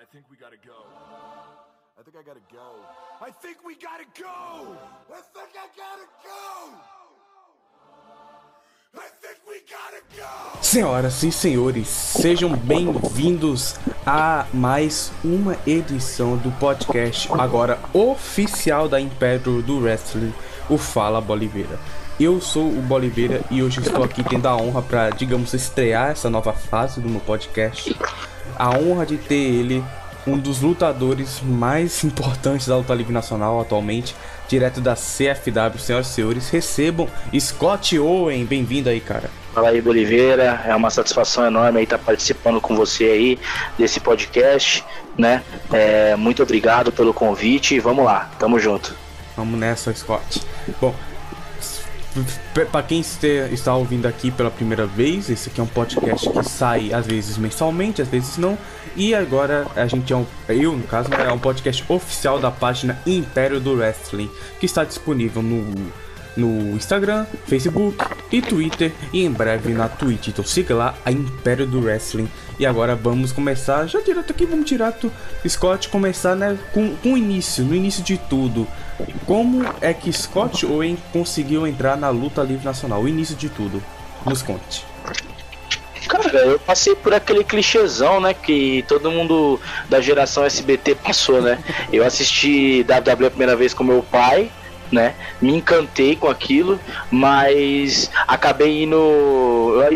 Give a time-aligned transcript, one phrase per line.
[0.00, 0.86] I think we gotta go.
[1.98, 2.70] I think I gotta go.
[3.20, 4.76] I think we gotta go!
[5.10, 6.78] I think I gotta go!
[8.94, 10.62] I think we gotta go!
[10.62, 13.74] Senhoras e senhores, sejam bem-vindos
[14.06, 20.32] a mais uma edição do podcast agora oficial da Império do Wrestling,
[20.70, 21.76] o Fala Boliveira.
[22.20, 26.30] Eu sou o Boliveira e hoje estou aqui tendo a honra para, digamos, estrear essa
[26.30, 27.96] nova fase do meu podcast.
[28.58, 29.84] A honra de ter ele,
[30.26, 34.16] um dos lutadores mais importantes da luta livre nacional atualmente,
[34.48, 35.78] direto da CFW.
[35.78, 37.08] Senhoras e senhores, recebam
[37.38, 38.44] Scott Owen.
[38.44, 39.30] Bem-vindo aí, cara.
[39.54, 40.60] Fala aí, Boliveira.
[40.66, 43.38] É uma satisfação enorme estar participando com você aí
[43.78, 44.84] desse podcast,
[45.16, 45.42] né?
[45.72, 48.92] É, muito obrigado pelo convite e vamos lá, tamo junto.
[49.36, 50.42] Vamos nessa, Scott.
[50.80, 50.92] Bom,
[52.70, 56.92] para quem está ouvindo aqui pela primeira vez, esse aqui é um podcast que sai
[56.92, 58.56] às vezes mensalmente, às vezes não.
[58.96, 63.00] E agora a gente é um, eu no caso, é um podcast oficial da página
[63.06, 65.74] Império do Wrestling, que está disponível no
[66.38, 67.98] no Instagram, Facebook
[68.30, 70.28] e Twitter e em breve na Twitch.
[70.28, 72.28] Então siga lá a Império do Wrestling.
[72.58, 75.12] E agora vamos começar, já direto aqui, vamos direto,
[75.46, 78.66] Scott, começar né, com, com o início, no início de tudo.
[79.26, 83.02] Como é que Scott Owen conseguiu entrar na luta livre nacional?
[83.02, 83.82] O início de tudo.
[84.24, 84.84] Nos conte.
[86.08, 88.32] Cara, eu passei por aquele clichêzão, né?
[88.34, 91.58] Que todo mundo da geração SBT passou, né?
[91.92, 94.50] Eu assisti WWE a primeira vez com meu pai,
[94.92, 95.14] né?
[95.40, 96.78] Me encantei com aquilo,
[97.10, 98.96] mas acabei indo.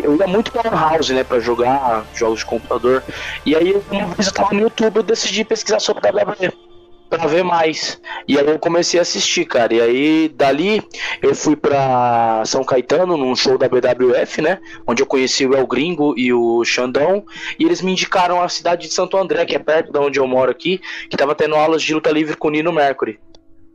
[0.03, 1.23] Eu ia muito para house, né?
[1.23, 3.03] Para jogar jogos de computador.
[3.45, 6.73] E aí, uma vez eu tava no YouTube, eu decidi pesquisar sobre WWE
[7.17, 8.01] para ver mais.
[8.27, 9.73] E aí eu comecei a assistir, cara.
[9.73, 10.81] E aí dali
[11.21, 14.59] eu fui para São Caetano num show da BWF, né?
[14.87, 17.23] Onde eu conheci o El Gringo e o Xandão.
[17.59, 20.27] E eles me indicaram a cidade de Santo André, que é perto de onde eu
[20.27, 23.19] moro aqui, que tava tendo aulas de luta livre com o Nino Mercury.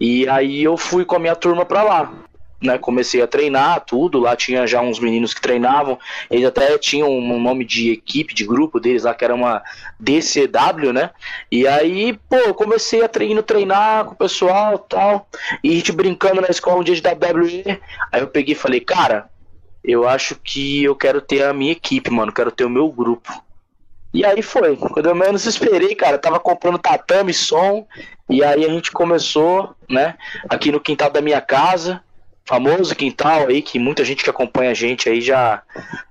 [0.00, 2.12] E aí eu fui com a minha turma pra lá.
[2.60, 5.96] Né, comecei a treinar tudo, lá tinha já uns meninos que treinavam,
[6.28, 9.62] eles até tinham um nome de equipe, de grupo deles lá, que era uma
[10.00, 11.10] DCW, né?
[11.52, 15.28] E aí, pô, eu comecei a treinar, treinar com o pessoal tal,
[15.62, 17.80] e a gente brincando na escola um dia de WWE.
[18.10, 19.30] Aí eu peguei e falei, cara,
[19.84, 23.32] eu acho que eu quero ter a minha equipe, mano, quero ter o meu grupo.
[24.12, 24.76] E aí foi.
[24.76, 27.86] Quando eu menos esperei, cara, tava comprando tatame, som.
[28.28, 30.14] E aí a gente começou, né?
[30.48, 32.02] Aqui no quintal da minha casa.
[32.44, 35.62] Famoso quintal aí, que muita gente que acompanha a gente aí já,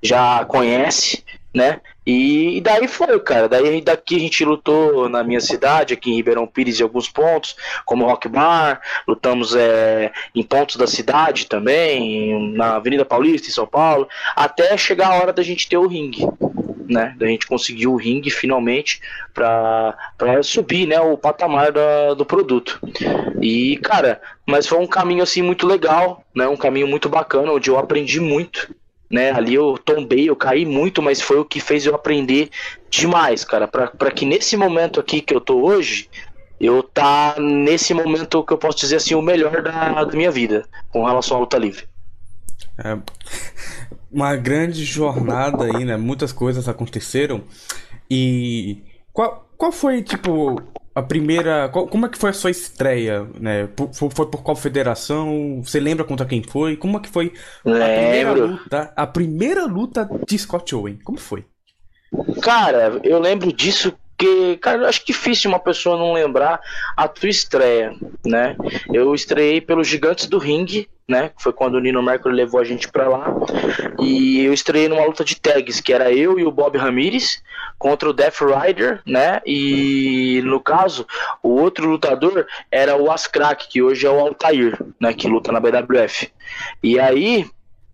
[0.03, 1.81] já conhece, né?
[2.05, 3.49] E, e daí foi, cara.
[3.49, 7.55] Daí daqui a gente lutou na minha cidade, aqui em Ribeirão Pires, em alguns pontos,
[7.83, 8.79] como Rock Bar.
[9.07, 15.07] Lutamos é, em pontos da cidade também, na Avenida Paulista, em São Paulo, até chegar
[15.07, 16.23] a hora da gente ter o ringue
[16.87, 17.15] né?
[17.17, 19.01] Da gente conseguir o ringue finalmente
[19.33, 19.95] para
[20.43, 20.99] subir, né?
[20.99, 22.79] O patamar da, do produto.
[23.41, 26.47] E, cara, mas foi um caminho assim muito legal, né?
[26.47, 28.73] Um caminho muito bacana, onde eu aprendi muito.
[29.09, 32.49] Né, ali eu tombei, eu caí muito, mas foi o que fez eu aprender
[32.89, 36.09] demais, cara, para que nesse momento aqui que eu tô hoje,
[36.59, 40.65] eu tá nesse momento que eu posso dizer assim o melhor da, da minha vida
[40.89, 41.85] com relação à luta livre.
[42.77, 42.97] É,
[44.11, 45.97] uma grande jornada aí, né?
[45.97, 47.43] Muitas coisas aconteceram.
[48.09, 50.61] E qual, qual foi, tipo,
[50.97, 51.69] a primeira.
[51.69, 53.69] Qual, como é que foi a sua estreia, né?
[53.93, 55.61] Foi, foi, por qual federação?
[55.63, 56.75] Você lembra contra quem foi?
[56.75, 58.93] Como é que foi a primeira luta?
[58.95, 60.97] A primeira luta de Scott Owen?
[61.03, 61.45] Como foi?
[62.41, 66.59] Cara, eu lembro disso porque, cara, acho difícil uma pessoa não lembrar
[66.95, 67.93] a tua estreia,
[68.25, 68.57] né?
[68.91, 71.29] Eu estreiei pelos Gigantes do Ring, né?
[71.37, 73.31] Foi quando o Nino Mercury levou a gente pra lá.
[73.99, 77.43] E eu estreiei numa luta de tags, que era eu e o Bob Ramirez
[77.77, 79.39] contra o Death Rider, né?
[79.45, 81.05] E no caso,
[81.43, 85.13] o outro lutador era o Ascrack, que hoje é o Altair, né?
[85.13, 86.31] Que luta na BWF.
[86.81, 87.45] E aí,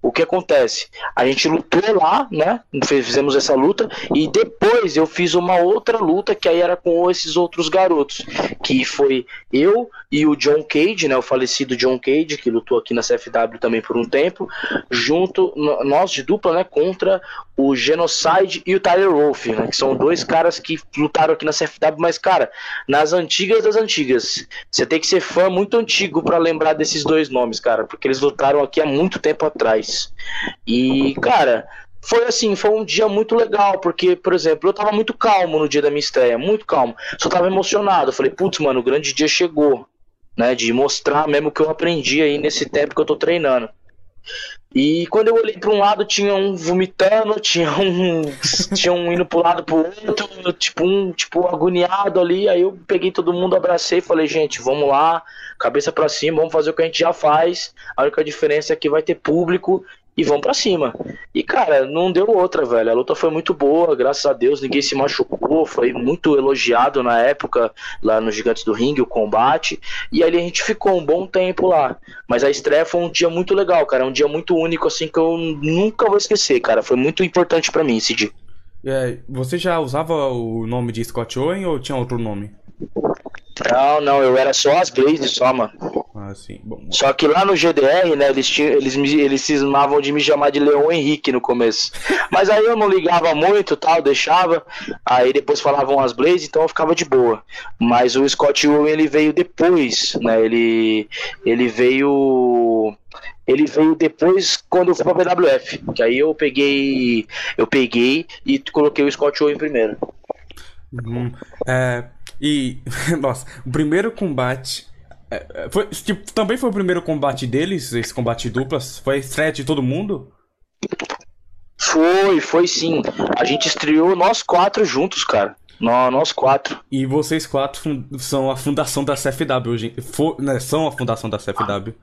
[0.03, 0.89] o que acontece?
[1.15, 2.59] A gente lutou lá, né?
[2.85, 7.37] Fizemos essa luta e depois eu fiz uma outra luta que aí era com esses
[7.37, 8.17] outros garotos,
[8.61, 11.15] que foi eu e o John Cage, né?
[11.15, 14.49] O falecido John Cage, que lutou aqui na CFW também por um tempo,
[14.91, 15.53] junto
[15.85, 16.63] nós de dupla, né?
[16.65, 17.21] Contra
[17.55, 19.67] o Genocide e o Tyler Wolf, né?
[19.67, 22.51] Que são dois caras que lutaram aqui na CFW, mas cara,
[22.87, 27.29] nas antigas das antigas, você tem que ser fã muito antigo para lembrar desses dois
[27.29, 30.11] nomes, cara, porque eles lutaram aqui há muito tempo atrás.
[30.65, 31.67] E, cara,
[32.01, 35.69] foi assim, foi um dia muito legal, porque, por exemplo, eu tava muito calmo no
[35.69, 36.95] dia da minha estreia, muito calmo.
[37.17, 38.11] Só tava emocionado.
[38.11, 39.87] Falei, putz, mano, o grande dia chegou,
[40.37, 40.53] né?
[40.53, 43.69] De mostrar mesmo o que eu aprendi aí nesse tempo que eu tô treinando.
[44.73, 48.23] E quando eu olhei para um lado, tinha um vomitando, tinha um,
[48.73, 52.49] tinha um indo pro lado pro outro, tipo um tipo agoniado ali.
[52.49, 55.21] Aí eu peguei todo mundo, abracei e falei, gente, vamos lá,
[55.59, 57.73] cabeça para cima, vamos fazer o que a gente já faz.
[57.95, 59.85] A única diferença é que vai ter público
[60.15, 60.93] e vão para cima.
[61.33, 62.91] E cara, não deu outra, velho.
[62.91, 67.19] A luta foi muito boa, graças a Deus, ninguém se machucou, foi muito elogiado na
[67.19, 67.71] época
[68.01, 69.79] lá nos Gigantes do Ringue o combate.
[70.11, 71.97] E ali a gente ficou um bom tempo lá.
[72.27, 75.19] Mas a estreia foi um dia muito legal, cara, um dia muito único assim que
[75.19, 76.83] eu nunca vou esquecer, cara.
[76.83, 78.31] Foi muito importante para mim esse dia.
[78.85, 82.51] É, você já usava o nome de Scott Owen ou tinha outro nome?
[83.71, 85.71] Não, não, eu era só as Blazes só, mano.
[86.15, 86.59] Ah, sim.
[86.63, 90.49] Bom, Só que lá no GDR, né, eles, tinham, eles, eles cismavam de me chamar
[90.49, 91.91] de Leão Henrique no começo.
[92.31, 94.65] Mas aí eu não ligava muito, tal, deixava.
[95.05, 97.43] Aí depois falavam as Blazes, então eu ficava de boa.
[97.79, 101.07] Mas o Scott Owen, ele veio depois, né, ele,
[101.45, 102.95] ele veio...
[103.45, 105.77] Ele veio depois quando eu fui pra BWF.
[105.93, 107.27] Que aí eu peguei.
[107.57, 109.97] Eu peguei e coloquei o Scott Owen primeiro.
[110.93, 111.29] Uhum.
[111.67, 112.05] É,
[112.43, 112.77] e,
[113.19, 114.87] nossa, o primeiro combate.
[115.31, 118.99] é, é, foi, tipo, também foi o primeiro combate deles, esse combate duplas?
[118.99, 120.31] Foi a estreia de todo mundo?
[121.79, 123.01] Foi, foi sim.
[123.37, 125.55] A gente estreou nós quatro juntos, cara.
[125.79, 126.79] Nó- Nós quatro.
[126.91, 129.93] E vocês quatro são a fundação da CFW hoje.
[130.01, 131.93] fo- né, são a fundação da CFW.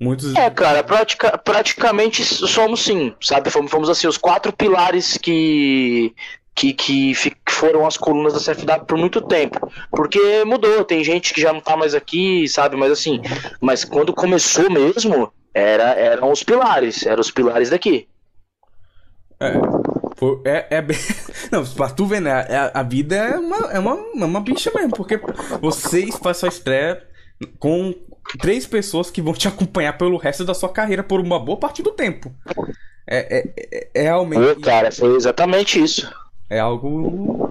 [0.00, 0.34] Muitos.
[0.34, 3.50] É, cara, pratica- praticamente somos sim, sabe?
[3.50, 6.14] Fomos, fomos assim, os quatro pilares que,
[6.60, 7.14] que, que
[7.48, 9.70] foram as colunas da CFW por muito tempo.
[9.90, 12.76] Porque mudou, tem gente que já não tá mais aqui, sabe?
[12.76, 13.20] Mas assim,
[13.60, 18.08] mas quando começou mesmo, era, eram os pilares, eram os pilares daqui.
[19.40, 19.52] É,
[20.44, 20.98] é, é bem.
[21.50, 22.32] Não, pra tu ver, né?
[22.32, 25.18] A, a vida é uma, é, uma, é uma bicha mesmo, porque
[25.60, 27.02] vocês fazem sua estreia
[27.58, 27.94] com
[28.38, 31.82] três pessoas que vão te acompanhar pelo resto da sua carreira por uma boa parte
[31.82, 32.32] do tempo.
[33.08, 34.56] É, é, é, é realmente.
[34.56, 36.08] Pô, cara, foi exatamente isso.
[36.50, 37.48] É algo.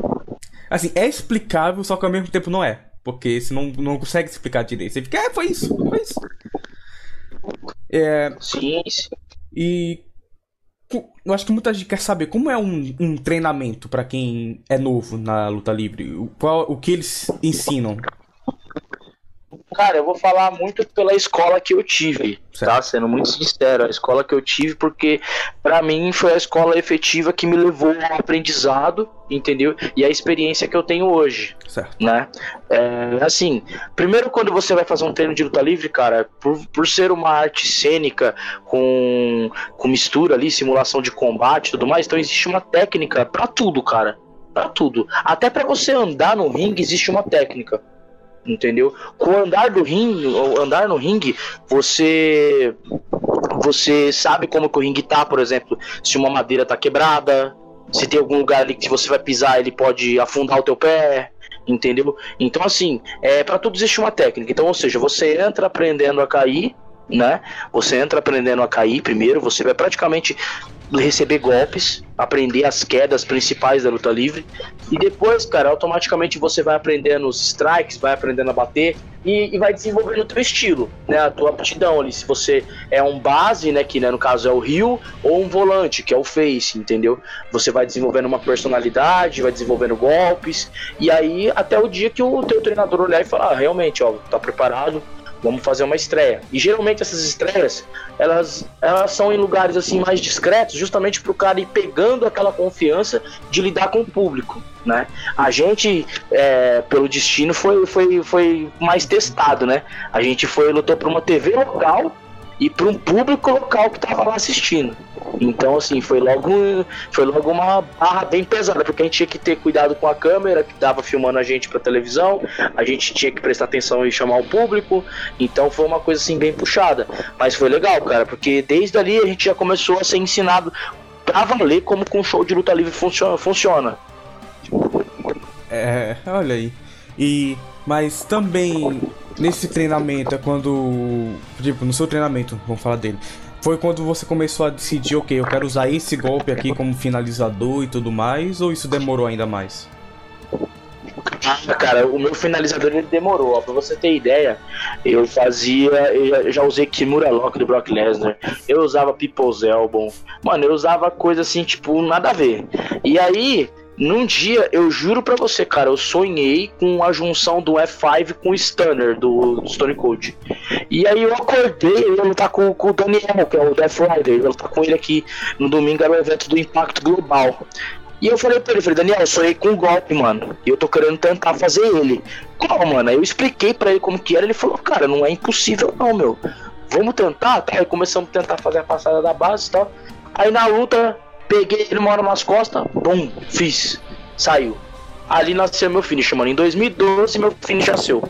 [0.69, 2.85] Assim, é explicável, só que ao mesmo tempo não é.
[3.03, 4.93] Porque você não, não consegue explicar direito.
[4.93, 6.19] Você fica, é, foi isso, foi isso.
[7.91, 9.09] É, Sim, sim.
[9.55, 10.03] e.
[11.23, 14.75] Eu acho que muita gente quer saber como é um, um treinamento pra quem é
[14.75, 16.15] novo na luta livre.
[16.15, 17.95] O, qual, o que eles ensinam.
[19.75, 22.71] Cara, eu vou falar muito pela escola que eu tive, Certo.
[22.71, 22.81] tá?
[22.81, 25.19] Sendo muito sincero, a escola que eu tive, porque
[25.63, 29.75] pra mim foi a escola efetiva que me levou ao aprendizado, entendeu?
[29.95, 32.03] E a experiência que eu tenho hoje, Certo.
[32.03, 32.27] né?
[32.69, 33.63] É, assim,
[33.95, 37.29] primeiro quando você vai fazer um treino de luta livre, cara, por, por ser uma
[37.29, 38.35] arte cênica
[38.65, 43.47] com, com mistura ali, simulação de combate e tudo mais, então existe uma técnica pra
[43.47, 44.17] tudo, cara.
[44.53, 45.07] Pra tudo.
[45.23, 47.81] Até pra você andar no ringue existe uma técnica.
[48.49, 48.93] Entendeu?
[49.17, 50.25] Com o andar do ringue,
[50.59, 51.35] andar no ringue,
[51.67, 52.75] você
[53.63, 57.55] você sabe como que o ringue tá, por exemplo, se uma madeira tá quebrada,
[57.91, 61.31] se tem algum lugar ali que você vai pisar, ele pode afundar o teu pé,
[61.67, 62.15] entendeu?
[62.39, 64.51] Então assim, é para tudo existe uma técnica.
[64.51, 66.75] Então, ou seja, você entra aprendendo a cair,
[67.07, 67.41] né?
[67.71, 70.35] Você entra aprendendo a cair primeiro, você vai praticamente
[70.97, 74.45] receber golpes, aprender as quedas principais da luta livre
[74.91, 79.59] e depois, cara, automaticamente você vai aprendendo os strikes, vai aprendendo a bater e, e
[79.59, 81.17] vai desenvolvendo o teu estilo, né?
[81.17, 82.11] A tua aptidão ali.
[82.11, 83.83] Se você é um base, né?
[83.83, 87.19] Que né, no caso é o Rio, ou um volante, que é o face, entendeu?
[87.51, 92.43] Você vai desenvolvendo uma personalidade, vai desenvolvendo golpes, e aí até o dia que o
[92.43, 95.03] teu treinador olhar e falar, ah, realmente, ó, tá preparado,
[95.41, 96.41] vamos fazer uma estreia.
[96.51, 97.85] E geralmente essas estreias,
[98.17, 103.21] elas, elas são em lugares assim mais discretos, justamente pro cara ir pegando aquela confiança
[103.49, 105.07] de lidar com o público, né?
[105.37, 109.83] A gente, é, pelo destino, foi, foi, foi mais testado, né?
[110.11, 112.15] A gente foi lutou para uma TV local
[112.59, 114.95] e para um público local que tava lá assistindo.
[115.39, 119.37] Então, assim, foi logo, foi logo uma barra bem pesada, porque a gente tinha que
[119.37, 122.41] ter cuidado com a câmera que tava filmando a gente pra televisão,
[122.75, 125.03] a gente tinha que prestar atenção e chamar o público,
[125.39, 127.07] então foi uma coisa assim bem puxada.
[127.37, 130.73] Mas foi legal, cara, porque desde ali a gente já começou a ser ensinado
[131.25, 133.37] pra valer como um show de luta livre funciona.
[133.37, 133.97] funciona.
[135.71, 136.73] É, olha aí.
[137.17, 137.57] E.
[137.85, 139.01] Mas também
[139.39, 141.33] nesse treinamento é quando.
[141.61, 143.17] Tipo, no seu treinamento, vamos falar dele.
[143.61, 147.83] Foi quando você começou a decidir, ok, eu quero usar esse golpe aqui como finalizador
[147.83, 149.89] e tudo mais, ou isso demorou ainda mais?
[151.45, 153.53] Ah, cara, o meu finalizador ele demorou.
[153.57, 154.57] Ó, pra você ter ideia,
[155.03, 155.89] eu fazia.
[156.13, 158.37] Eu já- usei Kimura Lock do Brock Lesnar.
[158.67, 160.13] Eu usava People's Elbow.
[160.43, 162.65] Mano, eu usava coisa assim, tipo, nada a ver.
[163.03, 163.69] E aí,
[163.99, 168.51] Num dia, eu juro pra você, cara, eu sonhei com a junção do F5 com
[168.51, 170.37] o Stunner do, do Stone Cold.
[170.89, 174.35] E aí eu acordei, ele tá com, com o Daniel, que é o Death Rider,
[174.35, 175.25] ele tá com ele aqui
[175.59, 177.67] no domingo, era o evento do Impacto Global.
[178.21, 180.55] E eu falei pra ele, falei, Daniel, eu sonhei com um golpe, mano.
[180.65, 182.23] E eu tô querendo tentar fazer ele.
[182.57, 183.09] Como, mano?
[183.09, 186.13] Aí eu expliquei pra ele como que era, ele falou, cara, não é impossível não,
[186.13, 186.39] meu.
[186.89, 187.65] Vamos tentar?
[187.71, 189.91] Aí começamos a tentar fazer a passada da base e tal.
[190.33, 191.17] Aí na luta,
[191.49, 193.99] peguei ele uma hora nas costas, bum, fiz.
[194.37, 194.77] Saiu.
[195.27, 196.49] Ali nasceu meu finish, mano.
[196.49, 198.23] Em 2012 meu finish nasceu.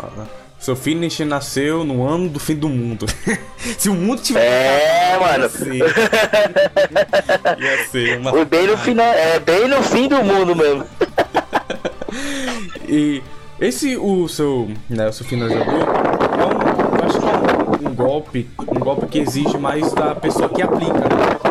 [0.00, 0.26] Ah,
[0.58, 3.06] seu finish nasceu no ano do fim do mundo.
[3.78, 4.46] Se o mundo tivesse.
[4.46, 5.44] É, mano.
[5.44, 5.76] Ia ser,
[7.60, 8.30] ia ser uma...
[8.30, 10.84] Foi bem no final, é bem no fim do mundo mesmo.
[12.88, 13.22] e
[13.60, 17.94] esse o seu, né, o seu finalizador é um, eu acho que é um, um
[17.94, 21.41] golpe, um golpe que exige mais da pessoa que aplica, né?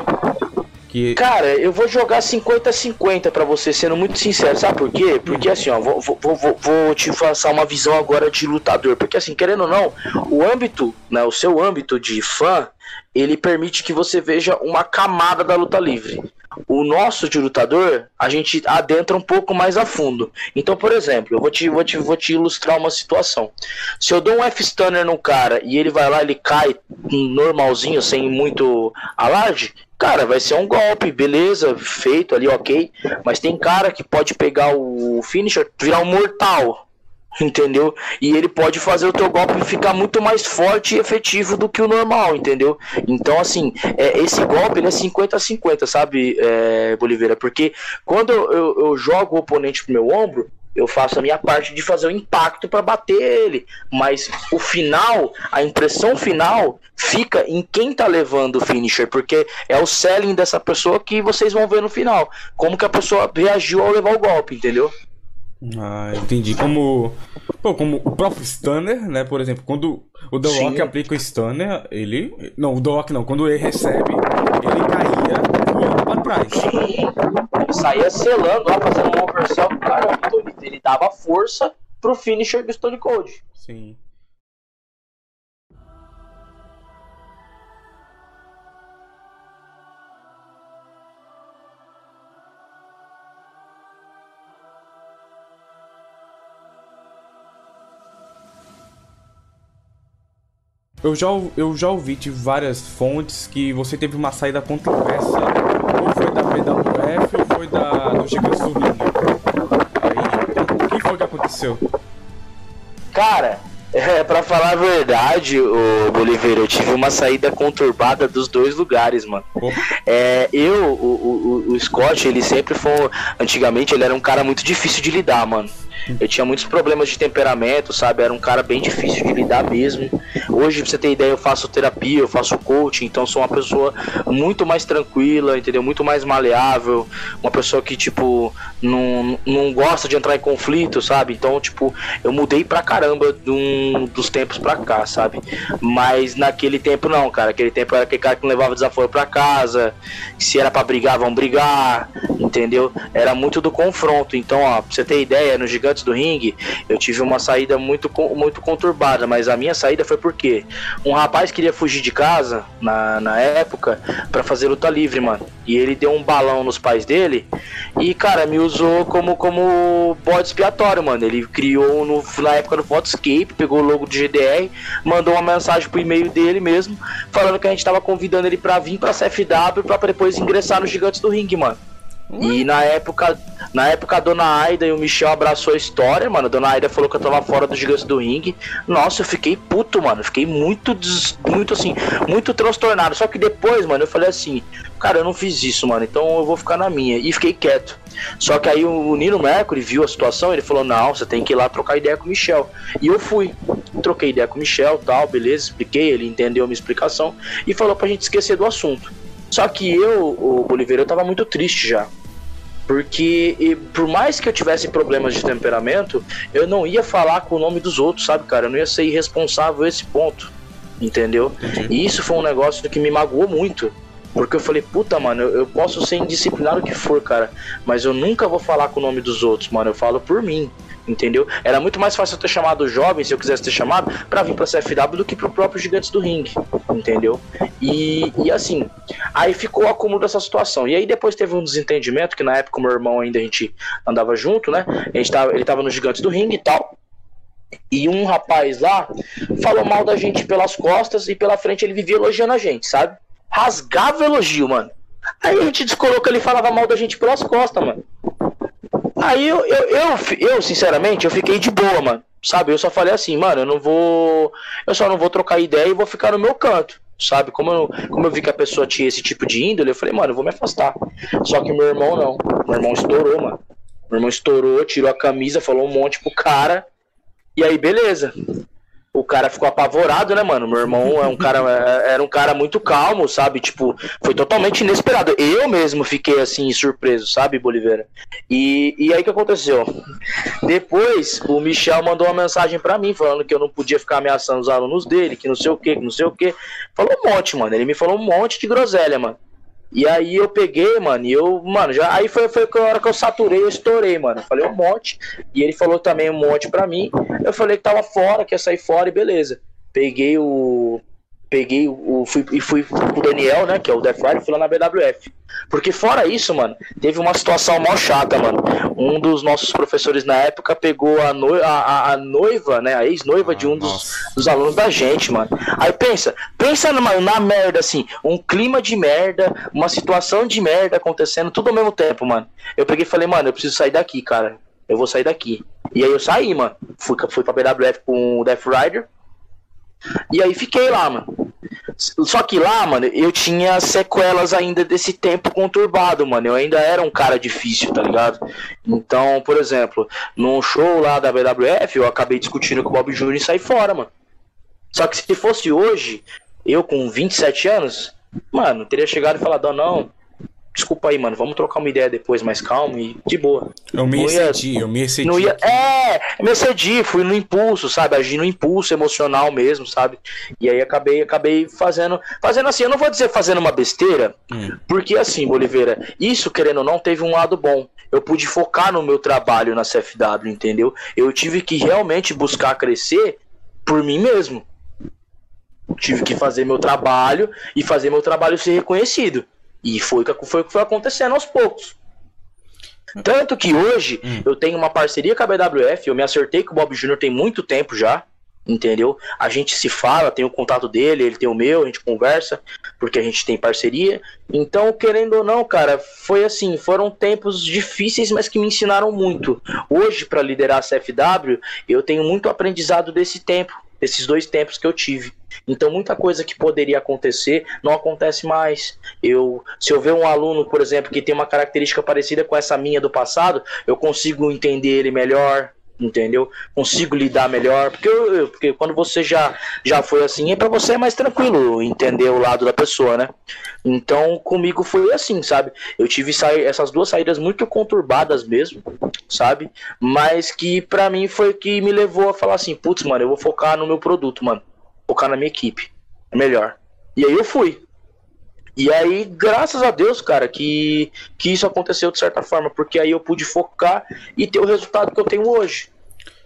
[0.92, 4.58] Que Cara, eu vou jogar 50-50 pra você, sendo muito sincero.
[4.58, 5.22] Sabe por quê?
[5.24, 8.98] Porque assim, ó, vou, vou, vou, vou te passar uma visão agora de lutador.
[8.98, 9.94] Porque assim, querendo ou não,
[10.30, 12.68] o âmbito, né, o seu âmbito de fã,
[13.16, 16.22] ele permite que você veja uma camada da luta livre.
[16.67, 20.31] O nosso de lutador, a gente adentra um pouco mais a fundo.
[20.55, 23.51] Então, por exemplo, eu vou te, vou te, vou te ilustrar uma situação.
[24.00, 26.75] Se eu dou um F-Stunner no cara e ele vai lá, ele cai
[27.10, 32.91] normalzinho, sem muito alarde, cara, vai ser um golpe, beleza, feito ali, ok.
[33.24, 36.88] Mas tem cara que pode pegar o finisher, virar um mortal,
[37.40, 37.96] entendeu?
[38.22, 41.82] E ele pode fazer o teu golpe ficar muito mais forte e efetivo do que
[41.82, 42.78] o normal, entendeu?
[43.08, 47.36] Então, assim, é, esse golpe é 50 a 50, sabe, é, Boliveira?
[47.36, 47.74] Porque
[48.06, 51.74] quando eu, eu, eu jogo o oponente pro meu ombro, eu faço a minha parte
[51.74, 57.62] de fazer o impacto para bater ele, mas o final, a impressão final fica em
[57.62, 61.82] quem tá levando o finisher, porque é o selling dessa pessoa que vocês vão ver
[61.82, 64.92] no final, como que a pessoa reagiu ao levar o golpe, entendeu?
[65.77, 66.56] Ah, entendi.
[66.56, 67.13] Como,
[67.62, 69.24] pô, como o próprio Stunner, né?
[69.24, 70.82] Por exemplo, quando o The Rock Sim.
[70.82, 72.53] aplica o Stunner, ele.
[72.58, 73.24] Não, o The Rock não.
[73.24, 76.48] Quando ele recebe, ele caía voando pra trás.
[77.62, 79.70] Ele saía selando lá, fazendo um oversell
[80.34, 83.32] ele, ele dava força pro finisher do Stone Cold.
[83.53, 83.96] Sim.
[101.03, 101.27] Eu já,
[101.58, 105.39] eu já ouvi de várias fontes que você teve uma saída controversa.
[106.00, 109.01] Ou foi da BWF ou foi da, do Ringue.
[110.03, 111.77] Aí, o que foi que aconteceu?
[113.12, 113.60] Cara,
[113.91, 119.25] é, pra falar a verdade, o Boliveira, eu tive uma saída conturbada dos dois lugares,
[119.25, 119.43] mano.
[120.05, 123.10] É, eu, o, o, o Scott, ele sempre foi.
[123.39, 125.70] Antigamente, ele era um cara muito difícil de lidar, mano.
[126.20, 128.24] Eu tinha muitos problemas de temperamento, sabe?
[128.24, 130.10] Era um cara bem difícil de lidar mesmo.
[130.51, 133.93] Hoje, pra você ter ideia, eu faço terapia, eu faço coaching, então sou uma pessoa
[134.25, 135.81] muito mais tranquila, entendeu?
[135.81, 137.08] Muito mais maleável.
[137.41, 141.34] Uma pessoa que, tipo, não, não gosta de entrar em conflito, sabe?
[141.34, 141.93] Então, tipo,
[142.24, 145.39] eu mudei pra caramba de um- dos tempos pra cá, sabe?
[145.79, 147.51] Mas naquele tempo não, cara.
[147.51, 149.93] Aquele tempo era aquele cara que não levava desaforo pra casa.
[150.38, 152.91] Se era pra brigar, vão brigar, entendeu?
[153.13, 154.36] Era muito do confronto.
[154.36, 156.55] Então, ó, pra você ter ideia, no Gigantes do Ringue,
[156.89, 159.25] eu tive uma saída muito, muito conturbada.
[159.27, 160.41] Mas a minha saída foi porque
[161.06, 164.00] um rapaz queria fugir de casa na, na época
[164.32, 165.46] pra fazer luta livre, mano.
[165.66, 167.48] E ele deu um balão nos pais dele
[168.00, 171.24] e, cara, me usou como, como bode expiatório, mano.
[171.24, 174.70] Ele criou no, na época no Photoscape, pegou o logo do GDR,
[175.04, 176.98] mandou uma mensagem pro e-mail dele mesmo,
[177.32, 180.88] falando que a gente tava convidando ele pra vir pra CFW pra depois ingressar no
[180.88, 181.78] Gigantes do Ringue, mano.
[182.40, 183.38] E na época,
[183.74, 186.46] na época a dona Aida e o Michel abraçou a história, mano.
[186.48, 188.56] A dona Aida falou que eu tava fora do Gigantes do Ringue.
[188.88, 190.24] Nossa, eu fiquei puto, mano.
[190.24, 191.94] Fiquei muito, des- muito assim,
[192.28, 193.16] muito transtornado.
[193.16, 194.64] Só que depois, mano, eu falei assim,
[195.00, 196.04] cara, eu não fiz isso, mano.
[196.06, 197.18] Então eu vou ficar na minha.
[197.18, 198.00] E fiquei quieto.
[198.40, 201.54] Só que aí o Nino Mercury viu a situação, ele falou, não, você tem que
[201.54, 202.70] ir lá trocar ideia com o Michel.
[203.02, 203.54] E eu fui.
[204.02, 207.36] Troquei ideia com o Michel tal, beleza, expliquei, ele entendeu a minha explicação
[207.68, 209.12] e falou pra gente esquecer do assunto.
[209.50, 212.08] Só que eu, o Oliveira, eu tava muito triste já.
[212.88, 216.24] Porque e, por mais que eu tivesse problemas de temperamento,
[216.54, 218.66] eu não ia falar com o nome dos outros, sabe, cara?
[218.66, 220.52] Eu não ia ser irresponsável a esse ponto.
[221.00, 221.52] Entendeu?
[221.90, 223.92] E isso foi um negócio que me magoou muito.
[224.34, 227.52] Porque eu falei, puta, mano, eu, eu posso ser indisciplinado o que for, cara.
[227.86, 229.90] Mas eu nunca vou falar com o nome dos outros, mano.
[229.90, 230.70] Eu falo por mim
[231.12, 231.48] entendeu?
[231.63, 234.56] Era muito mais fácil eu ter chamado jovem, se eu quisesse ter chamado, para vir
[234.56, 236.46] pra CFW do que pro próprio Gigantes do Ring,
[236.89, 237.39] entendeu?
[237.82, 238.89] E, e assim,
[239.34, 240.88] aí ficou o acúmulo dessa situação.
[240.88, 243.74] E aí depois teve um desentendimento, que na época o meu irmão ainda a gente
[244.08, 244.86] andava junto, né?
[245.13, 246.98] A gente tava, ele tava no Gigantes do Ring e tal.
[247.91, 249.08] E um rapaz lá
[249.62, 253.18] falou mal da gente pelas costas e pela frente ele vivia elogiando a gente, sabe?
[253.50, 254.91] Rasgava elogio, mano.
[255.41, 258.03] Aí a gente descolocou que ele falava mal da gente pelas costas, mano.
[259.22, 262.24] Aí eu, eu, eu, eu, sinceramente, eu fiquei de boa, mano.
[262.42, 262.72] Sabe?
[262.72, 264.51] Eu só falei assim, mano, eu não vou.
[264.88, 267.00] Eu só não vou trocar ideia e vou ficar no meu canto.
[267.20, 267.51] Sabe?
[267.51, 270.13] Como eu, como eu vi que a pessoa tinha esse tipo de índole, eu falei,
[270.13, 270.96] mano, eu vou me afastar.
[271.44, 272.38] Só que meu irmão não.
[272.66, 273.60] Meu irmão estourou, mano.
[274.10, 276.86] Meu irmão estourou, tirou a camisa, falou um monte pro cara.
[277.56, 278.34] E aí, beleza
[279.13, 280.68] o cara ficou apavorado, né, mano?
[280.68, 283.60] Meu irmão é um cara, é, era um cara muito calmo, sabe?
[283.60, 285.36] Tipo, foi totalmente inesperado.
[285.38, 288.08] Eu mesmo fiquei assim, surpreso, sabe, Boliveira?
[288.50, 289.86] E, e aí que aconteceu?
[290.63, 294.62] Depois, o Michel mandou uma mensagem para mim, falando que eu não podia ficar ameaçando
[294.62, 296.56] os alunos dele, que não sei o que, que não sei o que.
[296.96, 297.75] Falou um monte, mano.
[297.75, 299.38] Ele me falou um monte de groselha, mano.
[299.92, 303.08] E aí eu peguei, mano, e eu, mano, já aí foi, foi a hora que
[303.08, 304.42] eu saturei, eu estourei, mano.
[304.42, 305.20] Falei um monte.
[305.54, 307.12] E ele falou também um monte pra mim.
[307.44, 309.60] Eu falei que tava fora, que ia sair fora e beleza.
[309.92, 311.02] Peguei o
[311.51, 312.24] peguei o.
[312.25, 313.77] Fui, e fui com o Daniel, né?
[313.77, 315.31] Que é o Death Rider, fui lá na BWF.
[315.70, 318.63] Porque fora isso, mano, teve uma situação mó chata, mano.
[318.96, 322.96] Um dos nossos professores na época pegou a, no, a, a noiva, né?
[322.96, 325.50] A ex-noiva ah, de um dos, dos, alunos da gente, mano.
[325.77, 330.96] Aí pensa, pensa numa, na merda, assim, um clima de merda, uma situação de merda
[330.96, 332.48] acontecendo tudo ao mesmo tempo, mano.
[332.77, 334.55] Eu peguei e falei, mano, eu preciso sair daqui, cara.
[334.88, 335.65] Eu vou sair daqui.
[335.93, 336.75] E aí eu saí, mano.
[336.98, 339.08] Fui, fui pra BWF com o Death Rider.
[340.31, 341.51] E aí fiquei lá, mano.
[341.98, 346.48] Só que lá, mano, eu tinha sequelas ainda desse tempo conturbado, mano.
[346.48, 348.39] Eu ainda era um cara difícil, tá ligado?
[348.86, 353.36] Então, por exemplo, num show lá da BWF, eu acabei discutindo com o Bob Jr.
[353.36, 354.10] e saí fora, mano.
[354.91, 356.24] Só que se fosse hoje,
[356.65, 358.13] eu com 27 anos,
[358.51, 360.10] mano, teria chegado e falado, não,
[360.74, 363.72] desculpa aí, mano, vamos trocar uma ideia depois mais calmo e de boa.
[363.94, 365.28] Eu me excedi, eu me excedi.
[365.28, 368.16] Não ia, é, me excedi, fui no impulso, sabe?
[368.16, 370.18] Agi no impulso emocional mesmo, sabe?
[370.60, 374.78] E aí acabei, acabei fazendo, fazendo assim, eu não vou dizer fazendo uma besteira, hum.
[374.88, 377.88] porque assim, Oliveira, isso querendo ou não teve um lado bom.
[378.12, 380.94] Eu pude focar no meu trabalho na CFW, entendeu?
[381.16, 383.38] Eu tive que realmente buscar crescer
[383.86, 384.66] por mim mesmo.
[385.98, 389.46] Tive que fazer meu trabalho e fazer meu trabalho ser reconhecido.
[389.83, 391.96] E foi o que foi, foi acontecendo aos poucos.
[393.24, 394.41] Tanto que hoje hum.
[394.46, 397.17] eu tenho uma parceria com a BWF, eu me acertei com o Bob Jr.
[397.17, 398.24] tem muito tempo já,
[398.65, 399.17] entendeu?
[399.37, 402.61] A gente se fala, tem o contato dele, ele tem o meu, a gente conversa,
[403.00, 404.22] porque a gente tem parceria.
[404.51, 409.61] Então, querendo ou não, cara, foi assim, foram tempos difíceis, mas que me ensinaram muito.
[409.89, 414.87] Hoje, para liderar a CFW, eu tenho muito aprendizado desse tempo, desses dois tempos que
[414.87, 415.31] eu tive.
[415.68, 418.98] Então, muita coisa que poderia acontecer não acontece mais.
[419.22, 422.77] Eu, se eu ver um aluno, por exemplo, que tem uma característica parecida com essa
[422.77, 426.50] minha do passado, eu consigo entender ele melhor, entendeu?
[426.74, 430.94] Consigo lidar melhor, porque, eu, porque quando você já, já foi assim, é para você
[430.94, 433.29] é mais tranquilo entender o lado da pessoa, né?
[433.85, 435.72] Então, comigo foi assim, sabe?
[435.98, 436.31] Eu tive
[436.66, 438.83] essas duas saídas muito conturbadas mesmo,
[439.29, 439.70] sabe?
[440.00, 443.37] Mas que para mim foi que me levou a falar assim, putz, mano, eu vou
[443.37, 444.61] focar no meu produto, mano
[445.11, 445.92] focar na minha equipe.
[446.31, 446.77] É melhor.
[447.16, 447.81] E aí eu fui.
[448.75, 453.12] E aí, graças a Deus, cara, que, que isso aconteceu de certa forma, porque aí
[453.12, 454.05] eu pude focar
[454.38, 455.90] e ter o resultado que eu tenho hoje,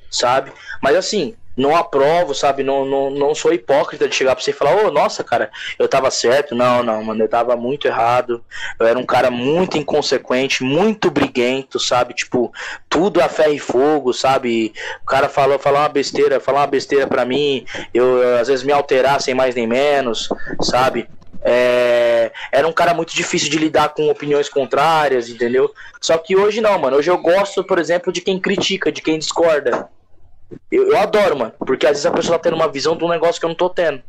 [0.10, 0.52] sabe?
[0.82, 2.64] Mas assim, não aprovo, sabe?
[2.64, 5.50] Não, não, não sou hipócrita de chegar pra você e falar, ô, oh, nossa, cara,
[5.80, 6.54] eu tava certo.
[6.54, 8.44] Não, não, mano, eu tava muito errado.
[8.78, 12.14] Eu era um cara muito inconsequente, muito briguento, sabe?
[12.14, 12.52] Tipo,
[12.90, 14.74] tudo a ferro e fogo, sabe?
[15.02, 18.74] O cara falou, falou uma besteira, falou uma besteira pra mim, eu às vezes me
[18.74, 20.28] alterar sem mais nem menos,
[20.62, 21.08] sabe?
[21.48, 25.72] É, era um cara muito difícil de lidar com opiniões contrárias, entendeu?
[26.02, 26.98] Só que hoje não, mano.
[26.98, 29.88] Hoje eu gosto, por exemplo, de quem critica, de quem discorda.
[30.72, 31.54] Eu, eu adoro, mano.
[31.60, 33.56] Porque às vezes a pessoa tá tendo uma visão de um negócio que eu não
[33.56, 34.02] tô tendo.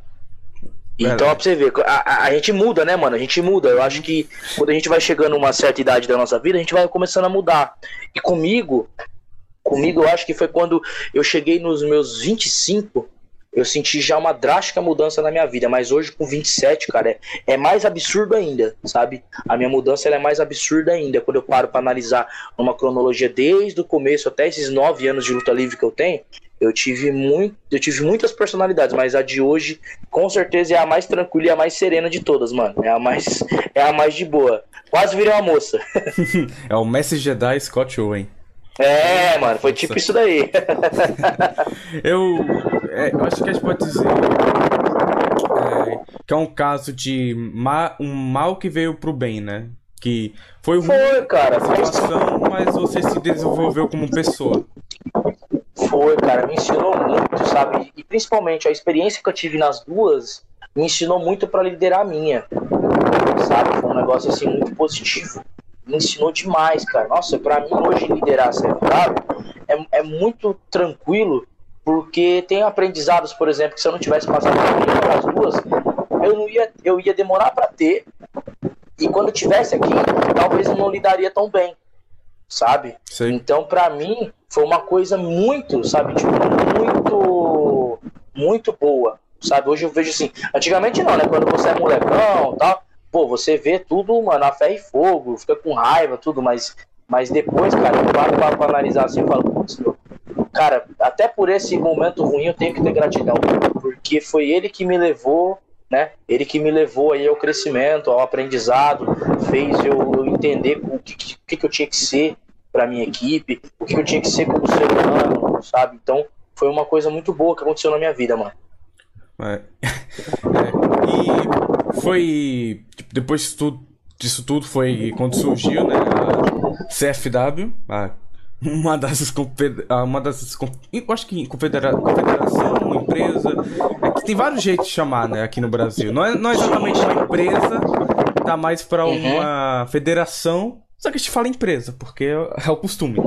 [0.98, 3.16] Então, ó, pra você ver, a, a, a, gente muda, né, mano?
[3.16, 3.68] A gente muda.
[3.68, 6.56] Eu acho que quando a gente vai chegando a uma certa idade da nossa vida,
[6.56, 7.74] a gente vai começando a mudar.
[8.14, 8.88] E comigo,
[9.62, 10.80] comigo eu acho que foi quando
[11.12, 13.06] eu cheguei nos meus 25,
[13.56, 17.18] eu senti já uma drástica mudança na minha vida, mas hoje com 27, cara, é,
[17.46, 19.24] é mais absurdo ainda, sabe?
[19.48, 23.80] A minha mudança é mais absurda ainda quando eu paro para analisar uma cronologia desde
[23.80, 26.20] o começo até esses nove anos de luta livre que eu tenho.
[26.60, 30.86] Eu tive, muito, eu tive muitas personalidades, mas a de hoje, com certeza, é a
[30.86, 32.74] mais tranquila e a mais serena de todas, mano.
[32.82, 33.42] É a mais,
[33.74, 34.64] é a mais de boa.
[34.90, 35.78] Quase virei uma moça.
[36.68, 38.28] é o Messi Jedi Scott Owen.
[38.78, 40.50] É, mano, foi tipo isso daí.
[42.04, 42.38] eu,
[42.96, 47.94] é, eu acho que a gente pode dizer é, que é um caso de ma,
[48.00, 49.68] um mal que veio pro bem, né?
[50.00, 54.64] Que foi ruim foi, cara, situação, mas você se desenvolveu como pessoa.
[55.88, 57.92] Foi, cara, me ensinou muito, sabe?
[57.96, 62.04] E principalmente a experiência que eu tive nas duas me ensinou muito para liderar a
[62.04, 62.44] minha,
[63.46, 63.80] sabe?
[63.80, 65.42] Foi um negócio assim muito positivo.
[65.86, 67.08] Me ensinou demais, cara.
[67.08, 71.46] Nossa, para mim hoje liderar a CFW é, é muito tranquilo,
[71.86, 75.54] porque tem aprendizados, por exemplo, que se eu não tivesse passado por das duas,
[76.26, 78.04] eu não ia, eu ia demorar para ter.
[78.98, 79.92] E quando tivesse aqui,
[80.34, 81.76] talvez eu não lidaria tão bem
[82.48, 82.96] sabe?
[83.04, 83.34] Sim.
[83.34, 86.30] Então, para mim, foi uma coisa muito, sabe, tipo,
[86.78, 87.98] muito,
[88.34, 89.68] muito boa, sabe?
[89.68, 91.24] Hoje eu vejo assim, antigamente não, né?
[91.28, 95.56] Quando você é molecão tal, pô, você vê tudo, mano, a ferro e fogo, fica
[95.56, 96.76] com raiva, tudo, mas,
[97.08, 99.96] mas depois, cara, eu paro pra, pra analisar assim e falo, putz, meu,
[100.56, 103.34] cara, até por esse momento ruim eu tenho que ter gratidão,
[103.80, 105.58] porque foi ele que me levou
[105.90, 106.10] né?
[106.28, 109.06] Ele que me levou aí ao crescimento, ao aprendizado,
[109.48, 112.36] fez eu, entender o que, que, eu tinha que ser
[112.72, 115.98] para minha equipe, o que eu tinha que ser como ser humano, sabe?
[116.02, 118.52] Então foi uma coisa muito boa que aconteceu na minha vida, mano.
[119.40, 119.60] É.
[121.08, 123.86] E foi tipo, depois disso tudo,
[124.18, 125.94] disso tudo foi quando surgiu, né?
[125.94, 128.10] A CFW, a
[128.62, 129.32] uma das
[129.88, 130.56] ah, uma das
[130.92, 133.50] eu acho que confedera, confederação, empresa,
[134.02, 136.12] é que tem vários jeitos de chamar, né, aqui no Brasil.
[136.12, 137.80] Não é, não é exatamente uma empresa,
[138.44, 139.36] tá mais para uhum.
[139.36, 143.18] uma federação, só que a gente fala empresa, porque é o costume.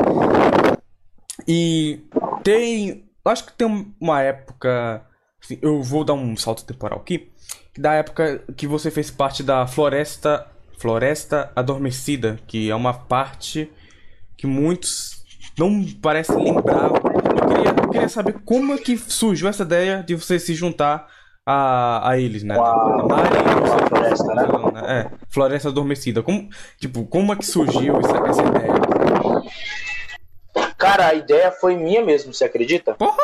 [1.47, 2.01] E
[2.43, 5.03] tem, acho que tem uma época,
[5.41, 7.31] assim, eu vou dar um salto temporal aqui,
[7.77, 10.45] da época que você fez parte da Floresta
[10.79, 13.69] Floresta Adormecida, que é uma parte
[14.37, 15.18] que muitos
[15.59, 16.89] não parece lembrar.
[16.89, 21.07] Eu queria, eu queria saber como é que surgiu essa ideia de você se juntar
[21.45, 22.57] a, a eles, né?
[22.57, 24.43] Uau, a Mari, a floresta, né?
[24.73, 24.81] né?
[24.87, 26.23] É, Floresta Adormecida.
[26.23, 26.47] Como,
[26.79, 28.73] tipo, como é que surgiu essa, essa ideia?
[30.77, 32.93] Cara, a ideia foi minha mesmo, você acredita?
[32.93, 33.17] Porra!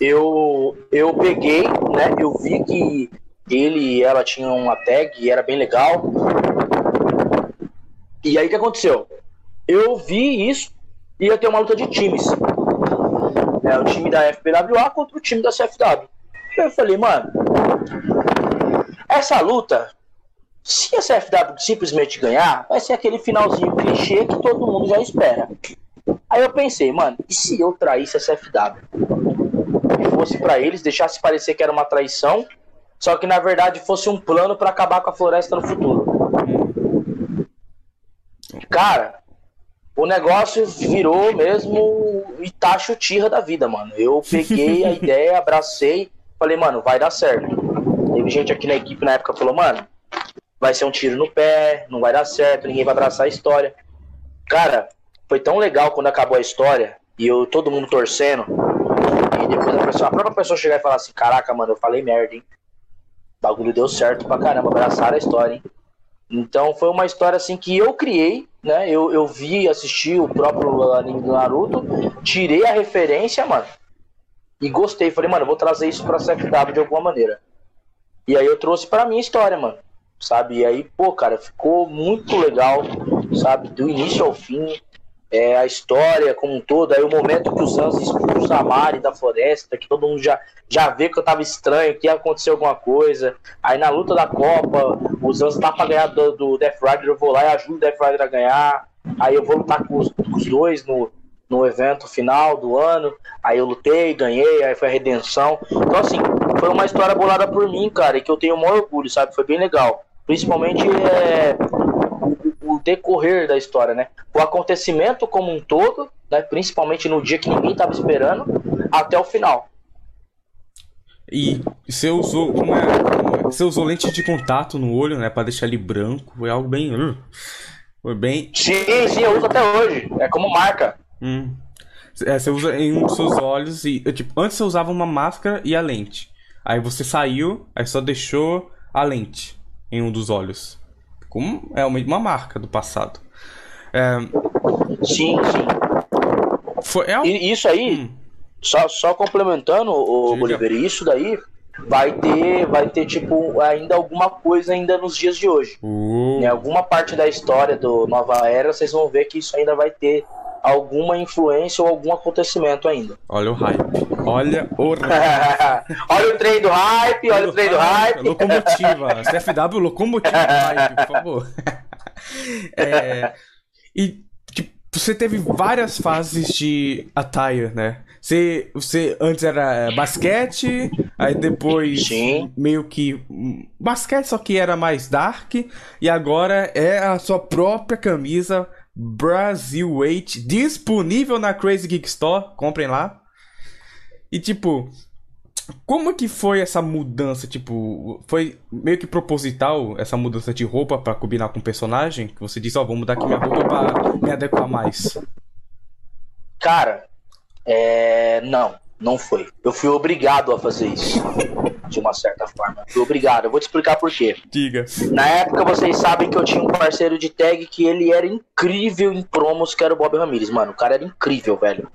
[0.00, 2.14] Eu, eu peguei, né?
[2.18, 3.10] Eu vi que
[3.50, 6.02] ele e ela tinham uma tag e era bem legal.
[8.24, 9.06] E aí o que aconteceu?
[9.68, 10.70] Eu vi isso
[11.26, 12.26] ia ter uma luta de times.
[13.64, 16.08] É, o time da FPWA contra o time da CFW.
[16.56, 17.30] Eu falei, mano,
[19.08, 19.90] essa luta,
[20.62, 25.48] se a CFW simplesmente ganhar, vai ser aquele finalzinho clichê que todo mundo já espera.
[26.28, 28.82] Aí eu pensei, mano, e se eu traísse a CFW?
[30.00, 32.44] E fosse para eles, deixasse parecer que era uma traição,
[32.98, 36.04] só que na verdade fosse um plano para acabar com a floresta no futuro.
[38.68, 39.21] Cara,
[39.94, 43.92] o negócio virou mesmo Itacho Tira da vida, mano.
[43.96, 47.46] Eu peguei a ideia, abracei, falei, mano, vai dar certo.
[48.14, 49.86] Teve gente aqui na equipe na época que falou, mano,
[50.58, 53.74] vai ser um tiro no pé, não vai dar certo, ninguém vai abraçar a história.
[54.48, 54.88] Cara,
[55.28, 58.46] foi tão legal quando acabou a história e eu todo mundo torcendo.
[59.42, 62.02] E depois a, pessoa, a própria pessoa chegar e falar assim: Caraca, mano, eu falei
[62.02, 62.42] merda, hein?
[63.42, 65.62] O bagulho deu certo pra caramba, abraçaram a história, hein?
[66.30, 68.88] Então foi uma história assim que eu criei, né?
[68.88, 71.84] Eu, eu vi, assisti o próprio anime do Naruto,
[72.22, 73.66] tirei a referência, mano,
[74.60, 75.10] e gostei.
[75.10, 77.40] Falei, mano, eu vou trazer isso pra CFW de alguma maneira.
[78.26, 79.78] E aí eu trouxe pra minha história, mano.
[80.20, 80.58] Sabe?
[80.58, 82.82] E aí, pô, cara, ficou muito legal,
[83.34, 83.68] sabe?
[83.68, 84.80] Do início ao fim
[85.32, 89.00] é, a história como um todo, aí o momento que o Sans expulsa a Mari
[89.00, 92.50] da floresta, que todo mundo já, já vê que eu tava estranho, que ia acontecer
[92.50, 93.34] alguma coisa.
[93.62, 97.16] Aí na luta da Copa, o Sans tá pra ganhar do, do Death Rider, eu
[97.16, 98.88] vou lá e ajudo o Death Rider a ganhar.
[99.18, 101.10] Aí eu vou lutar com os, com os dois no,
[101.48, 103.14] no evento final do ano.
[103.42, 105.58] Aí eu lutei, ganhei, aí foi a redenção.
[105.70, 106.18] Então, assim,
[106.60, 109.34] foi uma história bolada por mim, cara, e que eu tenho o maior orgulho, sabe?
[109.34, 110.04] Foi bem legal.
[110.26, 111.56] Principalmente é,
[112.84, 114.08] decorrer da história, né?
[114.34, 116.42] O acontecimento como um todo, né?
[116.42, 119.68] principalmente no dia que ninguém estava esperando, até o final.
[121.30, 125.78] E você usou, é, você usou lente de contato no olho, né, para deixar ele
[125.78, 127.16] branco, foi algo bem, uh,
[128.02, 128.50] foi bem.
[128.54, 128.74] Sim,
[129.08, 130.98] sim, eu uso até hoje, é como marca.
[131.22, 131.54] Hum.
[132.26, 135.62] É, você usa em um dos seus olhos e tipo, antes você usava uma máscara
[135.64, 136.30] e a lente.
[136.62, 139.58] Aí você saiu, aí só deixou a lente
[139.90, 140.81] em um dos olhos
[141.32, 143.18] como é uma marca do passado.
[143.90, 144.18] É...
[145.02, 145.66] Sim, sim.
[146.82, 148.00] Foi, é Isso aí.
[148.00, 148.10] Hum.
[148.60, 151.38] Só, só complementando, o Bolívar, isso daí
[151.88, 155.78] vai ter, vai ter tipo ainda alguma coisa ainda nos dias de hoje.
[155.82, 156.40] Uh.
[156.42, 159.90] Em alguma parte da história do Nova Era, vocês vão ver que isso ainda vai
[159.90, 160.26] ter
[160.62, 163.18] alguma influência ou algum acontecimento ainda.
[163.28, 163.80] Olha o hype.
[164.24, 165.96] Olha o hype.
[166.08, 168.20] olha o trem do hype, olha o trem do hype.
[168.20, 169.08] Locomotiva.
[169.24, 171.48] CFW locomotiva hype, por favor.
[172.76, 173.32] É,
[173.94, 174.20] e
[174.54, 178.02] tipo, você teve várias fases de attire, né?
[178.20, 182.52] Você, você antes era basquete, aí depois Sim.
[182.56, 183.20] meio que
[183.80, 185.54] basquete, só que era mais dark,
[186.00, 192.86] e agora é a sua própria camisa Brasil Weight disponível na Crazy Geek Store, comprem
[192.86, 193.20] lá.
[194.30, 194.90] E tipo,
[195.86, 197.46] como que foi essa mudança?
[197.46, 202.28] Tipo, foi meio que proposital essa mudança de roupa para combinar com o personagem?
[202.28, 205.18] Que você disse, ó, oh, vou mudar aqui minha roupa pra me adequar mais.
[206.58, 207.04] Cara,
[207.64, 208.40] é...
[208.42, 209.48] não, não foi.
[209.62, 211.22] Eu fui obrigado a fazer isso.
[211.88, 212.84] De uma certa forma.
[212.88, 213.44] Fui obrigado.
[213.44, 214.36] Eu vou te explicar por quê.
[214.50, 214.86] Diga.
[215.10, 219.12] Na época, vocês sabem que eu tinha um parceiro de tag que ele era incrível
[219.12, 220.48] em promos, que era o Bob Ramirez.
[220.48, 221.90] Mano, o cara era incrível, velho.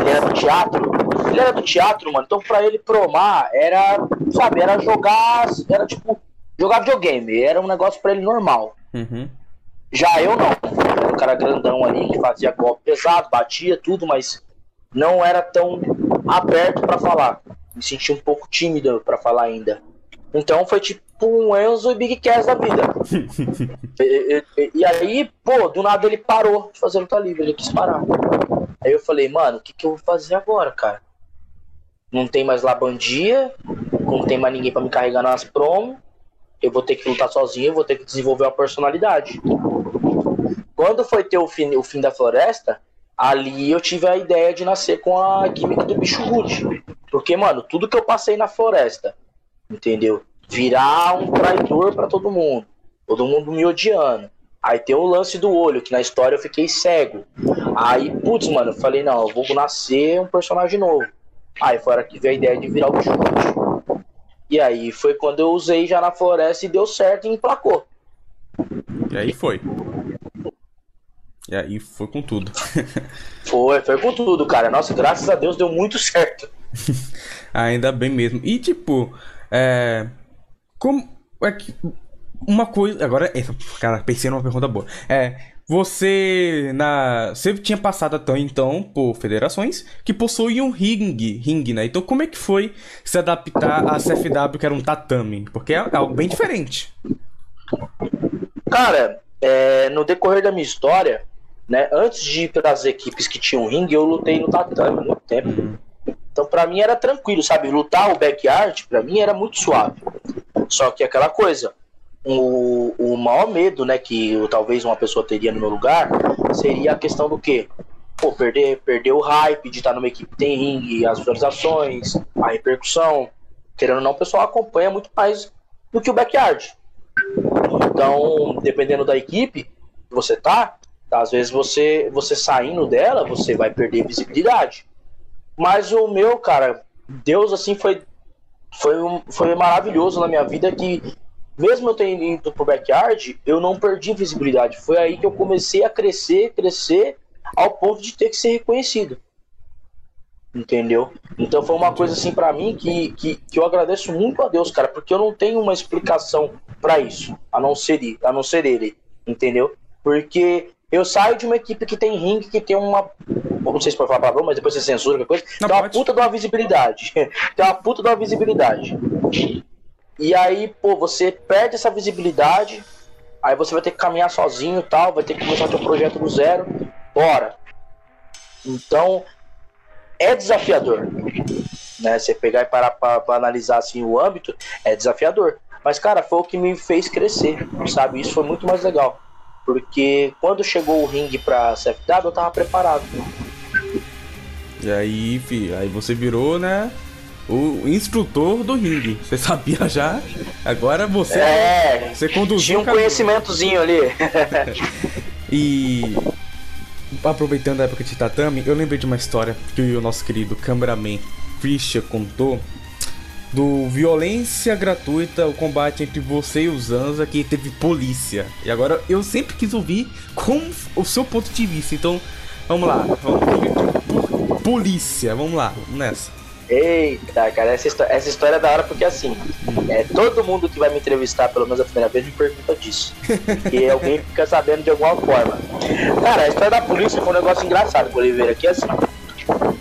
[0.00, 0.90] Ele era do teatro.
[1.28, 2.24] Ele era do teatro, mano.
[2.24, 3.98] Então, pra ele promar, era,
[4.32, 5.48] sabe, era jogar.
[5.68, 6.18] Era tipo,
[6.58, 7.42] jogar videogame.
[7.42, 8.74] Era um negócio pra ele normal.
[8.94, 9.28] Uhum.
[9.92, 10.46] Já eu não.
[10.46, 14.42] Era um cara grandão ali que fazia golpe pesado, batia tudo, mas
[14.94, 15.78] não era tão
[16.26, 17.40] aberto para falar.
[17.74, 19.82] Me senti um pouco tímido para falar ainda.
[20.32, 22.82] Então foi tipo um Enzo e Big Cass da vida.
[24.00, 27.70] e, e, e, aí, pô, do nada ele parou de fazer luta livre, ele quis
[27.70, 28.02] parar.
[28.84, 31.00] Aí eu falei, mano, o que, que eu vou fazer agora, cara?
[32.12, 33.52] Não tem mais labandia,
[34.00, 35.96] não tem mais ninguém para me carregar nas promos.
[36.62, 39.40] Eu vou ter que lutar sozinho, eu vou ter que desenvolver uma personalidade.
[40.74, 42.80] Quando foi ter o fim, o fim da floresta,
[43.16, 46.84] ali eu tive a ideia de nascer com a química do bicho rude.
[47.10, 49.14] Porque, mano, tudo que eu passei na floresta,
[49.70, 50.22] entendeu?
[50.48, 52.66] Virar um traidor para todo mundo.
[53.06, 54.30] Todo mundo me odiando.
[54.62, 57.24] Aí tem o lance do olho, que na história eu fiquei cego.
[57.76, 61.06] Aí, putz, mano, eu falei, não, eu vou nascer um personagem novo.
[61.60, 64.04] Aí foi a que veio a ideia de virar o bicho rude.
[64.50, 67.86] E aí foi quando eu usei já na floresta e deu certo e emplacou.
[69.10, 69.60] E aí foi.
[71.48, 72.50] E aí foi com tudo.
[73.46, 74.68] foi, foi com tudo, cara.
[74.68, 76.48] Nossa, graças a Deus deu muito certo.
[77.54, 78.40] Ainda bem mesmo.
[78.42, 79.16] E tipo,
[79.50, 80.08] é.
[80.78, 81.08] Como.
[81.42, 81.74] É que.
[82.46, 83.04] Uma coisa.
[83.04, 84.86] Agora, essa, cara, pensei numa pergunta boa.
[85.08, 85.56] É.
[85.68, 91.86] Você na você tinha passado até então por federações que possuíam ring, ring, né?
[91.86, 92.72] Então como é que foi
[93.04, 95.44] se adaptar a CFW que era um tatame?
[95.52, 96.94] Porque é algo bem diferente.
[98.70, 101.24] Cara, é, no decorrer da minha história,
[101.68, 101.88] né?
[101.92, 105.48] Antes de ir para as equipes que tinham ringue, eu lutei no tatame muito tempo.
[105.48, 105.76] Uhum.
[106.32, 107.70] Então, para mim era tranquilo, sabe?
[107.70, 110.00] Lutar o backyard, para mim era muito suave.
[110.68, 111.72] Só que aquela coisa,
[112.24, 116.10] o, o maior medo, né, que talvez uma pessoa teria no meu lugar,
[116.54, 117.68] seria a questão do quê?
[118.16, 122.48] Pô, perder, perder o hype de estar numa equipe que tem ringue, as visualizações, a
[122.48, 123.28] repercussão.
[123.76, 125.52] Querendo ou não, o pessoal acompanha muito mais
[125.92, 126.74] do que o backyard.
[127.90, 130.76] Então, dependendo da equipe que você tá,
[131.10, 134.86] às vezes você, você saindo dela, você vai perder visibilidade.
[135.56, 138.02] Mas o meu, cara, Deus assim foi
[138.74, 141.02] foi, um, foi maravilhoso na minha vida que
[141.56, 144.78] mesmo eu tendo ido pro backyard, eu não perdi visibilidade.
[144.78, 147.16] Foi aí que eu comecei a crescer, crescer
[147.56, 149.16] ao ponto de ter que ser reconhecido.
[150.54, 151.12] Entendeu?
[151.38, 154.70] Então foi uma coisa assim para mim que, que, que eu agradeço muito a Deus,
[154.70, 158.64] cara, porque eu não tenho uma explicação para isso, a não ser a não ser
[158.64, 159.74] ele, entendeu?
[160.02, 163.10] Porque eu saio de uma equipe que tem ringue, que tem uma.
[163.62, 165.44] Não sei se pode falar palavrão, mas depois você censura qualquer coisa.
[165.60, 167.12] Não, tem uma puta de uma visibilidade.
[167.14, 168.98] tem uma puta de uma visibilidade.
[170.18, 172.82] E aí, pô, você perde essa visibilidade.
[173.42, 175.12] Aí você vai ter que caminhar sozinho e tal.
[175.12, 176.66] Vai ter que começar seu projeto do zero.
[177.14, 177.54] Bora.
[178.64, 179.24] Então,
[180.18, 181.06] é desafiador.
[182.00, 182.18] Né?
[182.18, 184.54] Você pegar e parar pra, pra analisar assim o âmbito,
[184.84, 185.58] é desafiador.
[185.84, 188.20] Mas, cara, foi o que me fez crescer, sabe?
[188.20, 189.20] Isso foi muito mais legal.
[189.66, 193.02] Porque quando chegou o ringue pra CFW, eu tava preparado.
[194.80, 196.92] E aí, fi, aí você virou, né?
[197.48, 199.18] O instrutor do ringue.
[199.22, 200.20] Você sabia já?
[200.64, 201.40] Agora você.
[201.40, 202.80] É, você conduziu.
[202.80, 204.00] Tinha um conhecimentozinho ali.
[205.50, 206.16] e.
[207.24, 211.18] Aproveitando a época de tatame, eu lembrei de uma história que o nosso querido cameraman
[211.60, 212.60] Fischer contou
[213.56, 218.44] do violência gratuita, o combate entre você e o Zanza, que teve polícia.
[218.62, 221.94] E agora eu sempre quis ouvir com o seu ponto de vista.
[221.94, 222.20] Então,
[222.68, 223.06] vamos lá.
[223.22, 225.34] Vamos, polícia.
[225.34, 226.30] Vamos lá, vamos nessa.
[226.68, 229.34] Eita, cara, essa história, essa história é da hora porque assim,
[229.88, 233.14] é, todo mundo que vai me entrevistar, pelo menos a primeira vez, me pergunta disso.
[233.62, 235.58] Porque alguém fica sabendo de alguma forma.
[236.22, 238.86] Cara, a história da polícia foi um negócio engraçado, Oliveira, que assim,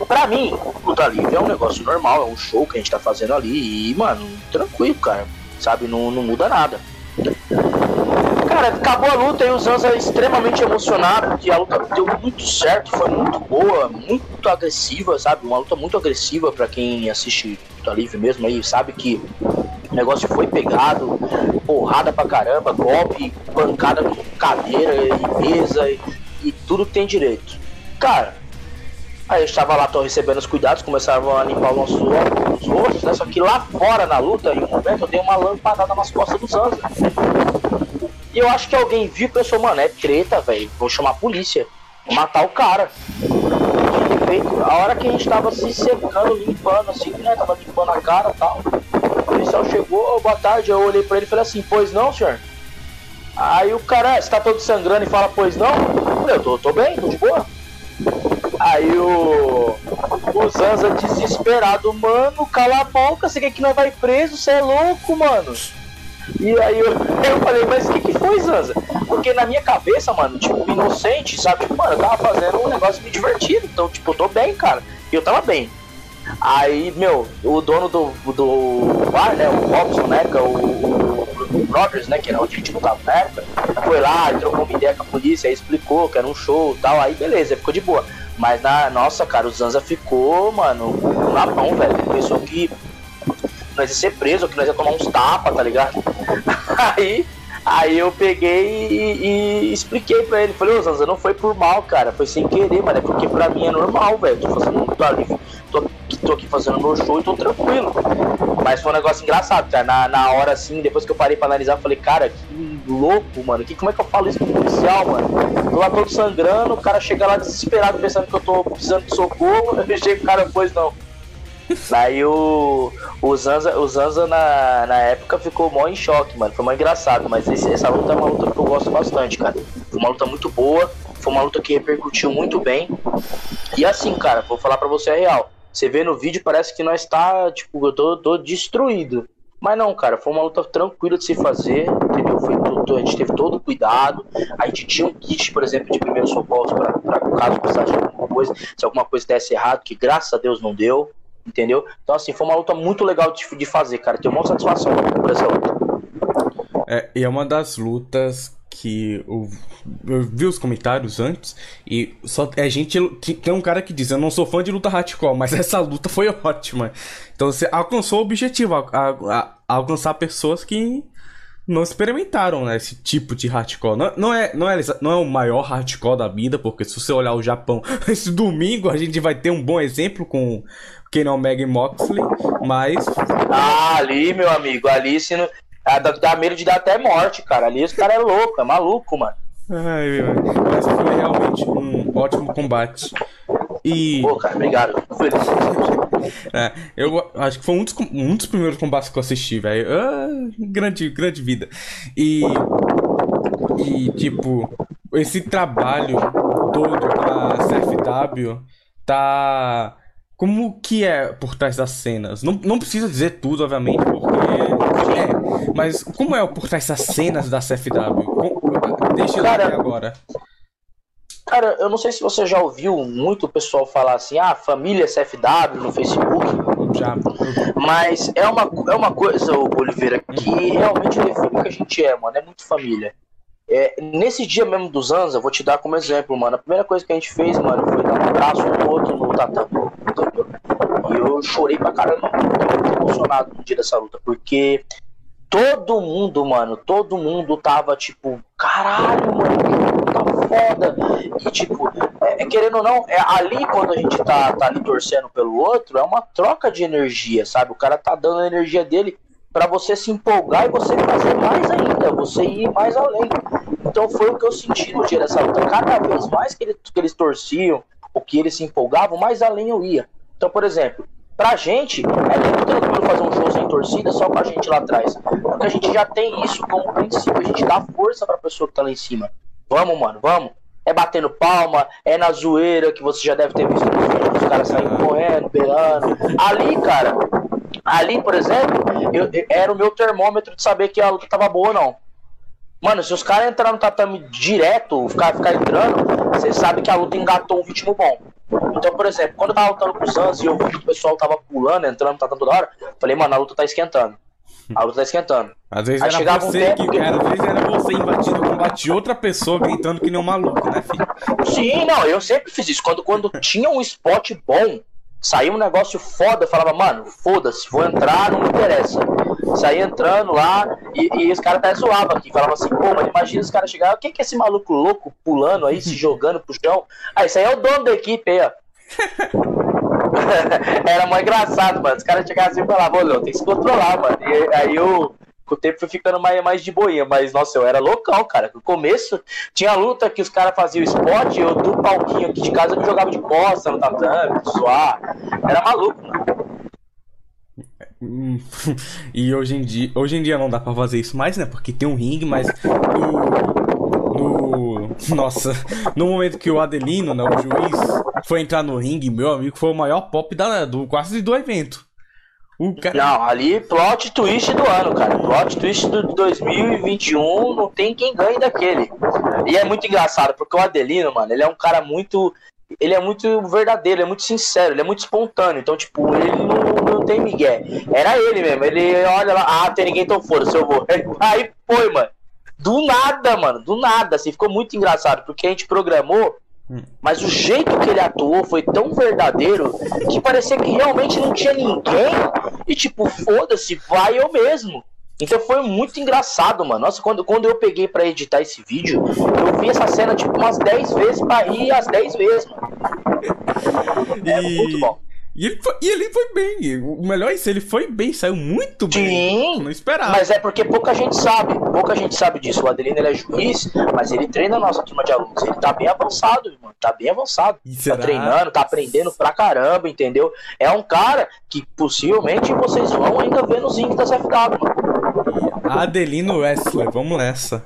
[0.07, 2.99] pra mim, luta livre é um negócio normal, é um show que a gente tá
[2.99, 5.25] fazendo ali e, mano, tranquilo, cara.
[5.59, 6.79] Sabe, não, não muda nada.
[8.47, 12.91] Cara, acabou a luta e o Zanza extremamente emocionado, porque a luta deu muito certo,
[12.91, 15.45] foi muito boa, muito agressiva, sabe?
[15.45, 19.21] Uma luta muito agressiva para quem assiste luta livre mesmo aí, sabe que
[19.91, 21.19] o negócio foi pegado,
[21.65, 25.99] porrada pra caramba, golpe, pancada com cadeira e mesa e,
[26.43, 27.57] e tudo que tem direito.
[27.99, 28.35] Cara,
[29.27, 33.03] Aí eu estava lá, tô recebendo os cuidados, começavam a limpar o nosso os rostos,
[33.03, 33.13] né?
[33.13, 36.39] Só que lá fora na luta, em um momento, eu dei uma lampadada nas costas
[36.39, 36.77] do Zanza.
[38.31, 40.69] E eu acho que alguém viu e pensou, mano, é treta, velho.
[40.77, 41.65] Vou chamar a polícia.
[42.05, 42.91] Vou matar o cara.
[44.27, 44.63] Feito.
[44.63, 47.35] A hora que a gente tava se secando, limpando, assim, né?
[47.35, 48.61] Tava limpando a cara e tal.
[48.63, 50.69] O policial chegou, boa tarde.
[50.69, 52.37] Eu olhei pra ele e falei assim, pois não, senhor?
[53.35, 55.73] Aí o cara, você tá todo sangrando e fala, pois não?
[56.27, 57.45] Eu tô, tô bem, tô de boa.
[58.75, 59.77] Aí o.
[60.33, 64.35] O Zanza desesperado, mano, cala a boca, você quer que nós vai preso?
[64.35, 65.53] Você é louco, mano.
[66.41, 68.73] E aí eu, eu falei, mas o que, que foi, Zanza?
[69.07, 71.61] Porque na minha cabeça, mano, tipo, inocente, sabe?
[71.61, 73.65] Tipo, mano, eu tava fazendo um negócio me divertido.
[73.65, 74.83] Então, tipo, eu tô bem, cara.
[75.09, 75.69] E eu tava bem.
[76.41, 81.65] Aí, meu, o dono do, do bar, né, o Robson, né, que é o, o,
[81.69, 83.43] Brothers, né, que era onde a gente lutava na época,
[83.83, 86.81] foi lá, trocou uma ideia com a polícia, aí explicou que era um show e
[86.81, 88.03] tal, aí beleza, ficou de boa.
[88.37, 90.93] Mas na nossa, cara, o Zanza ficou, mano,
[91.33, 91.95] na mão, velho.
[92.11, 92.69] Pensou que
[93.75, 96.03] nós ia ser preso, que nós ia tomar uns tapas, tá ligado?
[96.97, 97.25] Aí,
[97.65, 99.25] aí eu peguei e,
[99.69, 100.53] e expliquei pra ele.
[100.53, 102.11] Falei, ô Zanza, não foi por mal, cara.
[102.11, 102.97] Foi sem querer, mano.
[102.97, 104.37] É porque pra mim é normal, velho.
[104.37, 105.25] Tô fazendo tô ali,
[105.71, 105.83] tô,
[106.25, 107.93] tô aqui fazendo meu show e tô tranquilo.
[108.63, 109.83] Mas foi um negócio engraçado, cara.
[109.83, 112.54] Na, na hora, assim, depois que eu parei pra analisar, falei, cara, que
[112.87, 113.63] louco, mano.
[113.63, 115.29] Que, como é que eu falo isso pro policial, mano?
[115.69, 119.15] Tô lá todo sangrando, o cara chega lá desesperado pensando que eu tô precisando de
[119.15, 119.83] socorro.
[119.87, 120.93] Eu chego, cara, pois não.
[121.91, 126.53] Aí o, o Zanza, o Zanza na, na época ficou mó em choque, mano.
[126.53, 129.55] Foi mó engraçado, mas esse, essa luta é uma luta que eu gosto bastante, cara.
[129.89, 132.87] Foi uma luta muito boa, foi uma luta que repercutiu muito bem.
[133.77, 135.51] E assim, cara, vou falar pra você a real.
[135.73, 139.27] Você vê no vídeo, parece que nós tá, tipo, eu tô, tô destruído.
[139.59, 142.39] Mas não, cara, foi uma luta tranquila de se fazer, entendeu?
[142.39, 144.25] Foi tudo, a gente teve todo o cuidado.
[144.57, 148.27] A gente tinha um kit, por exemplo, de primeiro socorro para caso precisasse de alguma
[148.27, 151.11] coisa, se alguma coisa desse errado, que graças a Deus não deu
[151.45, 151.85] entendeu?
[152.03, 154.17] Então, assim, foi uma luta muito legal de, de fazer, cara.
[154.17, 155.75] Tenho uma satisfação por essa luta.
[156.87, 159.49] É, e é uma das lutas que eu,
[160.05, 161.55] eu, vi os comentários antes
[161.87, 164.69] e só é gente que tem um cara que diz eu não sou fã de
[164.69, 166.91] luta hardcore mas essa luta foi ótima
[167.33, 171.05] então você alcançou o objetivo a, a, a alcançar pessoas que
[171.67, 175.25] não experimentaram né, esse tipo de hardcore não, não, é, não, é, não é o
[175.25, 179.33] maior hardcore da vida porque se você olhar o Japão esse domingo a gente vai
[179.33, 180.63] ter um bom exemplo com
[181.15, 182.21] quem não Meg Moxley,
[182.65, 183.05] mas.
[183.49, 185.47] Ah, ali, meu amigo, ali se não.
[185.85, 187.67] Ah, dá, dá medo de dar até morte, cara.
[187.67, 189.33] Ali esse cara é louco, é maluco, mano.
[189.69, 190.21] Ai.
[190.69, 193.13] Mas foi realmente um ótimo combate.
[193.83, 194.21] E.
[194.23, 195.03] Pô, cara, obrigado.
[196.53, 199.87] É, eu acho que foi um dos, um dos primeiros combates que eu assisti, velho.
[199.91, 200.27] Ah,
[200.59, 201.69] grande, grande vida.
[202.15, 202.41] E.
[203.77, 204.73] E, tipo,
[205.13, 206.17] esse trabalho
[206.73, 208.61] todo pra CFW
[209.05, 209.97] tá
[210.37, 212.43] como que é por trás das cenas?
[212.43, 214.35] Não, não precisa dizer tudo, obviamente, porque.
[215.17, 218.65] É, mas como é por trás das cenas da CFW?
[219.15, 220.13] Deixa eu cara, agora.
[221.45, 225.05] Cara, eu não sei se você já ouviu muito o pessoal falar assim, ah, família
[225.05, 226.47] CFW no Facebook.
[226.97, 227.15] Já.
[227.75, 232.17] Mas é uma, é uma coisa, Oliveira, que realmente define o que a gente é,
[232.17, 232.35] mano.
[232.35, 233.13] É muito família.
[233.67, 236.55] É, nesse dia mesmo dos Zanza, vou te dar como exemplo, mano.
[236.55, 239.29] A primeira coisa que a gente fez, mano, foi dar um abraço um outro no
[239.29, 239.69] tatame.
[241.11, 244.83] E eu chorei pra caramba, tô muito emocionado no dia dessa luta, porque
[245.49, 249.94] todo mundo, mano, todo mundo tava tipo, caralho, mano,
[251.39, 251.89] E tipo,
[252.21, 255.55] é, é, querendo ou não, é ali quando a gente tá, tá ali torcendo pelo
[255.57, 257.71] outro, é uma troca de energia, sabe?
[257.71, 259.17] O cara tá dando a energia dele
[259.51, 263.29] para você se empolgar e você fazer mais ainda, você ir mais além.
[263.85, 265.65] Então foi o que eu senti no dia dessa luta.
[265.65, 267.81] Cada vez mais que, eles, que eles torciam,
[268.13, 270.09] ou que eles se empolgavam, mais além eu ia.
[270.35, 274.39] Então, por exemplo, pra gente, é muito tranquilo fazer um show sem torcida só com
[274.39, 275.15] a gente lá atrás.
[275.15, 278.73] Porque a gente já tem isso como princípio, a gente dá força pra pessoa que
[278.73, 279.31] tá lá em cima.
[279.69, 280.51] Vamos, mano, vamos.
[280.87, 284.47] é batendo palma, é na zoeira, que você já deve ter visto nos vídeos, os
[284.47, 286.15] caras saindo correndo, beirando.
[286.37, 287.15] Ali, cara,
[287.83, 291.49] ali, por exemplo, eu, eu- era o meu termômetro de saber que a luta tava
[291.49, 291.95] boa ou não.
[292.79, 296.95] Mano, se os caras entraram no tatame direto, ficar, ficar entrando, você sabe que a
[296.95, 298.19] luta engatou um ritmo bom.
[298.77, 300.81] Então, por exemplo, quando eu tava lutando com o Sans e eu vi que o
[300.85, 304.15] pessoal tava pulando, entrando, tá toda hora, falei, mano, a luta tá esquentando.
[304.73, 305.51] A luta tá esquentando.
[305.69, 308.91] Às vezes Aí era um você tempo que, cara, às vezes era você invadindo combate
[308.91, 311.07] outra pessoa gritando que nem um maluco, né, filho?
[311.45, 312.81] Sim, não, eu sempre fiz isso.
[312.81, 314.79] Quando, quando tinha um spot bom,
[315.21, 318.99] saía um negócio foda, eu falava, mano, foda-se, vou entrar, não me interessa.
[319.57, 322.31] Saía entrando lá e, e os caras até zoavam aqui.
[322.31, 325.13] Falavam assim, pô, mas imagina os caras chegarem, o que que é esse maluco louco
[325.23, 326.83] pulando aí, se jogando pro chão?
[327.15, 329.64] Ah, isso aí é o dono da equipe aí, ó.
[330.85, 331.97] Era mó engraçado, mano.
[331.97, 334.17] Os caras chegavam assim e falavam, Leão, tem que se controlar, mano.
[334.21, 335.15] E aí eu,
[335.45, 337.05] com o tempo, fui ficando mais, mais de boinha.
[337.05, 338.51] Mas, nossa, eu era loucão, cara.
[338.53, 339.21] No começo,
[339.53, 343.11] tinha luta que os caras faziam spot, eu do palquinho aqui de casa eu jogava
[343.11, 344.99] de costa no tatame, suar.
[345.47, 346.45] Era maluco, mano.
[348.01, 348.39] Hum,
[349.13, 351.45] e hoje em dia, hoje em dia não dá pra fazer isso mais, né?
[351.45, 352.47] Porque tem um ringue, mas
[354.65, 355.53] no nossa,
[355.95, 359.71] no momento que o Adelino, né, o juiz, foi entrar no ringue, meu amigo, foi
[359.71, 361.85] o maior pop da, do quase do evento.
[362.81, 365.19] Cara, Não, ali, plot twist do ano, cara.
[365.19, 368.89] Plot twist do 2021, não tem quem ganhe daquele.
[369.45, 372.33] E é muito engraçado, porque o Adelino, mano, ele é um cara muito.
[372.79, 375.59] Ele é muito verdadeiro, é muito sincero, ele é muito espontâneo.
[375.59, 377.61] Então, tipo, ele não, não tem migué.
[377.93, 378.63] Era ele mesmo.
[378.63, 380.85] Ele olha lá, ah, tem ninguém, então foda-se, eu vou.
[381.19, 382.09] Aí foi, mano.
[382.57, 384.15] Do nada, mano, do nada.
[384.15, 386.35] Assim, ficou muito engraçado, porque a gente programou,
[387.01, 389.73] mas o jeito que ele atuou foi tão verdadeiro
[390.09, 392.11] que parecia que realmente não tinha ninguém.
[392.67, 394.83] E tipo, foda-se, vai eu mesmo.
[395.21, 396.81] Então foi muito engraçado, mano.
[396.81, 400.57] Nossa, quando, quando eu peguei pra editar esse vídeo, eu vi essa cena tipo umas
[400.57, 402.67] 10 vezes pra rir as 10 vezes, mano.
[404.25, 404.99] É e, muito bom.
[405.35, 406.81] E ele, foi, e ele foi bem.
[406.81, 409.05] O melhor é isso, ele foi bem, saiu muito bem.
[409.05, 410.11] Sim, Não esperava.
[410.13, 412.63] Mas é porque pouca gente sabe, pouca gente sabe disso.
[412.63, 415.43] O Adelino ele é juiz, mas ele treina a nossa turma de alunos.
[415.43, 416.71] Ele tá bem avançado, irmão.
[416.79, 417.59] Tá bem avançado.
[417.85, 420.31] Tá treinando, tá aprendendo pra caramba, entendeu?
[420.57, 425.79] É um cara que possivelmente vocês vão ainda ver nos índices da CFW, mano.
[425.79, 427.61] Adelino Wessler, vamos nessa.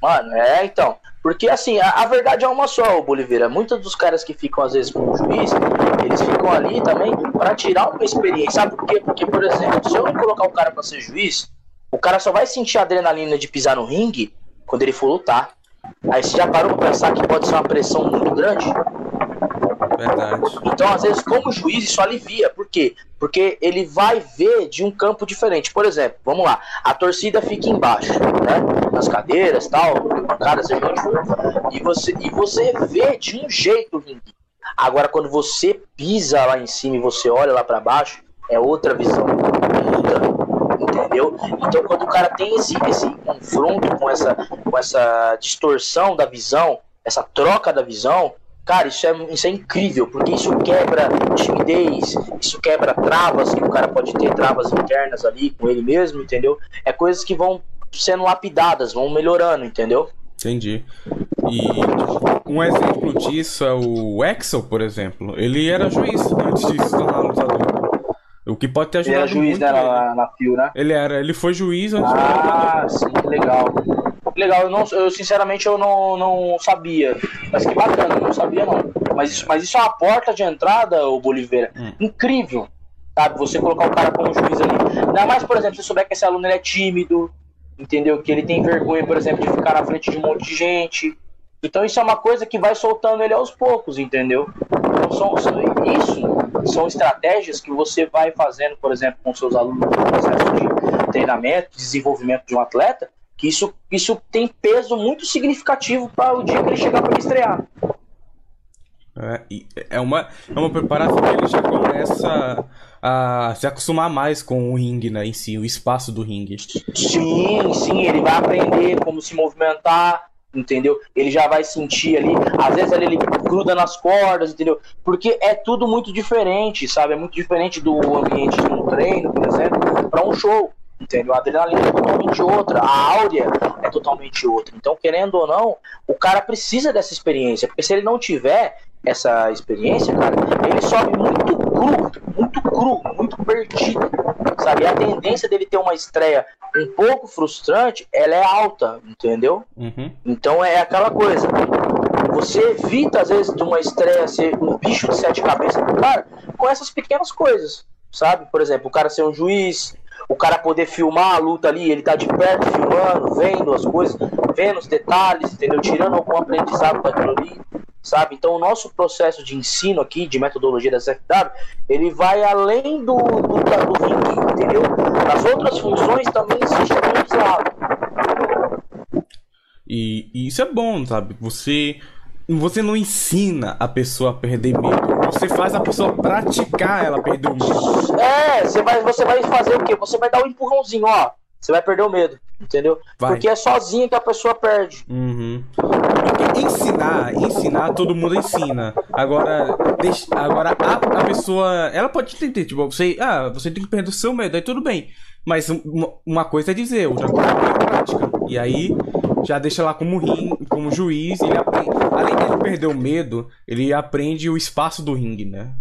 [0.00, 0.96] Mano, é então.
[1.22, 3.48] Porque assim, a, a verdade é uma só, Boliveira.
[3.48, 5.50] Muitos dos caras que ficam às vezes com o juiz,
[6.04, 8.62] eles ficam ali também pra tirar uma experiência.
[8.62, 9.00] Sabe por quê?
[9.00, 11.50] Porque, por exemplo, se eu não colocar o cara pra ser juiz,
[11.92, 14.34] o cara só vai sentir a adrenalina de pisar no ringue
[14.66, 15.50] quando ele for lutar.
[16.10, 18.66] Aí você já parou pra pensar que pode ser uma pressão muito grande?
[20.06, 20.42] Verdade.
[20.64, 22.48] Então, às vezes, como juiz, isso alivia.
[22.48, 22.94] Por quê?
[23.18, 25.72] Porque ele vai ver de um campo diferente.
[25.72, 28.90] Por exemplo, vamos lá, a torcida fica embaixo, né?
[28.90, 31.76] Nas cadeiras, tal, bancadas, seja onde.
[31.76, 34.34] E você, e você vê de um jeito o.
[34.76, 38.94] Agora, quando você pisa lá em cima e você olha lá pra baixo, é outra
[38.94, 39.26] visão.
[40.80, 41.36] Entendeu?
[41.66, 46.78] Então, quando o cara tem esse, esse confronto com essa, com essa distorção da visão,
[47.04, 48.34] essa troca da visão,
[48.70, 53.68] Cara, isso é, isso é incrível, porque isso quebra timidez, isso quebra travas, que o
[53.68, 56.56] cara pode ter travas internas ali com ele mesmo, entendeu?
[56.84, 57.60] É coisas que vão
[57.90, 60.08] sendo lapidadas, vão melhorando, entendeu?
[60.38, 60.84] Entendi.
[61.50, 65.34] E um exemplo disso é o Axel, por exemplo.
[65.36, 67.80] Ele era juiz antes de se tornar lutador.
[68.46, 69.78] O que pode ter Ele ajudado era juiz né, ele.
[69.80, 70.70] na, na FIO, né?
[70.76, 72.84] Ele era, ele foi juiz antes de virar lutador.
[72.84, 73.64] Ah, sim, que legal.
[74.40, 77.14] Legal, eu, não, eu sinceramente eu não, não sabia.
[77.52, 78.90] Mas que bacana, eu não sabia não.
[79.14, 81.70] Mas, isso- mas isso é uma porta de entrada, o Boliveira.
[81.76, 81.92] Hum.
[82.00, 82.66] Incrível.
[83.18, 84.98] Sabe, você colocar o cara como juiz ali.
[85.08, 87.30] Ainda mais, por exemplo, se souber que esse aluno é tímido,
[87.78, 88.22] entendeu?
[88.22, 91.18] Que ele tem vergonha, por exemplo, de ficar na frente de um monte de gente.
[91.62, 94.48] Então isso é uma coisa que vai soltando ele aos poucos, entendeu?
[94.72, 95.60] Então são, são-
[95.94, 101.12] isso são estratégias que você vai fazendo, por exemplo, com seus alunos no processo de
[101.12, 103.10] treinamento, desenvolvimento de um atleta,
[103.40, 107.66] que isso, isso tem peso muito significativo para o dia que ele chegar para estrear.
[109.16, 109.42] É,
[109.90, 112.64] é uma, é uma preparação que ele já começa
[113.02, 116.58] a se acostumar mais com o ringue, né, em si, o espaço do ringue.
[116.94, 120.98] Sim, sim, ele vai aprender como se movimentar, entendeu?
[121.16, 124.78] Ele já vai sentir ali, às vezes ele gruda nas cordas, entendeu?
[125.02, 127.14] Porque é tudo muito diferente, sabe?
[127.14, 130.74] É muito diferente do ambiente de um treino, por exemplo, para um show.
[131.00, 131.32] Entendeu?
[131.32, 133.46] A adrenalina é totalmente outra, a áurea
[133.82, 134.74] é totalmente outra.
[134.76, 135.76] Então, querendo ou não,
[136.06, 140.36] o cara precisa dessa experiência, porque se ele não tiver essa experiência, cara,
[140.68, 144.10] ele sobe muito cru, muito cru, muito perdido,
[144.58, 144.82] sabe?
[144.82, 146.44] E a tendência dele ter uma estreia
[146.76, 149.64] um pouco frustrante, ela é alta, entendeu?
[149.76, 150.12] Uhum.
[150.24, 151.48] Então é aquela coisa.
[152.32, 156.26] Você evita, às vezes, de uma estreia ser um bicho de sete cabeças pro cara
[156.56, 158.46] com essas pequenas coisas, sabe?
[158.52, 159.96] Por exemplo, o cara ser um juiz,
[160.30, 164.16] o cara poder filmar a luta ali, ele tá de perto filmando, vendo as coisas,
[164.54, 165.80] vendo os detalhes, entendeu?
[165.80, 167.60] Tirando algum aprendizado daquilo ali,
[168.00, 168.36] sabe?
[168.36, 171.50] Então o nosso processo de ensino aqui, de metodologia da CFW,
[171.88, 174.82] ele vai além do, do, do entendeu?
[175.26, 177.72] Nas outras funções também existe aprendizado.
[179.84, 181.36] E, e isso é bom, sabe?
[181.40, 182.00] Você
[182.58, 185.30] você não ensina a pessoa a perder medo.
[185.32, 188.20] Você faz a pessoa praticar ela perder o medo.
[188.20, 189.94] É, você vai, você vai fazer o quê?
[189.96, 191.30] Você vai dar um empurrãozinho, ó.
[191.60, 192.98] Você vai perder o medo, entendeu?
[193.18, 193.32] Vai.
[193.32, 195.04] Porque é sozinho que a pessoa perde.
[195.08, 195.62] Uhum.
[196.56, 198.94] Ensinar, ensinar, todo mundo ensina.
[199.12, 203.90] Agora, deixa, agora a, a pessoa, ela pode entender, tipo, você, ah, você tem que
[203.90, 205.08] perder o seu medo, aí tudo bem.
[205.46, 208.30] Mas uma, uma coisa é dizer, outra coisa é prática.
[208.48, 208.96] E aí
[209.44, 211.89] já deixa lá como rim, como juiz, ele aprende,
[212.60, 215.72] perder o medo, ele aprende o espaço do ringue, né?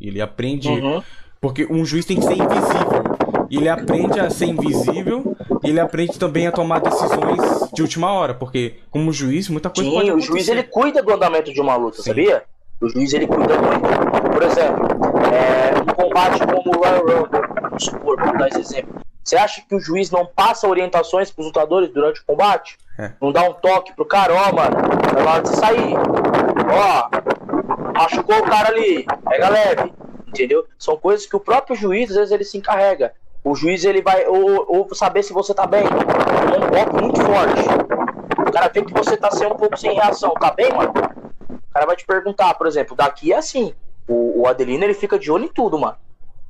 [0.00, 1.02] Ele aprende uhum.
[1.40, 3.08] porque um juiz tem que ser invisível.
[3.50, 8.12] E ele aprende a ser invisível e ele aprende também a tomar decisões de última
[8.12, 10.30] hora, porque como juiz, muita coisa Sim, pode acontecer.
[10.30, 12.10] o juiz ele cuida do andamento de uma luta, Sim.
[12.10, 12.42] sabia?
[12.80, 14.30] O juiz ele cuida muito.
[14.32, 14.86] Por exemplo,
[15.32, 19.00] é, um combate como o Royal Rumble, vamos supor, vamos dar esse exemplo.
[19.24, 22.78] Você acha que o juiz não passa orientações para os lutadores durante o combate?
[22.98, 23.12] É.
[23.20, 24.76] Não dá um toque pro cara, ó, mano,
[25.28, 25.94] hora de sair.
[26.70, 29.92] Ó, machucou o cara ali, pega leve,
[30.26, 30.66] entendeu?
[30.78, 33.12] São coisas que o próprio juiz, às vezes, ele se encarrega.
[33.42, 38.48] O juiz, ele vai, ou, ou saber se você tá bem, um golpe muito forte.
[38.48, 40.90] O cara vê que você tá sendo um pouco sem reação, tá bem, mano?
[40.90, 43.74] O cara vai te perguntar, por exemplo, daqui é assim.
[44.06, 45.96] O, o Adelino, ele fica de olho em tudo, mano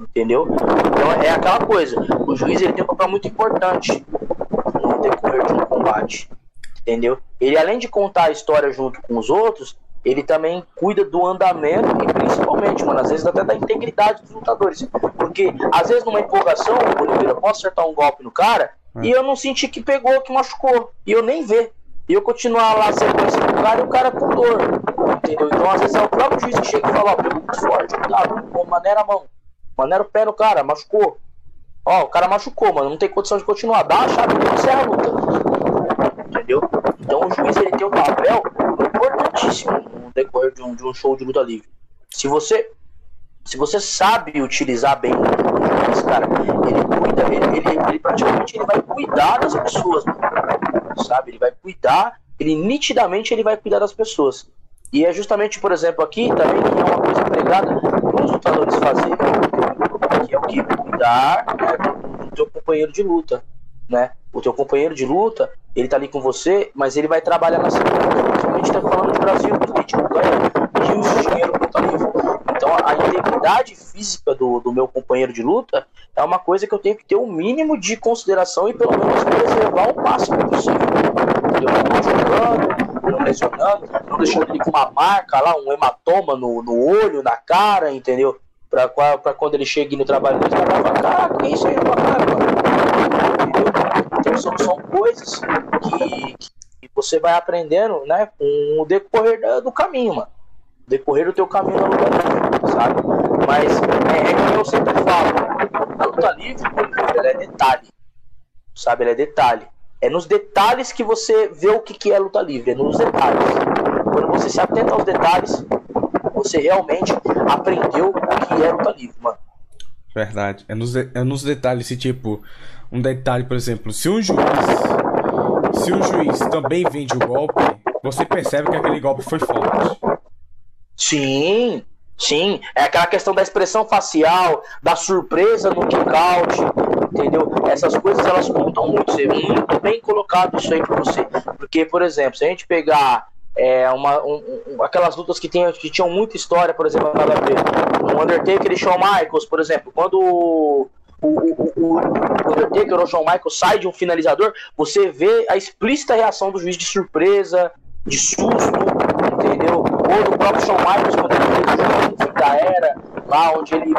[0.00, 0.46] entendeu?
[0.86, 1.96] Então é aquela coisa,
[2.26, 4.04] o juiz ele tem um papel muito importante
[4.80, 6.30] no decorrer de um combate,
[6.82, 7.18] entendeu?
[7.40, 9.76] Ele além de contar a história junto com os outros,
[10.08, 14.82] ele também cuida do andamento e principalmente, mano, às vezes até da integridade dos lutadores,
[15.16, 19.04] porque às vezes numa empolgação, Oliveira, eu posso acertar um golpe no cara hum.
[19.04, 21.72] e eu não senti que pegou, que machucou, e eu nem ver.
[22.08, 24.58] E eu continuar lá sequência do cara e o cara com dor.
[25.18, 25.46] Entendeu?
[25.52, 27.94] Então, às vezes é o próprio juiz que chega e fala, ó, pegou muito forte,
[27.94, 29.24] cuidado, maneira a mão.
[29.76, 31.18] Maneira o pé no cara, machucou.
[31.84, 32.90] Ó, o cara machucou, mano.
[32.90, 33.82] Não tem condição de continuar.
[33.82, 35.10] Dá a chave e encerra a luta.
[36.28, 36.60] Entendeu?
[37.00, 38.42] Então o juiz ele tem um papel
[38.86, 39.77] importantíssimo
[40.22, 41.68] decorrer de um, de um show de luta livre.
[42.10, 42.70] Se você
[43.44, 46.26] se você sabe utilizar bem juiz, cara,
[46.68, 50.04] ele cuida, ele, ele, ele, praticamente ele vai cuidar das pessoas,
[51.06, 51.30] sabe?
[51.30, 54.46] Ele vai cuidar, ele nitidamente ele vai cuidar das pessoas.
[54.92, 57.80] E é justamente, por exemplo, aqui também que é uma coisa pregada
[58.22, 59.16] os lutadores fazerem,
[60.26, 60.62] que é o que?
[60.62, 63.42] Cuidar né, do teu companheiro de luta.
[63.88, 64.10] Né?
[64.30, 67.70] O teu companheiro de luta, ele tá ali com você, mas ele vai trabalhar na
[67.70, 68.37] segunda.
[68.58, 72.08] Principalmente tá falando de Brasil, que a gente ganha rios de dinheiro luta livre.
[72.56, 75.86] Então a integridade física do, do meu companheiro de luta
[76.16, 78.98] é uma coisa que eu tenho que ter o um mínimo de consideração e pelo
[78.98, 80.80] menos preservar o máximo possível.
[81.54, 86.62] Eu não jogando, não lesionando, não deixando ele com uma marca lá, um hematoma no,
[86.62, 88.40] no olho, na cara, entendeu?
[88.68, 91.76] Pra, pra quando ele chega no trabalho ele vai falar, caraca, que é isso aí
[91.76, 92.48] na tua cara, mano?
[93.48, 93.72] Entendeu?
[94.18, 96.36] Então são, são coisas que,
[96.80, 100.38] que você vai aprendendo, né, com o decorrer do caminho, mano
[100.88, 103.02] decorrer do teu caminho na luta livre, sabe?
[103.46, 106.64] Mas é, é como eu sempre falo, a luta livre,
[107.14, 107.88] ela é detalhe,
[108.74, 109.04] sabe?
[109.04, 109.66] Ela é detalhe.
[110.00, 113.44] É nos detalhes que você vê o que, que é luta livre, é nos detalhes.
[114.04, 115.64] Quando você se atenta aos detalhes,
[116.32, 117.12] você realmente
[117.50, 119.38] aprendeu o que é luta livre, mano.
[120.14, 120.64] Verdade.
[120.68, 122.40] É nos, é nos detalhes, se tipo,
[122.90, 124.38] um detalhe, por exemplo, se um juiz.
[125.88, 127.62] Se um juiz também vende o golpe,
[128.02, 129.98] você percebe que aquele golpe foi forte.
[130.94, 131.82] Sim,
[132.14, 132.60] sim.
[132.76, 136.54] É aquela questão da expressão facial, da surpresa no kick-out,
[137.10, 137.50] entendeu?
[137.70, 139.12] Essas coisas elas contam muito.
[139.12, 141.24] Ser muito bem colocado isso aí pra você.
[141.56, 145.72] Porque, por exemplo, se a gente pegar é, uma, um, um, aquelas lutas que, tem,
[145.72, 147.12] que tinham muita história, por exemplo,
[148.02, 150.86] o Undertaker e Shawn Michaels, por exemplo, quando
[151.20, 155.56] o, o, o, o Undertaker ou Shawn Michaels sai de um finalizador, você vê a
[155.56, 157.72] explícita reação do juiz de surpresa,
[158.06, 158.78] de susto,
[159.34, 159.78] entendeu?
[159.78, 162.96] Ou do próprio Shawn Michaels, quando ele fez o fim da era,
[163.26, 163.94] lá onde ele,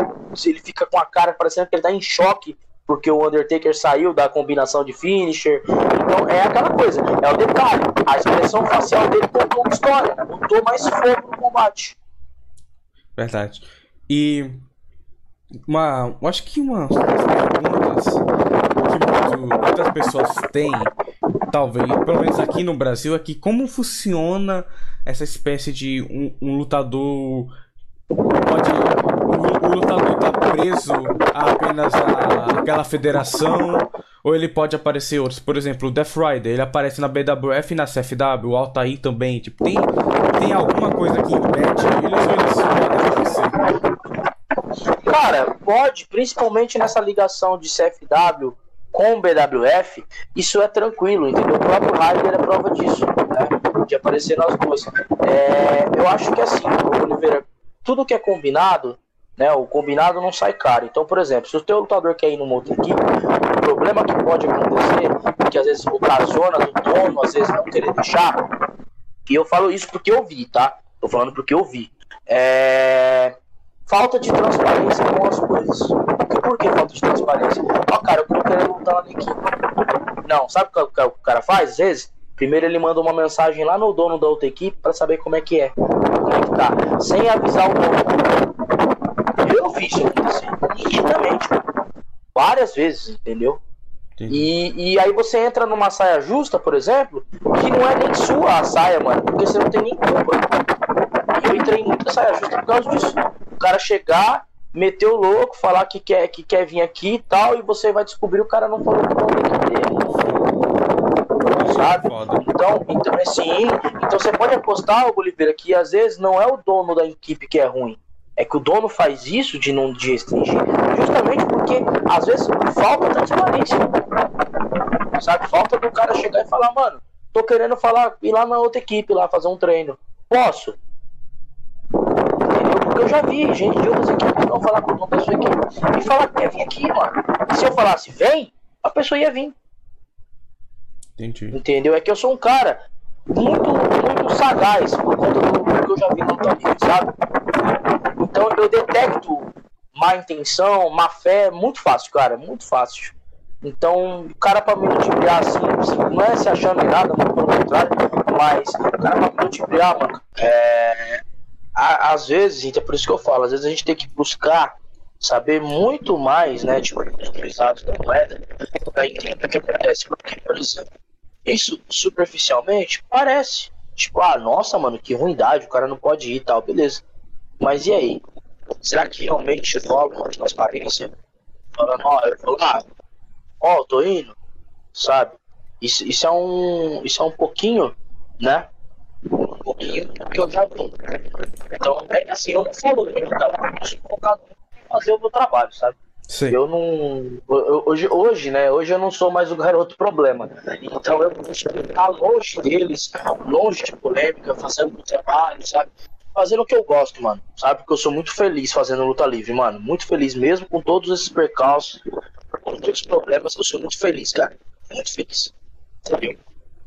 [0.46, 2.58] ele fica com a cara parecendo que ele tá em choque,
[2.88, 5.62] porque o Undertaker saiu da combinação de finisher.
[5.64, 7.84] Então é aquela coisa, é o detalhe.
[8.08, 11.96] A expressão facial dele contou uma história, botou mais fogo no combate.
[13.16, 13.62] Verdade.
[14.10, 14.50] E
[15.68, 16.16] uma.
[16.24, 18.06] Acho que uma das perguntas
[19.30, 20.72] que muitas pessoas têm
[21.52, 24.66] talvez, pelo menos aqui no Brasil, é que como funciona
[25.06, 27.48] essa espécie de um, um lutador
[28.10, 30.94] pode o, lutador tá preso
[31.34, 33.78] apenas a, aquela federação
[34.24, 37.76] ou ele pode aparecer outros por exemplo o Death Rider ele aparece na BWF e
[37.76, 39.76] na CFW o Altair também tipo tem
[40.40, 43.99] tem alguma coisa que impede eles ou eles podem aparecer
[45.12, 48.56] cara pode principalmente nessa ligação de CFW
[48.92, 50.04] com BWF,
[50.36, 51.56] isso é tranquilo, entendeu?
[51.56, 53.86] O próprio Ryder é prova disso, né?
[53.86, 54.86] De aparecer nas duas.
[54.88, 56.64] É, eu acho que assim,
[57.04, 57.46] Oliveira,
[57.84, 58.98] tudo que é combinado,
[59.38, 59.52] né?
[59.54, 60.86] O combinado não sai caro.
[60.86, 64.24] Então, por exemplo, se o teu lutador quer ir numa outra equipe, o problema que
[64.24, 68.36] pode acontecer, que às vezes ocasiona do dono, às vezes não querer deixar,
[69.30, 70.80] e eu falo isso porque eu vi, tá?
[71.00, 71.92] Tô falando porque eu vi.
[72.26, 73.36] É...
[73.90, 75.88] Falta de transparência com as coisas.
[75.88, 77.64] Por que falta de transparência?
[77.92, 80.28] Ó, cara, eu tô querendo na equipe.
[80.28, 82.14] Não, sabe o que o cara faz às vezes?
[82.36, 85.42] Primeiro ele manda uma mensagem lá no dono da outra equipe para saber como é
[85.42, 89.58] que é, como é que tá, sem avisar o dono.
[89.58, 91.48] Eu vi isso acontecer, nitidamente,
[92.34, 93.60] várias vezes, entendeu?
[94.20, 98.60] E, e aí você entra numa saia justa, por exemplo, que não é nem sua
[98.60, 100.69] a saia, mano, porque você não tem nem culpa.
[101.50, 103.14] E eu entrei em muita saia justa por causa disso.
[103.52, 107.58] O cara chegar, meter o louco, falar que quer, que quer vir aqui e tal,
[107.58, 109.90] e você vai descobrir o cara não falou com o nome dele
[111.80, 112.08] sabe?
[112.48, 113.68] Então, então, assim,
[114.04, 117.60] então você pode apostar, Oliveira, que às vezes não é o dono da equipe que
[117.60, 117.98] é ruim.
[118.36, 120.60] É que o dono faz isso de não de restringir,
[120.98, 121.76] justamente porque
[122.10, 123.78] às vezes falta transparência.
[125.22, 125.50] Sabe?
[125.50, 127.02] Falta do cara chegar e falar, mano,
[127.34, 129.98] tô querendo falar, ir lá na outra equipe lá fazer um treino.
[130.30, 130.76] Posso?
[133.00, 135.98] Eu já vi gente de outras equipes não falar com o dono da sua equipe
[135.98, 137.24] e falar que quer vir aqui, mano.
[137.56, 138.52] Se eu falasse vem,
[138.84, 139.54] a pessoa ia vir.
[141.14, 141.56] Entendi.
[141.56, 141.96] Entendeu?
[141.96, 142.82] É que eu sou um cara
[143.26, 147.14] muito, muito sagaz por conta do, que eu já vi no Tony, sabe?
[148.22, 149.54] Então eu detecto
[149.96, 153.14] má intenção, má fé, muito fácil, cara, muito fácil.
[153.62, 157.48] Então, o cara pra me ludibriar assim, não é se achando em nada, muito pelo
[157.48, 157.92] contrário,
[158.38, 161.22] mas o cara pra me ludibriar, mano, é,
[161.80, 164.08] às vezes, então é por isso que eu falo, às vezes a gente tem que
[164.10, 164.76] buscar
[165.20, 168.42] saber muito mais, né, tipo, dos lados da moeda,
[168.94, 170.08] pra entender o que acontece.
[170.08, 170.92] Porque, por exemplo,
[171.46, 173.72] isso, superficialmente, parece.
[173.96, 177.02] Tipo, ah, nossa, mano, que ruindade, o cara não pode ir e tal, beleza.
[177.60, 178.22] Mas e aí?
[178.82, 181.12] Será que realmente rola uma transparência?
[181.74, 182.84] Falando, ó, eu vou lá,
[183.62, 184.36] ó, tô indo,
[184.94, 185.34] sabe?
[185.82, 187.96] Isso, isso, é um, isso é um pouquinho,
[188.40, 188.70] né?
[189.60, 190.94] Um pouquinho que eu já vi.
[191.72, 193.58] Então, é assim, eu não falo eu tava
[194.10, 195.96] focado em fazer o meu trabalho, sabe?
[196.30, 196.50] Sim.
[196.50, 197.42] Eu não.
[197.48, 198.72] hoje, hoje, né?
[198.72, 200.48] Hoje eu não sou mais o garoto problema.
[200.80, 203.12] Então eu vou estar longe deles,
[203.48, 205.90] longe de polêmica, fazendo o trabalho, sabe?
[206.32, 207.42] Fazendo o que eu gosto, mano.
[207.58, 207.80] Sabe?
[207.80, 209.80] Porque eu sou muito feliz fazendo luta livre, mano.
[209.80, 212.00] Muito feliz mesmo com todos esses percalços,
[212.62, 213.56] com todos os problemas.
[213.56, 214.56] Eu sou muito feliz, cara.
[214.92, 215.52] Muito feliz.
[216.06, 216.38] Entendeu?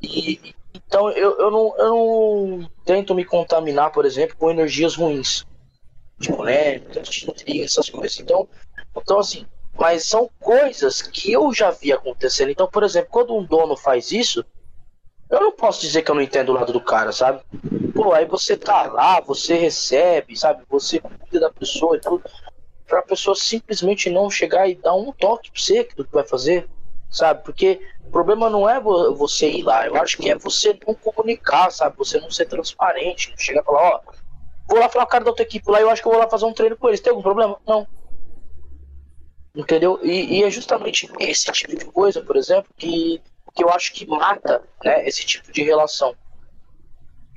[0.01, 5.45] E, então eu, eu, não, eu não tento me contaminar, por exemplo, com energias ruins.
[6.19, 8.21] De polêmica, de intriga, essas coisas.
[8.21, 8.49] Então,
[8.97, 9.47] então, assim,
[9.79, 12.51] mas são coisas que eu já vi acontecendo.
[12.51, 14.45] Então, por exemplo, quando um dono faz isso,
[15.29, 17.43] eu não posso dizer que eu não entendo o lado do cara, sabe?
[17.95, 20.63] Pô, aí você tá lá, você recebe, sabe?
[20.69, 22.23] Você cuida da pessoa e tudo.
[22.87, 26.69] Pra pessoa simplesmente não chegar e dar um toque pra você do que vai fazer,
[27.13, 27.45] sabe?
[27.45, 31.71] Porque o problema não é você ir lá, eu acho que é você não comunicar,
[31.71, 31.97] sabe?
[31.99, 34.01] Você não ser transparente, não chegar e falar, ó,
[34.67, 36.21] vou lá falar com o cara da outra equipe lá, eu acho que eu vou
[36.21, 37.01] lá fazer um treino com eles.
[37.01, 37.59] Tem algum problema?
[37.67, 37.87] Não.
[39.55, 40.01] Entendeu?
[40.03, 43.21] E, e, é justamente esse tipo de coisa, por exemplo, que,
[43.55, 46.17] que eu acho que mata né, esse tipo de relação.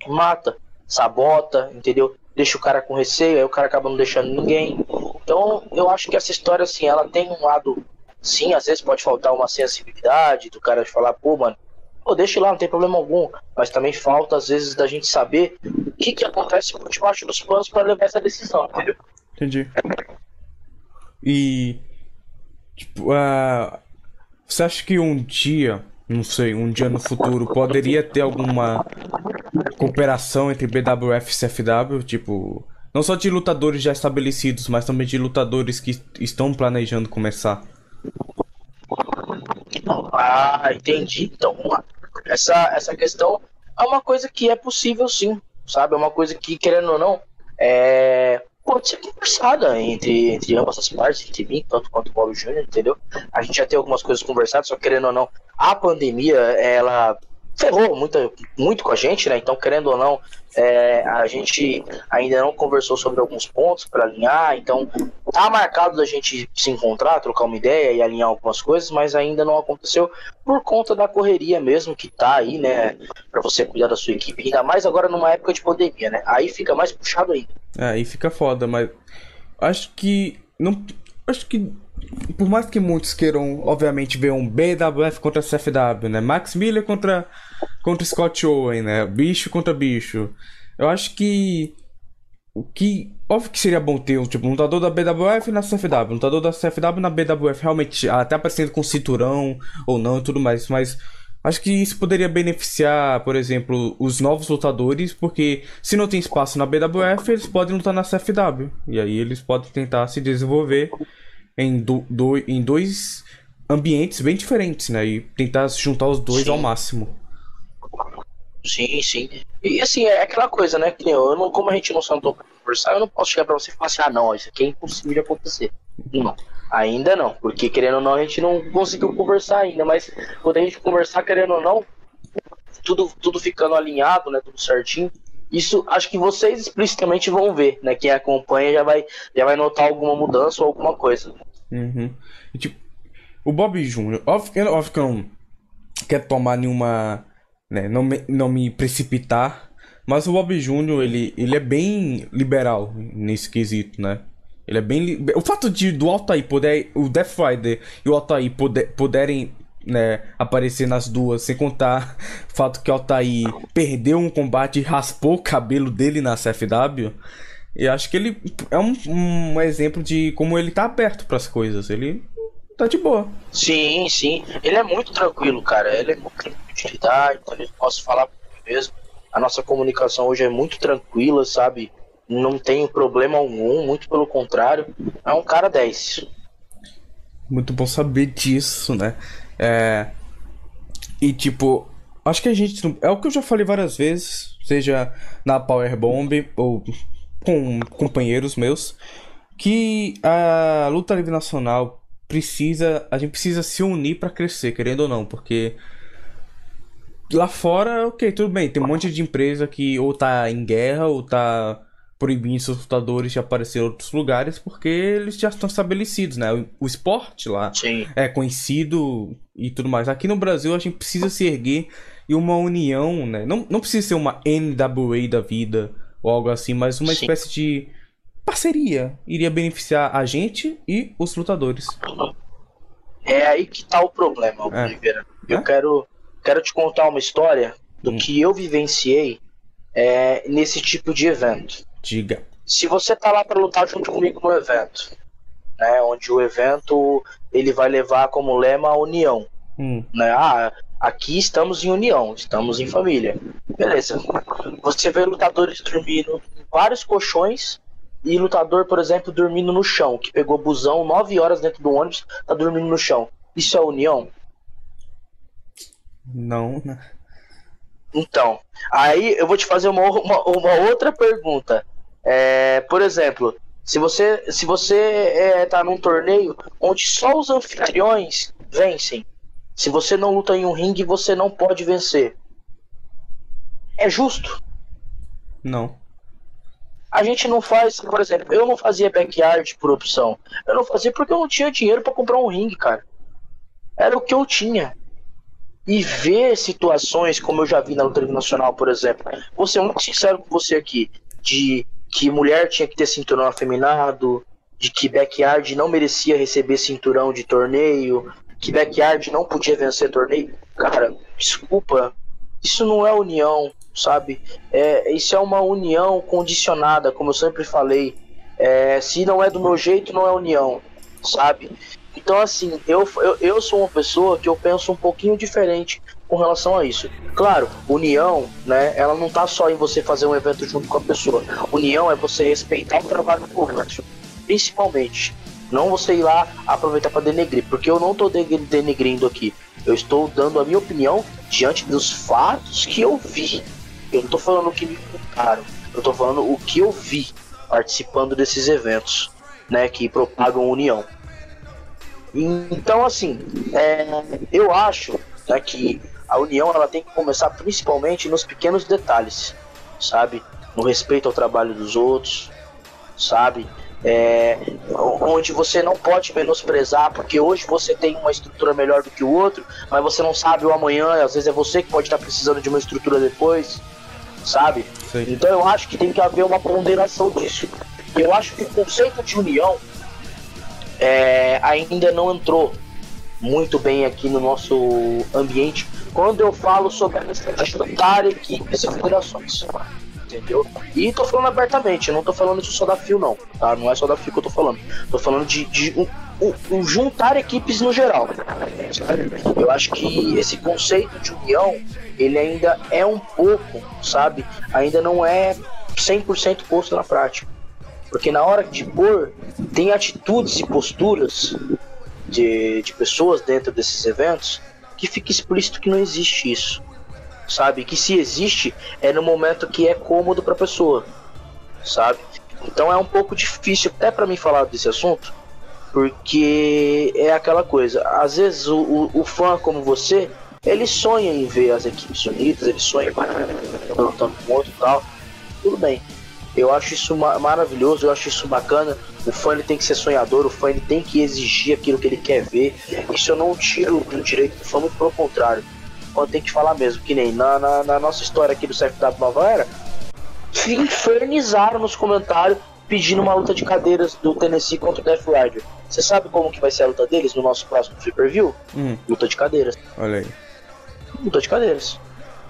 [0.07, 0.55] Mata,
[0.87, 2.15] sabota, entendeu?
[2.33, 4.79] Deixa o cara com receio, aí o cara acaba não deixando ninguém.
[5.21, 7.85] Então, eu acho que essa história, assim, ela tem um lado.
[8.25, 11.55] Sim, às vezes pode faltar uma sensibilidade do cara de falar, pô, mano,
[12.03, 13.29] pô, deixa lá, não tem problema algum.
[13.55, 17.39] Mas também falta, às vezes, da gente saber o que, que acontece por debaixo dos
[17.41, 18.95] panos para levar essa decisão, entendeu?
[19.35, 19.69] Entendi.
[21.23, 21.79] E
[22.75, 23.77] Tipo, uh,
[24.45, 28.85] você acha que um dia, não sei, um dia no futuro, poderia ter alguma
[29.77, 32.03] cooperação entre BWF e CFW?
[32.03, 37.63] Tipo, não só de lutadores já estabelecidos, mas também de lutadores que estão planejando começar.
[40.17, 41.31] Ah, entendi.
[41.33, 41.57] Então,
[42.25, 43.41] essa, essa questão
[43.79, 45.93] é uma coisa que é possível sim, sabe?
[45.93, 47.21] É uma coisa que, querendo ou não,
[47.59, 52.33] é, pode ser conversada entre, entre ambas as partes, entre mim, tanto quanto o Paulo
[52.33, 52.97] Júnior, entendeu?
[53.31, 57.17] A gente já tem algumas coisas conversadas, só querendo ou não, a pandemia, ela
[57.55, 59.37] ferrou muito, muito com a gente, né?
[59.37, 60.19] Então, querendo ou não,
[60.55, 64.89] é, a gente ainda não conversou sobre alguns pontos para alinhar, então
[65.31, 69.43] tá marcado da gente se encontrar, trocar uma ideia e alinhar algumas coisas, mas ainda
[69.43, 70.09] não aconteceu
[70.43, 72.97] por conta da correria mesmo que tá aí, né?
[73.31, 76.23] Para você cuidar da sua equipe, ainda mais agora numa época de pandemia, né?
[76.25, 77.49] Aí fica mais puxado ainda.
[77.77, 78.89] É, aí fica foda, mas
[79.59, 80.85] acho que não
[81.27, 81.73] acho que
[82.37, 86.21] por mais que muitos queiram, obviamente, ver um BWF contra CFW, né?
[86.21, 87.25] Max Miller contra,
[87.83, 89.05] contra Scott Owen, né?
[89.05, 90.29] Bicho contra bicho.
[90.77, 91.73] Eu acho que.
[92.53, 93.13] O que.
[93.27, 96.41] Óbvio que seria bom ter um tipo, um lutador da BWF na CFW, um lutador
[96.41, 100.97] da CFW na BWF, realmente, até aparecendo com cinturão ou não e tudo mais, mas.
[101.43, 106.57] Acho que isso poderia beneficiar, por exemplo, os novos lutadores, porque se não tem espaço
[106.57, 108.71] na BWF, eles podem lutar na CFW.
[108.87, 110.89] E aí eles podem tentar se desenvolver
[111.55, 113.23] em, do, do, em dois
[113.69, 115.05] ambientes bem diferentes, né?
[115.05, 116.49] E tentar juntar os dois sim.
[116.49, 117.15] ao máximo.
[118.65, 119.29] Sim, sim.
[119.63, 120.91] E assim, é aquela coisa, né?
[120.91, 123.53] Que eu não, como a gente não sentou pra conversar, eu não posso chegar pra
[123.53, 125.71] você e falar assim, ah não, isso aqui é impossível de acontecer.
[126.11, 126.35] Não.
[126.71, 130.09] Ainda não, porque querendo ou não, a gente não conseguiu conversar ainda, mas
[130.41, 131.85] quando a gente conversar, querendo ou não,
[132.83, 134.41] tudo, tudo ficando alinhado, né?
[134.43, 135.11] Tudo certinho.
[135.51, 137.95] Isso acho que vocês explicitamente vão ver, né?
[137.95, 139.05] Quem acompanha já vai,
[139.35, 141.33] já vai notar alguma mudança ou alguma coisa.
[141.71, 142.11] Uhum.
[142.53, 142.79] E, tipo,
[143.43, 145.25] o Bob Jr., óbvio, óbvio que não
[146.07, 147.25] quero tomar nenhuma.
[147.69, 149.71] Né, não, me, não me precipitar,
[150.05, 154.21] mas o Bob Jr., ele, ele é bem liberal nesse quesito, né?
[154.67, 155.25] Ele é bem.
[155.35, 156.91] O fato de do Altair poder.
[156.93, 159.51] O Death Rider e o Altair poder, poderem
[159.85, 162.17] né, aparecer nas duas, sem contar
[162.51, 167.11] o fato que o Altair perdeu um combate e raspou o cabelo dele na CFW.
[167.75, 168.37] E acho que ele
[168.71, 171.89] é um, um exemplo de como ele tá aberto para as coisas.
[171.89, 172.23] Ele
[172.77, 173.27] tá de boa.
[173.51, 174.43] Sim, sim.
[174.63, 175.93] Ele é muito tranquilo, cara.
[175.93, 178.27] Ele é muito tranquilo de lidar, então eu posso falar
[178.65, 178.93] mesmo.
[179.31, 181.91] A nossa comunicação hoje é muito tranquila, sabe?
[182.27, 184.87] Não tem problema algum, muito pelo contrário.
[185.23, 186.25] É um cara 10.
[187.49, 189.15] Muito bom saber disso, né?
[189.59, 190.09] É...
[191.21, 191.87] E tipo,
[192.23, 192.97] acho que a gente.
[193.01, 195.13] É o que eu já falei várias vezes, seja
[195.45, 196.83] na Power Bomb ou
[197.45, 198.97] com companheiros meus,
[199.57, 203.07] que a luta livre nacional precisa.
[203.09, 205.75] A gente precisa se unir para crescer, querendo ou não, porque.
[207.33, 208.69] Lá fora, ok, tudo bem.
[208.69, 211.81] Tem um monte de empresa que ou tá em guerra ou tá
[212.17, 216.53] proibindo seus lutadores de aparecer em outros lugares porque eles já estão estabelecidos, né?
[216.53, 218.07] O, o esporte lá Sim.
[218.15, 220.07] é conhecido e tudo mais.
[220.07, 221.87] Aqui no Brasil a gente precisa se erguer
[222.29, 223.45] e uma união, né?
[223.45, 227.21] Não, não precisa ser uma NWA da vida ou algo assim, mas uma Sim.
[227.21, 227.87] espécie de
[228.45, 229.17] parceria.
[229.25, 231.87] Iria beneficiar a gente e os lutadores.
[233.25, 234.85] É aí que tá o problema, é.
[234.85, 235.25] Oliveira.
[235.49, 235.63] Eu é?
[235.63, 236.07] quero,
[236.43, 238.17] quero te contar uma história do hum.
[238.17, 239.39] que eu vivenciei
[239.93, 241.83] é, nesse tipo de evento.
[242.03, 242.43] Diga.
[242.65, 245.11] Se você tá lá para lutar junto comigo no evento,
[245.79, 250.03] né, onde o evento ele vai levar como lema a união, hum.
[250.13, 250.31] né?
[250.31, 253.37] Ah, aqui estamos em união, estamos em família.
[253.77, 254.19] Beleza.
[254.81, 257.79] Você vê lutadores dormindo em vários colchões
[258.25, 262.25] e lutador, por exemplo, dormindo no chão, que pegou busão 9 horas dentro do ônibus,
[262.45, 263.29] tá dormindo no chão.
[263.55, 264.27] Isso é união?
[266.25, 266.99] Não, né?
[268.13, 268.59] Então,
[268.91, 271.85] aí eu vou te fazer uma, uma, uma outra pergunta.
[272.23, 278.51] É, por exemplo, se você se você é, tá num torneio onde só os anfitriões
[278.71, 279.23] vencem,
[279.75, 282.35] se você não luta em um ringue, você não pode vencer.
[283.97, 284.63] É justo?
[285.63, 285.97] Não.
[287.15, 290.37] A gente não faz, por exemplo, eu não fazia backyard por opção.
[290.67, 293.05] Eu não fazia porque eu não tinha dinheiro para comprar um ringue, cara.
[293.97, 294.97] Era o que eu tinha.
[295.87, 299.31] E ver situações como eu já vi na luta nacional, por exemplo.
[299.55, 301.09] Vou ser muito sincero com você aqui,
[301.41, 304.45] de que mulher tinha que ter cinturão afeminado,
[304.77, 310.53] de que backyard não merecia receber cinturão de torneio, que backyard não podia vencer torneio.
[310.75, 312.13] Cara, desculpa,
[312.61, 314.41] isso não é união, sabe?
[314.71, 318.15] É, isso é uma união condicionada, como eu sempre falei.
[318.57, 320.81] É, se não é do meu jeito, não é união,
[321.23, 321.71] sabe?
[322.15, 326.37] Então, assim, eu, eu, eu sou uma pessoa que eu penso um pouquinho diferente com
[326.37, 327.09] relação a isso.
[327.35, 331.01] Claro, união, né, ela não tá só em você fazer um evento junto com a
[331.01, 331.43] pessoa.
[331.71, 334.03] União é você respeitar o trabalho do outro,
[334.45, 335.35] principalmente.
[335.71, 339.53] Não você ir lá aproveitar para denegrir, porque eu não estou denegrindo aqui.
[339.85, 343.63] Eu estou dando a minha opinião diante dos fatos que eu vi.
[344.15, 345.63] Eu não estou falando o que me contaram,
[345.93, 347.27] eu estou falando o que eu vi
[347.67, 349.29] participando desses eventos,
[349.69, 351.03] né, que propagam união.
[352.33, 353.39] Então, assim,
[353.73, 354.05] é,
[354.51, 359.55] eu acho né, que a união ela tem que começar principalmente nos pequenos detalhes,
[359.99, 360.43] sabe?
[360.75, 362.51] No respeito ao trabalho dos outros,
[363.17, 363.67] sabe?
[364.03, 364.57] É,
[364.93, 369.31] onde você não pode menosprezar, porque hoje você tem uma estrutura melhor do que o
[369.31, 372.61] outro, mas você não sabe o amanhã, às vezes é você que pode estar precisando
[372.61, 373.81] de uma estrutura depois,
[374.45, 374.85] sabe?
[375.11, 375.25] Sim.
[375.27, 377.67] Então eu acho que tem que haver uma ponderação disso.
[378.15, 379.77] Eu acho que o conceito de união
[380.99, 382.73] é, ainda não entrou
[383.41, 384.75] muito bem aqui no nosso
[385.33, 389.65] ambiente quando eu falo sobre a necessidade de equipes e federações
[390.35, 390.65] entendeu?
[390.95, 393.75] E tô falando abertamente, não tô falando isso só da Fio, não, tá?
[393.75, 394.79] Não é só da Fio que eu tô falando.
[395.09, 395.93] Tô falando de, de
[396.41, 398.27] um, um juntar equipes no geral.
[398.91, 399.31] Sabe?
[399.59, 401.79] Eu acho que esse conceito de união,
[402.17, 404.45] ele ainda é um pouco, sabe?
[404.73, 405.55] Ainda não é
[405.95, 407.47] 100% posto na prática.
[408.09, 409.31] Porque na hora de pôr,
[409.73, 411.55] tem atitudes e posturas
[412.27, 414.61] de, de pessoas dentro desses eventos
[414.97, 416.81] que fica explícito que não existe isso
[417.47, 417.83] sabe?
[417.85, 421.05] Que se existe é no momento que é cômodo para a pessoa,
[421.83, 422.19] sabe?
[422.67, 425.33] Então é um pouco difícil até para mim falar desse assunto,
[425.95, 428.05] porque é aquela coisa.
[428.19, 430.29] Às vezes o, o, o fã como você,
[430.65, 435.01] ele sonha em ver as equipes unidas, ele sonha em lutando com outro e tal.
[435.63, 436.01] Tudo bem.
[436.53, 438.97] Eu acho isso maravilhoso, eu acho isso bacana.
[439.25, 442.07] O fã ele tem que ser sonhador, o fã ele tem que exigir aquilo que
[442.07, 442.75] ele quer ver.
[443.13, 445.63] Isso eu não tiro do direito do fã, muito pelo contrário
[446.13, 449.19] quando tem que falar mesmo, que nem na, na, na nossa história aqui do CFW
[449.19, 449.67] Nova Era,
[450.67, 455.63] infernizaram nos comentários pedindo uma luta de cadeiras do Tennessee contra o Death Rider.
[455.89, 458.55] Você sabe como que vai ser a luta deles no nosso próximo Free Per View?
[458.75, 458.97] Hum.
[459.07, 459.75] Luta de cadeiras.
[459.97, 460.27] Olha aí.
[461.23, 461.99] Luta de cadeiras.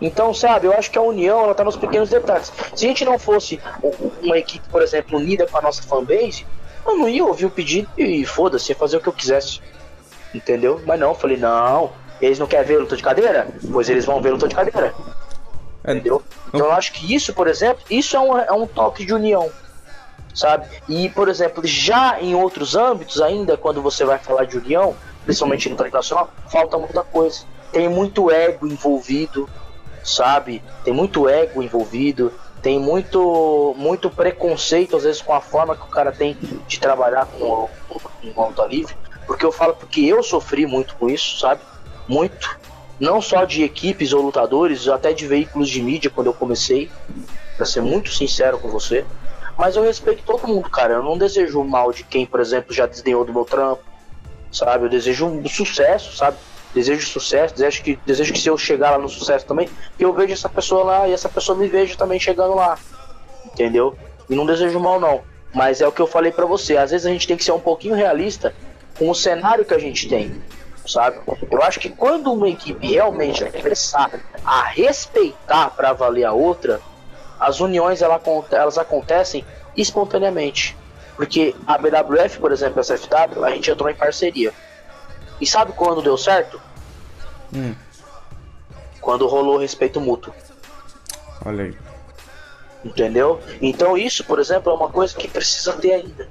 [0.01, 2.51] Então, sabe, eu acho que a união ela tá nos pequenos detalhes.
[2.75, 3.59] Se a gente não fosse
[4.21, 6.45] uma equipe, por exemplo, unida com a nossa fanbase,
[6.85, 9.61] eu não ia ouvir o pedido e foda-se, ia fazer o que eu quisesse.
[10.33, 10.81] Entendeu?
[10.85, 13.47] Mas não, eu falei, não, eles não querem ver luta de cadeira?
[13.71, 14.93] Pois eles vão ver luta de cadeira.
[15.83, 15.93] É.
[15.93, 16.21] Entendeu?
[16.49, 19.49] Então eu acho que isso, por exemplo, isso é um, é um toque de união.
[20.33, 20.67] Sabe?
[20.89, 25.69] E, por exemplo, já em outros âmbitos, ainda quando você vai falar de união, principalmente
[25.69, 27.45] no internacional, falta muita coisa.
[27.71, 29.49] Tem muito ego envolvido,
[30.03, 30.61] sabe?
[30.83, 35.89] Tem muito ego envolvido, tem muito, muito preconceito, às vezes, com a forma que o
[35.89, 36.37] cara tem
[36.67, 38.95] de trabalhar com, com, o luta livre.
[39.25, 41.61] Porque eu falo porque eu sofri muito com isso, sabe?
[42.07, 42.57] muito,
[42.99, 46.89] não só de equipes ou lutadores, até de veículos de mídia quando eu comecei,
[47.57, 49.05] para ser muito sincero com você.
[49.57, 50.95] Mas eu respeito todo mundo, cara.
[50.95, 53.83] Eu não desejo mal de quem, por exemplo, já desdenhou do meu trampo,
[54.51, 54.85] sabe?
[54.85, 56.37] Eu desejo um sucesso, sabe?
[56.73, 60.11] Desejo sucesso, desejo que, desejo que se eu chegar lá no sucesso também, que eu
[60.11, 62.77] veja essa pessoa lá e essa pessoa me veja também chegando lá.
[63.45, 63.97] Entendeu?
[64.29, 65.21] E não desejo mal, não.
[65.53, 66.75] Mas é o que eu falei para você.
[66.75, 68.53] Às vezes a gente tem que ser um pouquinho realista
[68.99, 70.41] com o cenário que a gente tem
[70.87, 71.19] sabe?
[71.49, 74.11] Eu acho que quando uma equipe realmente começar
[74.45, 76.79] a respeitar para valer a outra,
[77.39, 80.77] as uniões elas acontecem espontaneamente.
[81.15, 84.53] Porque a BWF, por exemplo, a CFW, a gente entrou em parceria.
[85.39, 86.61] E sabe quando deu certo?
[87.53, 87.73] Hum.
[88.99, 90.33] Quando rolou respeito mútuo.
[91.45, 91.77] Olha aí.
[92.83, 93.41] Entendeu?
[93.61, 96.29] Então isso, por exemplo, é uma coisa que precisa ter ainda.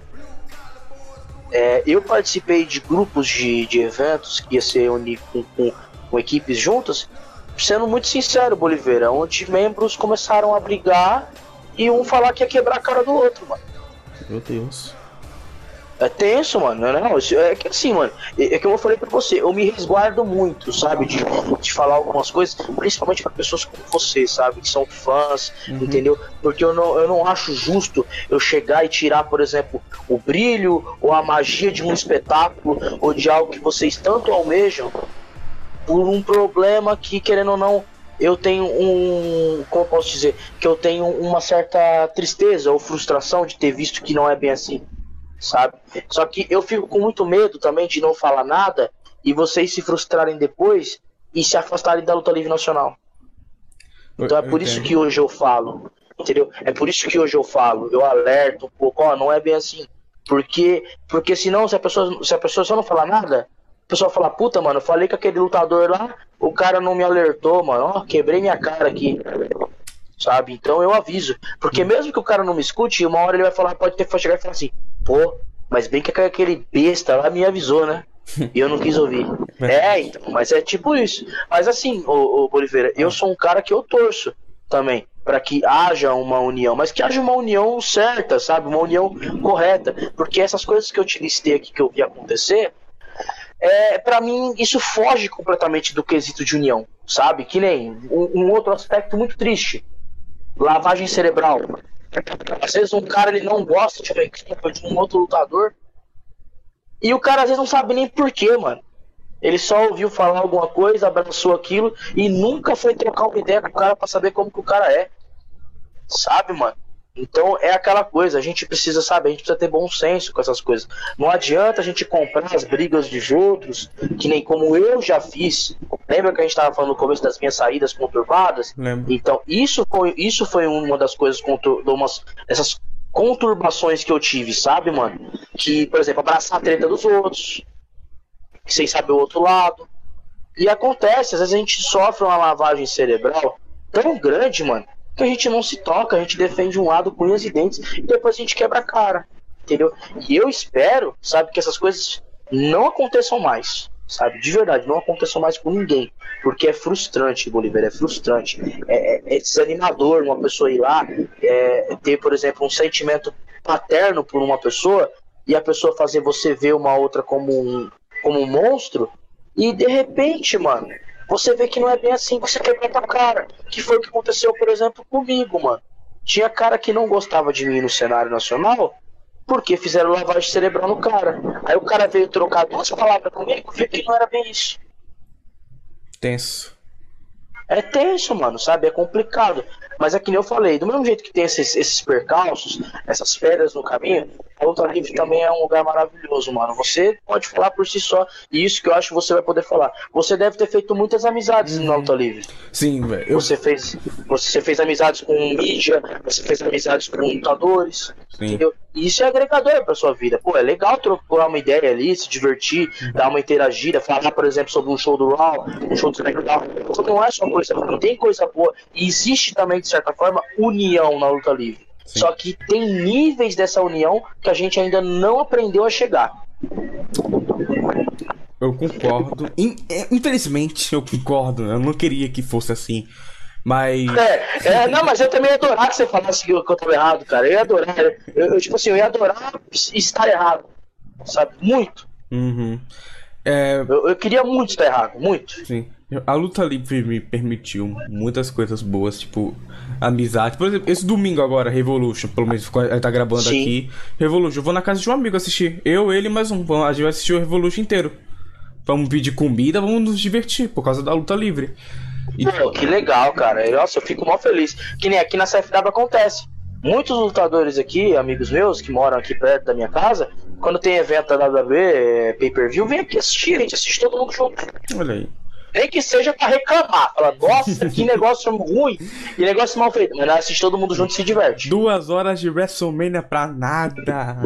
[1.50, 5.72] É, eu participei de grupos de, de eventos que ia ser unir com, com,
[6.11, 7.09] com equipes juntas,
[7.57, 11.30] sendo muito sincero, Boliveira, onde membros começaram a brigar
[11.76, 13.62] e um falar que ia quebrar a cara do outro, mano.
[14.28, 14.94] Meu Deus.
[15.98, 16.80] É tenso, mano.
[16.80, 19.70] Não, não, é que assim, mano, é, é que eu falei pra você, eu me
[19.70, 21.18] resguardo muito, sabe, de,
[21.61, 25.76] de falar algumas coisas, principalmente para pessoas como você, sabe, que são fãs, uhum.
[25.76, 26.18] entendeu?
[26.42, 30.96] Porque eu não, eu não acho justo eu chegar e tirar, por exemplo, o brilho
[31.00, 34.90] ou a magia de um espetáculo ou de algo que vocês tanto almejam
[35.87, 37.85] por um problema que, querendo ou não,
[38.18, 39.64] eu tenho um.
[39.70, 40.35] Como posso dizer?
[40.61, 44.51] Que eu tenho uma certa tristeza ou frustração de ter visto que não é bem
[44.51, 44.85] assim
[45.45, 45.74] sabe?
[46.09, 48.91] Só que eu fico com muito medo também de não falar nada
[49.24, 50.99] e vocês se frustrarem depois
[51.35, 52.97] e se afastarem da luta livre nacional.
[54.18, 56.51] Então é por isso que hoje eu falo, entendeu?
[56.62, 59.55] É por isso que hoje eu falo, eu alerto um pouco, ó, não é bem
[59.55, 59.87] assim.
[60.26, 63.47] Porque, porque senão, se a pessoa, se a pessoa só não falar nada,
[63.95, 67.92] pessoa fala, puta, mano, falei com aquele lutador lá, o cara não me alertou, mano,
[67.95, 69.20] ó, quebrei minha cara aqui.
[70.18, 70.53] Sabe?
[70.53, 71.36] Então eu aviso.
[71.61, 74.05] Porque mesmo que o cara não me escute, uma hora ele vai falar, pode ter
[74.05, 74.70] que chegar e falar assim,
[75.05, 75.36] Pô,
[75.68, 78.05] mas bem que aquele besta lá me avisou, né?
[78.55, 79.26] E eu não quis ouvir.
[79.61, 81.26] é, então, mas é tipo isso.
[81.51, 84.34] Mas assim, ô, ô Oliveira, eu sou um cara que eu torço
[84.68, 88.68] também para que haja uma união, mas que haja uma união certa, sabe?
[88.68, 89.95] Uma união correta.
[90.16, 92.72] Porque essas coisas que eu te listei aqui que eu vi acontecer,
[93.61, 97.44] É, para mim, isso foge completamente do quesito de união, sabe?
[97.44, 99.84] Que nem um, um outro aspecto muito triste:
[100.57, 101.61] lavagem cerebral.
[102.61, 105.74] Às vezes um cara ele não gosta de uma equipe de um outro lutador.
[107.02, 108.82] E o cara às vezes não sabe nem porquê, mano.
[109.42, 113.68] Ele só ouviu falar alguma coisa, abraçou aquilo e nunca foi trocar uma ideia com
[113.68, 115.11] o cara para saber como que o cara é.
[116.09, 116.76] Sabe, mano?
[117.17, 120.41] Então é aquela coisa, a gente precisa saber, a gente precisa ter bom senso com
[120.41, 120.89] essas coisas.
[121.17, 123.89] Não adianta a gente comprar as brigas dos outros,
[124.19, 125.77] que nem como eu já fiz.
[126.09, 128.75] Lembra que a gente estava falando no começo das minhas saídas conturbadas?
[128.77, 129.12] Lembro.
[129.12, 131.41] Então, isso foi, isso foi uma das coisas,
[131.87, 132.81] umas, essas
[133.12, 135.31] conturbações que eu tive, sabe, mano?
[135.57, 137.62] Que, por exemplo, abraçar a treta dos outros,
[138.67, 139.89] sem saber o outro lado.
[140.59, 143.57] E acontece, às vezes a gente sofre uma lavagem cerebral
[143.93, 144.85] tão grande, mano,
[145.17, 147.79] que a gente não se toca, a gente defende um lado com unhas e dentes
[147.97, 149.27] e depois a gente quebra a cara,
[149.62, 149.93] entendeu?
[150.29, 154.41] E eu espero, sabe, que essas coisas não aconteçam mais, sabe?
[154.41, 156.11] De verdade, não aconteçam mais com ninguém,
[156.43, 161.07] porque é frustrante, Bolívar, é frustrante, é, é, é desanimador uma pessoa ir lá,
[161.43, 165.11] é, ter, por exemplo, um sentimento paterno por uma pessoa
[165.47, 167.91] e a pessoa fazer você ver uma outra como um,
[168.23, 169.11] como um monstro
[169.57, 170.89] e de repente, mano,
[171.29, 173.47] você vê que não é bem assim que você quebra tua cara.
[173.70, 175.83] Que foi o que aconteceu, por exemplo, comigo, mano.
[176.25, 178.99] Tinha cara que não gostava de mim no cenário nacional
[179.47, 181.39] porque fizeram lavagem cerebral no cara.
[181.64, 184.79] Aí o cara veio trocar duas palavras comigo e viu que não era bem isso.
[186.20, 186.77] Tenso.
[187.68, 188.87] É tenso, mano, sabe?
[188.87, 189.64] É complicado.
[189.99, 193.36] Mas é que nem eu falei, do mesmo jeito que tem esses, esses percalços, essas
[193.36, 194.28] pedras no caminho,
[194.59, 196.74] a luta livre também é um lugar maravilhoso, mano.
[196.74, 199.62] Você pode falar por si só, e isso que eu acho que você vai poder
[199.62, 199.92] falar.
[200.12, 201.84] Você deve ter feito muitas amizades uhum.
[201.84, 202.47] na luta livre.
[202.72, 203.24] Sim, velho.
[203.28, 203.40] Eu...
[203.40, 208.47] Você fez, você fez amizades com mídia, você fez amizades com lutadores, Sim.
[208.47, 208.74] entendeu?
[208.95, 210.38] Isso é agregador pra sua vida.
[210.42, 214.70] Pô, é legal trocar uma ideia ali, se divertir, dar uma interagida, falar, por exemplo,
[214.70, 216.62] sobre um show do Raw, um show do SmackDown.
[217.07, 218.72] Não é só coisa, não tem coisa boa.
[218.95, 221.84] E existe também de certa forma, união na luta livre.
[222.07, 222.20] Sim.
[222.20, 226.32] Só que tem níveis dessa união que a gente ainda não aprendeu a chegar.
[228.61, 229.47] Eu concordo.
[229.90, 231.64] É, infelizmente, eu concordo.
[231.64, 233.07] Eu não queria que fosse assim.
[233.65, 234.07] Mas.
[234.15, 236.77] É, é, não, mas eu também ia adorar que você falasse que eu, que eu
[236.77, 237.47] tava errado, cara.
[237.47, 237.99] Eu ia adorar.
[237.99, 240.65] Eu, eu, tipo assim, eu ia adorar estar errado.
[241.25, 241.53] Sabe?
[241.62, 242.07] Muito.
[242.31, 242.79] Uhum.
[243.45, 243.85] É...
[243.89, 245.65] Eu, eu, queria muito estar errado, muito.
[245.67, 245.89] Sim.
[246.27, 249.57] A luta livre me permitiu muitas coisas boas, tipo
[250.01, 250.57] amizade.
[250.59, 253.62] Por exemplo, esse domingo agora, Revolution, pelo menos tá gravando Sim.
[253.62, 253.91] aqui.
[254.19, 255.81] Revolution, eu vou na casa de um amigo assistir.
[255.85, 256.85] Eu, ele mais um.
[256.85, 258.12] A gente vai assistir o Revolution inteiro.
[258.85, 261.75] Vamos pedir comida, vamos nos divertir por causa da luta livre.
[262.39, 262.45] E...
[262.45, 263.68] Pô, que legal, cara.
[263.70, 264.75] Nossa, eu fico mal feliz.
[264.99, 266.45] Que nem aqui na CFW acontece.
[266.83, 270.29] Muitos lutadores aqui, amigos meus, que moram aqui perto da minha casa,
[270.61, 274.33] quando tem evento da WWE, é, pay-per-view, vem aqui assistir, a gente assiste todo mundo
[274.33, 274.66] junto.
[274.95, 275.29] Olha aí.
[275.75, 277.12] Nem que seja para reclamar.
[277.14, 278.99] Fala, nossa, que negócio ruim,
[279.35, 280.14] que negócio mal feito.
[280.14, 281.70] Mas assiste todo mundo junto e se diverte.
[281.70, 284.37] Duas horas de WrestleMania pra nada.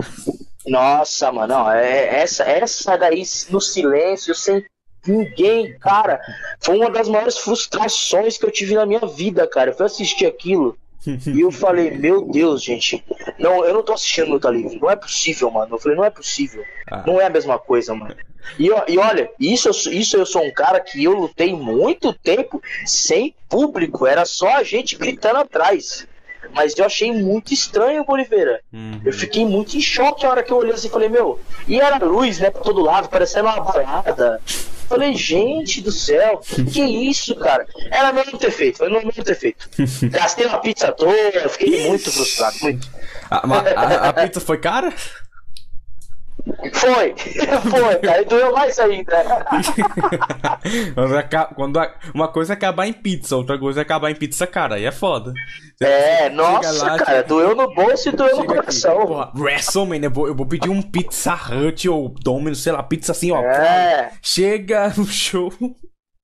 [0.66, 4.64] Nossa, mano, não, é, essa, essa daí no silêncio, sem
[5.08, 6.20] ninguém, cara,
[6.60, 9.70] foi uma das maiores frustrações que eu tive na minha vida, cara.
[9.70, 10.76] Eu fui assistir aquilo.
[11.06, 13.04] e eu falei, meu Deus, gente,
[13.38, 15.74] não, eu não tô assistindo luta livre, não é possível, mano.
[15.74, 17.02] Eu falei, não é possível, ah.
[17.06, 18.16] não é a mesma coisa, mano.
[18.58, 23.34] E, e olha, isso, isso eu sou um cara que eu lutei muito tempo sem
[23.48, 26.06] público, era só a gente gritando atrás.
[26.54, 28.60] Mas eu achei muito estranho, Boliveira.
[28.72, 29.00] Uhum.
[29.04, 31.78] Eu fiquei muito em choque a hora que eu olhei assim e falei, meu, e
[31.80, 34.40] era luz, né, pra todo lado, parecendo uma balada.
[34.88, 36.40] Falei, gente do céu,
[36.72, 37.66] que isso, cara?
[37.90, 39.68] Era mesmo ter feito, foi mesmo ter feito.
[40.08, 42.88] Gastei uma pizza toda, fiquei muito frustrado, muito.
[43.30, 44.92] A, a, a pizza foi cara?
[46.72, 47.14] Foi,
[47.70, 49.46] foi, aí doeu mais ainda.
[51.54, 51.80] Quando
[52.14, 54.92] uma coisa é acabar em pizza, outra coisa é acabar em pizza cara, aí é
[54.92, 55.32] foda.
[55.80, 57.28] é, nossa, lá, cara, chega...
[57.28, 59.06] doeu no bolso e doeu no coração.
[59.06, 63.12] Porra, WrestleMania, eu vou, eu vou pedir um Pizza Hut ou Domino's, sei lá, pizza
[63.12, 63.42] assim, ó.
[63.42, 64.10] É.
[64.22, 65.52] Chega no show.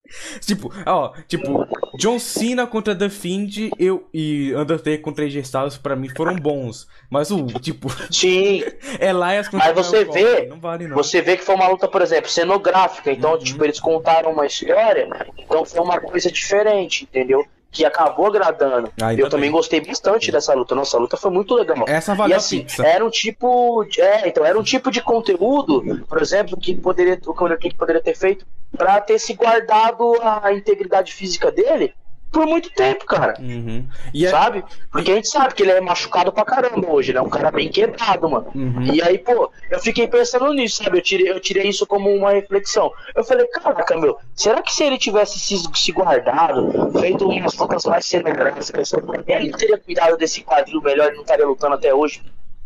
[0.40, 1.66] Tipo, ó, tipo,
[1.98, 6.86] John Cena contra The Fiend eu, e Undertaker contra AJ Styles pra mim foram bons.
[7.10, 7.88] Mas o, tipo.
[8.12, 8.62] Sim.
[9.00, 10.46] Elias contra Mas você vê.
[10.46, 10.96] Não vale, não.
[10.96, 13.10] Você vê que foi uma luta, por exemplo, cenográfica.
[13.10, 13.38] Então, uhum.
[13.38, 15.08] tipo, eles contaram uma história.
[15.38, 17.46] Então foi uma coisa diferente, entendeu?
[17.74, 18.90] Que acabou agradando.
[19.02, 20.76] Ah, eu também gostei bastante dessa luta.
[20.76, 21.84] Nossa, a luta foi muito legal.
[21.88, 26.04] Essa valeu e assim, era um tipo, de, é, então era um tipo de conteúdo,
[26.08, 28.46] por exemplo, que poderia, o que poderia ter feito
[28.76, 31.92] para ter se guardado a integridade física dele
[32.34, 33.34] por muito tempo, cara.
[33.40, 33.86] Uhum.
[34.12, 34.64] E é- Sabe?
[34.90, 37.20] Porque a gente sabe que ele é machucado pra caramba hoje, né?
[37.20, 38.50] Um cara bem quebrado, mano.
[38.54, 38.82] Uhum.
[38.92, 40.98] E aí, pô, eu fiquei pensando nisso, sabe?
[40.98, 42.92] Eu tirei, eu tirei isso como uma reflexão.
[43.14, 47.84] Eu falei, caraca, meu, será que se ele tivesse se, se guardado, feito umas lutas
[47.84, 48.72] mais celebrantes,
[49.26, 52.22] ele teria cuidado desse quadril melhor e não estaria lutando até hoje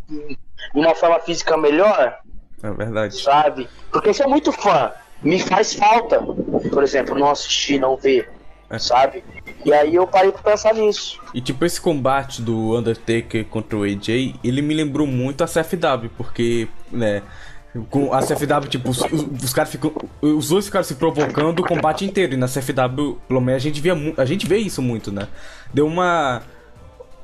[0.09, 0.37] de
[0.75, 2.19] uma forma física melhor?
[2.63, 3.21] é verdade.
[3.23, 3.69] sabe?
[3.93, 4.93] Porque eu sou muito fã.
[5.23, 6.21] Me faz falta,
[6.73, 8.31] por exemplo, não assistir, não ver,
[8.71, 8.79] É.
[8.79, 9.25] sabe?
[9.65, 11.21] E aí eu parei pra pensar nisso.
[11.35, 16.11] E tipo, esse combate do Undertaker contra o AJ, ele me lembrou muito a CFW,
[16.17, 17.23] porque, né,
[17.91, 19.93] com a CFW, tipo, os, os caras ficam.
[20.23, 22.35] Os dois ficaram se provocando o combate inteiro.
[22.35, 25.29] E na CFW, pelo menos, a gente via a gente vê isso muito, né?
[25.73, 26.43] Deu uma.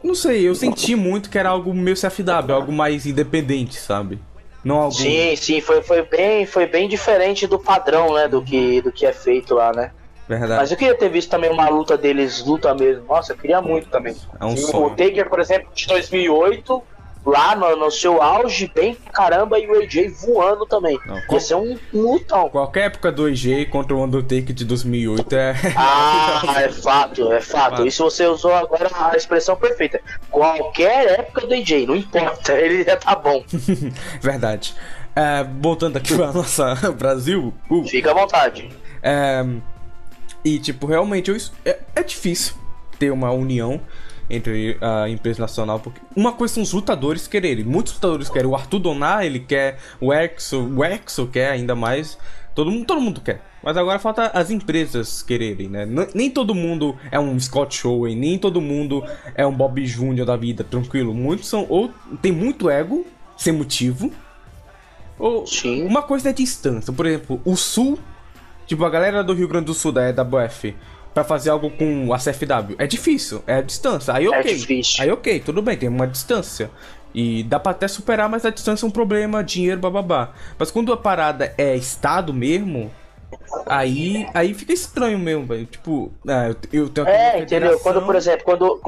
[0.03, 4.18] Não sei, eu senti muito que era algo meio CFW, algo mais independente, sabe?
[4.62, 4.95] Não algo.
[4.95, 8.28] Sim, sim, foi, foi, bem, foi bem diferente do padrão, né?
[8.28, 9.93] Do que, do que é feito lá, né?
[10.29, 10.61] Verdade.
[10.61, 13.05] Mas eu queria ter visto também uma luta deles, luta mesmo.
[13.07, 14.16] Nossa, eu queria muito também.
[14.41, 14.87] É um sonho.
[14.87, 16.83] o Taker, por exemplo, de 2008,
[17.25, 20.99] lá no, no seu auge, bem pra caramba, e o AJ voando também.
[21.07, 22.49] Não, Ia ser um, um lutão.
[22.51, 25.55] Qualquer época do AJ contra o Undertaker de 2008 é.
[25.77, 27.77] Ah, é fato, é fato.
[27.77, 27.87] Fato.
[27.87, 30.01] Isso você usou agora a expressão perfeita.
[30.31, 33.45] Qualquer época do AJ, não importa, ele já tá bom.
[34.20, 34.75] Verdade.
[35.16, 38.68] É, voltando aqui pra nossa Brasil, uh, Fica à vontade.
[39.01, 39.45] É,
[40.45, 42.55] e, tipo, realmente eu, é, é difícil
[42.99, 43.80] ter uma união
[44.28, 47.64] entre a empresa nacional, porque uma coisa são os lutadores quererem.
[47.64, 48.49] Muitos lutadores querem.
[48.49, 49.78] O Arthur Donar, ele quer.
[50.01, 52.18] O Exo, o Exo quer ainda mais.
[52.55, 53.42] Todo mundo, todo mundo quer.
[53.62, 55.86] Mas agora falta as empresas quererem, né?
[56.14, 59.03] Nem todo mundo é um Scott Owen, nem todo mundo
[59.34, 60.24] é um Bob Jr.
[60.24, 61.12] da vida, tranquilo.
[61.12, 61.66] Muitos são.
[61.68, 61.90] Ou
[62.22, 64.12] tem muito ego, sem motivo.
[65.18, 65.84] Ou Sim.
[65.86, 66.92] uma coisa é distância.
[66.92, 67.99] Por exemplo, o Sul
[68.67, 70.75] Tipo, a galera do Rio Grande do Sul, da EWF,
[71.12, 74.15] pra fazer algo com a CFW, é difícil, é a distância.
[74.15, 74.55] Aí É ok.
[74.55, 75.03] difícil.
[75.05, 76.71] Aí ok, tudo bem, tem uma distância.
[77.15, 80.33] E dá pra até superar, mas a distância é um problema, dinheiro, bababá.
[80.59, 82.91] Mas quando a parada é estado mesmo,
[83.67, 85.67] aí aí fica estranho mesmo, velho.
[85.67, 87.79] Tipo, ah, eu, eu tenho É, entendeu?
[87.79, 88.81] Quando, por exemplo, quando,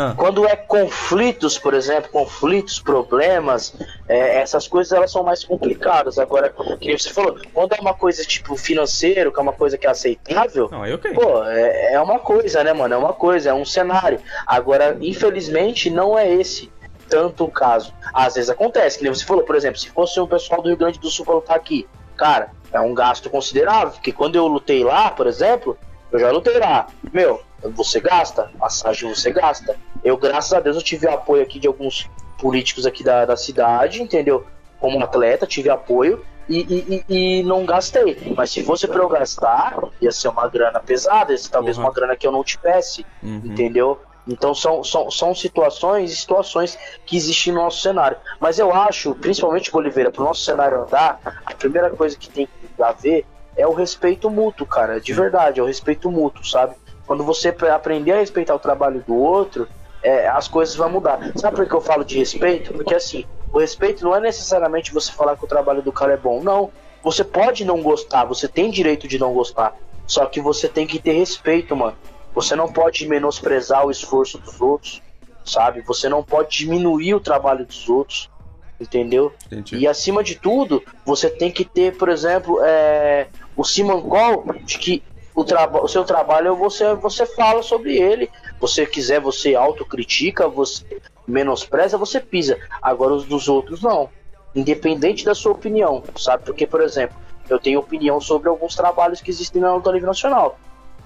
[0.00, 3.74] Ah, quando é conflitos, por exemplo, conflitos, problemas,
[4.06, 6.20] é, essas coisas elas são mais complicadas.
[6.20, 9.88] Agora, que você falou, quando é uma coisa tipo financeiro, que é uma coisa que
[9.88, 11.12] é aceitável, não, aí ok.
[11.12, 12.94] Pô, é, é uma coisa, né, mano?
[12.94, 14.20] É uma coisa, é um cenário.
[14.46, 16.70] Agora, infelizmente, não é esse
[17.08, 17.92] tanto o caso.
[18.14, 20.78] Às vezes acontece, que nem você falou, por exemplo, se fosse o pessoal do Rio
[20.78, 24.84] Grande do Sul pra lutar aqui, cara, é um gasto considerável, porque quando eu lutei
[24.84, 25.76] lá, por exemplo,
[26.12, 26.86] eu já lutei lá.
[27.12, 29.76] Meu, você gasta, passagem você gasta.
[30.04, 34.02] Eu, graças a Deus, eu tive apoio aqui de alguns políticos aqui da, da cidade,
[34.02, 34.46] entendeu?
[34.80, 38.32] Como atleta, tive apoio e, e, e- não gastei.
[38.36, 41.88] Mas se fosse pra eu gastar, ia ser uma grana pesada, ia ser talvez Porra.
[41.88, 43.40] uma grana que eu não tivesse, Uhum.
[43.44, 44.00] entendeu?
[44.26, 48.18] Então são, são, são situações e situações que existem no nosso cenário.
[48.38, 52.46] Mas eu acho, principalmente Oliveira, pro nosso cenário andar, a primeira coisa que tem
[52.76, 55.00] que haver é o respeito mútuo, cara.
[55.00, 56.76] De verdade, é o respeito mútuo, sabe?
[57.08, 59.66] Quando você pre- aprender a respeitar o trabalho do outro,
[60.02, 61.32] é, as coisas vão mudar.
[61.36, 62.74] Sabe por que eu falo de respeito?
[62.74, 66.16] Porque assim, o respeito não é necessariamente você falar que o trabalho do cara é
[66.18, 66.42] bom.
[66.42, 66.70] Não.
[67.02, 69.74] Você pode não gostar, você tem direito de não gostar.
[70.06, 71.96] Só que você tem que ter respeito, mano.
[72.34, 75.02] Você não pode menosprezar o esforço dos outros,
[75.44, 75.80] sabe?
[75.80, 78.30] Você não pode diminuir o trabalho dos outros,
[78.78, 79.32] entendeu?
[79.46, 79.78] Entendi.
[79.78, 85.02] E acima de tudo, você tem que ter, por exemplo, é, o Simancol, de que
[85.38, 88.28] o, traba o seu trabalho você, você fala sobre ele.
[88.58, 90.84] Você quiser, você autocritica, você
[91.26, 92.58] menospreza, você pisa.
[92.82, 94.08] Agora os dos outros não.
[94.52, 96.44] Independente da sua opinião, sabe?
[96.44, 97.16] Porque, por exemplo,
[97.48, 100.58] eu tenho opinião sobre alguns trabalhos que existem na luta livre nacional.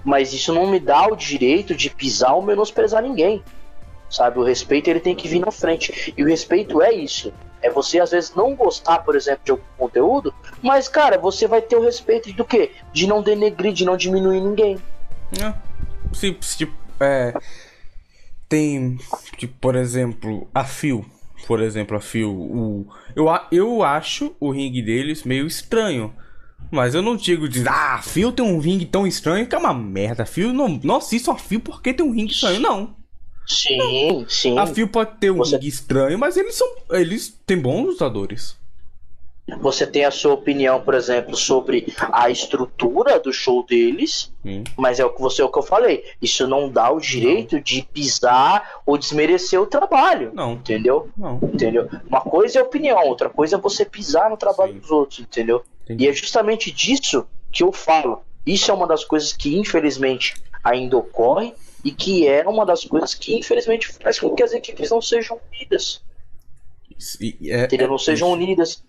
[0.03, 3.43] Mas isso não me dá o direito de pisar ou menosprezar ninguém.
[4.09, 4.39] Sabe?
[4.39, 6.11] O respeito ele tem que vir na frente.
[6.17, 7.31] E o respeito é isso.
[7.63, 11.61] É você às vezes não gostar, por exemplo, de algum conteúdo, mas cara, você vai
[11.61, 12.71] ter o respeito do quê?
[12.91, 14.77] De não denegrir, de não diminuir ninguém.
[15.41, 15.53] É.
[16.13, 17.33] Se, se, tipo, é,
[18.47, 18.97] tem,
[19.37, 21.03] tipo, por exemplo, a Phil.
[21.47, 22.29] Por exemplo, a Phil.
[22.31, 26.13] O, eu, eu acho o ringue deles meio estranho.
[26.71, 29.57] Mas eu não digo de, ah, a Phil tem um ringue tão estranho que é
[29.57, 30.25] uma merda.
[30.25, 32.59] Phil não, não assisto a Phil porque tem um ringue estranho.
[32.59, 32.95] Não.
[33.45, 34.57] Sim, sim.
[34.57, 36.67] A Phil pode ter um Você- estranho, mas eles são.
[36.91, 38.57] Eles têm bons lutadores.
[39.59, 44.63] Você tem a sua opinião, por exemplo, sobre a estrutura do show deles, Sim.
[44.77, 46.05] mas é o que você é o que eu falei.
[46.21, 50.31] Isso não dá o direito de pisar ou desmerecer o trabalho.
[50.33, 50.53] Não.
[50.53, 51.09] Entendeu?
[51.17, 51.39] Não.
[51.43, 51.89] Entendeu?
[52.07, 54.79] Uma coisa é opinião, outra coisa é você pisar no trabalho Sim.
[54.79, 55.61] dos outros, entendeu?
[55.83, 56.05] Entendi.
[56.05, 58.21] E é justamente disso que eu falo.
[58.45, 61.53] Isso é uma das coisas que, infelizmente, ainda ocorre,
[61.83, 65.39] e que é uma das coisas que infelizmente faz com que as equipes não sejam
[65.51, 66.01] unidas.
[67.45, 67.87] É, entendeu?
[67.87, 68.83] Não é sejam unidas.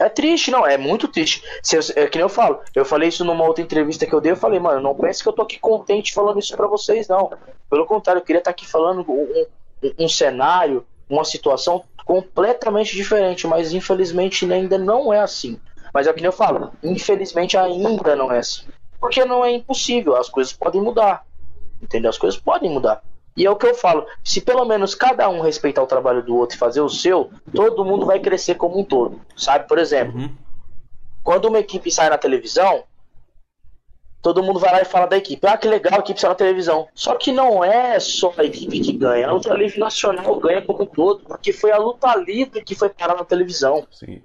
[0.00, 1.42] É triste, não, é muito triste.
[1.62, 4.20] Se eu, é que nem eu falo, eu falei isso numa outra entrevista que eu
[4.20, 7.06] dei, eu falei, mano, não pense que eu tô aqui contente falando isso para vocês,
[7.06, 7.30] não.
[7.70, 9.46] Pelo contrário, eu queria estar tá aqui falando um,
[9.82, 15.58] um, um cenário, uma situação completamente diferente, mas infelizmente ainda não é assim.
[15.94, 18.64] Mas é o que eu falo, infelizmente ainda não é assim.
[18.98, 21.24] Porque não é impossível, as coisas podem mudar.
[21.82, 22.10] Entendeu?
[22.10, 23.02] As coisas podem mudar.
[23.36, 26.36] E é o que eu falo, se pelo menos cada um respeitar o trabalho do
[26.36, 29.20] outro e fazer o seu, todo mundo vai crescer como um todo.
[29.34, 30.34] Sabe, por exemplo, uhum.
[31.24, 32.84] quando uma equipe sai na televisão,
[34.20, 35.46] todo mundo vai lá e fala da equipe.
[35.46, 36.86] Ah, que legal, a equipe saiu na televisão.
[36.94, 40.82] Só que não é só a equipe que ganha, a luta livre nacional ganha como
[40.82, 43.86] um todo, porque foi a luta livre que foi parar na televisão.
[43.90, 44.22] Sim.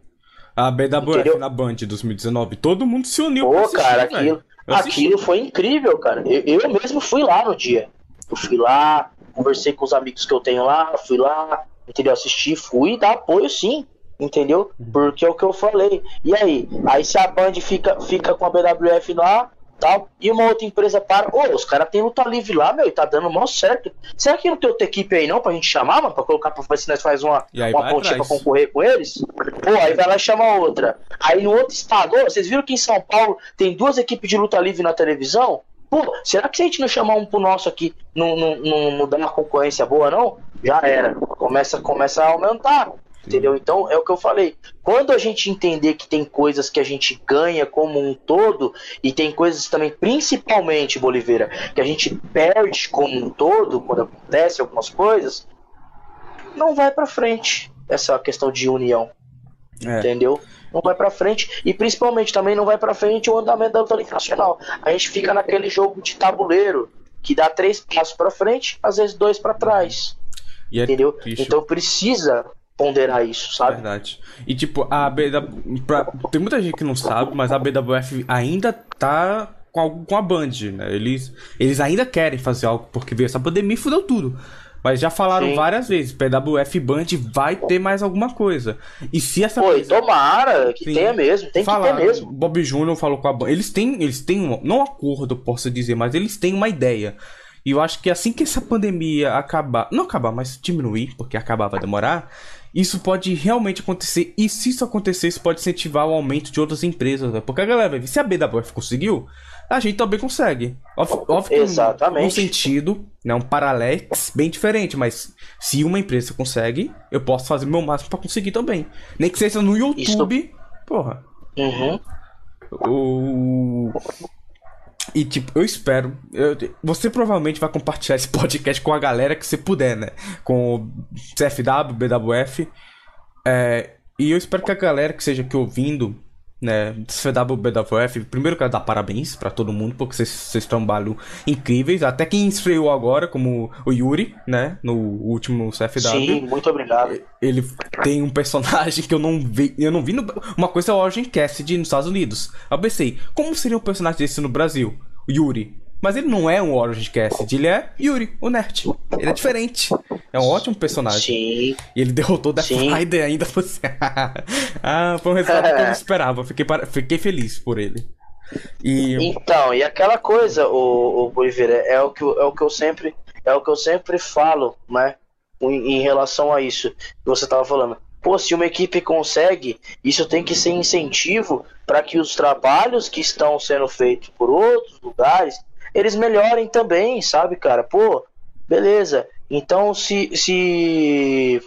[0.55, 1.39] A BWF Entendeu?
[1.39, 6.23] na Band 2019, todo mundo se uniu Pô, assistir, cara, aquilo, aquilo foi incrível, cara.
[6.25, 7.89] Eu, eu mesmo fui lá no dia.
[8.29, 12.13] Eu fui lá, conversei com os amigos que eu tenho lá, fui lá, entendeu?
[12.13, 13.85] Assisti, fui dar apoio sim,
[14.19, 14.71] entendeu?
[14.79, 14.91] Uhum.
[14.91, 16.03] Porque é o que eu falei.
[16.23, 16.67] E aí?
[16.85, 20.99] Aí se a Band fica, fica com a BWF lá, tal, e uma outra empresa
[20.99, 23.91] para, ô, os caras tem luta livre lá, meu, e tá dando mal certo.
[24.17, 26.13] Será que não tem outra equipe aí não pra gente chamar, mano?
[26.13, 29.23] Pra colocar pra ver se nós faz uma, uma pontinha pra concorrer com eles?
[29.61, 30.97] Pô, aí vai lá e chama outra.
[31.19, 34.59] Aí no outro estado, vocês viram que em São Paulo tem duas equipes de luta
[34.59, 35.61] livre na televisão?
[35.89, 38.91] Pô, será que se a gente não chamar um pro nosso aqui, não, não, não,
[38.91, 40.37] não dá uma concorrência boa, não?
[40.63, 41.15] Já era.
[41.15, 42.91] Começa, começa a aumentar.
[43.27, 43.57] Entendeu?
[43.57, 44.55] Então é o que eu falei.
[44.81, 48.73] Quando a gente entender que tem coisas que a gente ganha como um todo,
[49.03, 54.61] e tem coisas também, principalmente, Boliveira, que a gente perde como um todo, quando acontece
[54.61, 55.45] algumas coisas,
[56.55, 59.11] não vai para frente essa questão de união.
[59.85, 59.99] É.
[59.99, 60.39] Entendeu?
[60.73, 63.97] Não vai para frente e principalmente também não vai para frente o andamento da luta
[64.09, 64.57] nacional.
[64.81, 66.89] A gente fica naquele jogo de tabuleiro
[67.21, 70.17] que dá três passos para frente, às vezes dois para trás.
[70.73, 71.11] É entendeu?
[71.11, 71.43] Triste.
[71.43, 72.45] Então precisa
[72.77, 73.75] ponderar isso, sabe?
[73.75, 74.19] Verdade.
[74.45, 75.81] E tipo, a BW.
[75.85, 80.15] Pra, tem muita gente que não sabe, mas a BWF ainda tá com, algo, com
[80.15, 80.93] a Band, né?
[80.93, 84.39] Eles, eles ainda querem fazer algo, porque veio essa pandemia e fudeu tudo.
[84.83, 85.55] Mas já falaram Sim.
[85.55, 88.77] várias vezes, PWF Band vai ter mais alguma coisa.
[89.11, 89.99] E se essa Pô, coisa...
[89.99, 90.93] tomara que Sim.
[90.93, 92.31] tenha mesmo, tem Falaram, que ter mesmo.
[92.31, 93.49] Bob Júnior falou com a Band.
[93.49, 97.17] Eles têm, eles têm um, não um acordo, posso dizer, mas eles têm uma ideia.
[97.65, 101.67] E eu acho que assim que essa pandemia acabar, não acabar, mas diminuir, porque acabar
[101.67, 102.31] vai demorar,
[102.77, 104.35] isso pode realmente acontecer.
[104.37, 107.33] E se isso acontecer, isso pode incentivar o aumento de outras empresas.
[107.33, 107.41] Né?
[107.41, 109.25] Porque a galera vai ver, se a BWF conseguiu,
[109.67, 110.77] a gente também consegue.
[110.95, 112.23] Óbvio, Exatamente.
[112.23, 117.47] Um, um sentido, né, um paralex bem diferente, mas se uma empresa consegue, eu posso
[117.47, 118.85] fazer o meu máximo para conseguir também.
[119.17, 120.85] Nem que seja no YouTube, Isso...
[120.85, 121.25] porra.
[121.57, 121.99] Uhum.
[122.87, 123.91] O...
[125.15, 126.17] E tipo, eu espero.
[126.33, 130.09] Eu, você provavelmente vai compartilhar esse podcast com a galera que você puder, né?
[130.43, 130.91] Com o
[131.35, 132.67] CFW, BWF.
[133.45, 136.15] É, e eu espero que a galera que seja aqui ouvindo
[136.61, 141.15] né, CWBWF, primeiro quero dar parabéns para todo mundo, porque vocês trabalham
[141.45, 145.99] incríveis, até quem estreou agora, como o Yuri, né, no último CFW.
[145.99, 147.19] Sim, muito obrigado.
[147.41, 147.63] Ele
[148.03, 150.25] tem um personagem que eu não vi, eu não vi no,
[150.57, 152.51] uma coisa é o Origin Cassidy nos Estados Unidos.
[152.69, 154.97] Eu pensei, como seria um personagem desse no Brasil?
[155.27, 155.75] O Yuri.
[156.01, 158.91] Mas ele não é um Orange Cassidy, ele é Yuri, o Nerd.
[159.17, 159.89] Ele é diferente.
[160.31, 161.21] É um ótimo personagem.
[161.21, 161.77] Sim.
[161.95, 163.45] E ele derrotou Death Rider ainda.
[163.45, 163.81] Você...
[164.83, 166.43] ah, foi um resultado que eu não esperava.
[166.43, 168.07] Fiquei, Fiquei feliz por ele.
[168.83, 169.15] E...
[169.29, 173.15] Então, e aquela coisa, o, o Boliveira, é o que é o que eu sempre
[173.43, 175.15] é o que eu sempre falo, né?
[175.59, 177.97] Em, em relação a isso que você estava falando.
[178.21, 183.21] Pô, se uma equipe consegue, isso tem que ser incentivo para que os trabalhos que
[183.21, 185.59] estão sendo feitos por outros lugares
[185.97, 187.83] eles melhorem também, sabe, cara?
[187.83, 188.23] Pô,
[188.69, 189.27] beleza.
[189.49, 191.59] Então, se se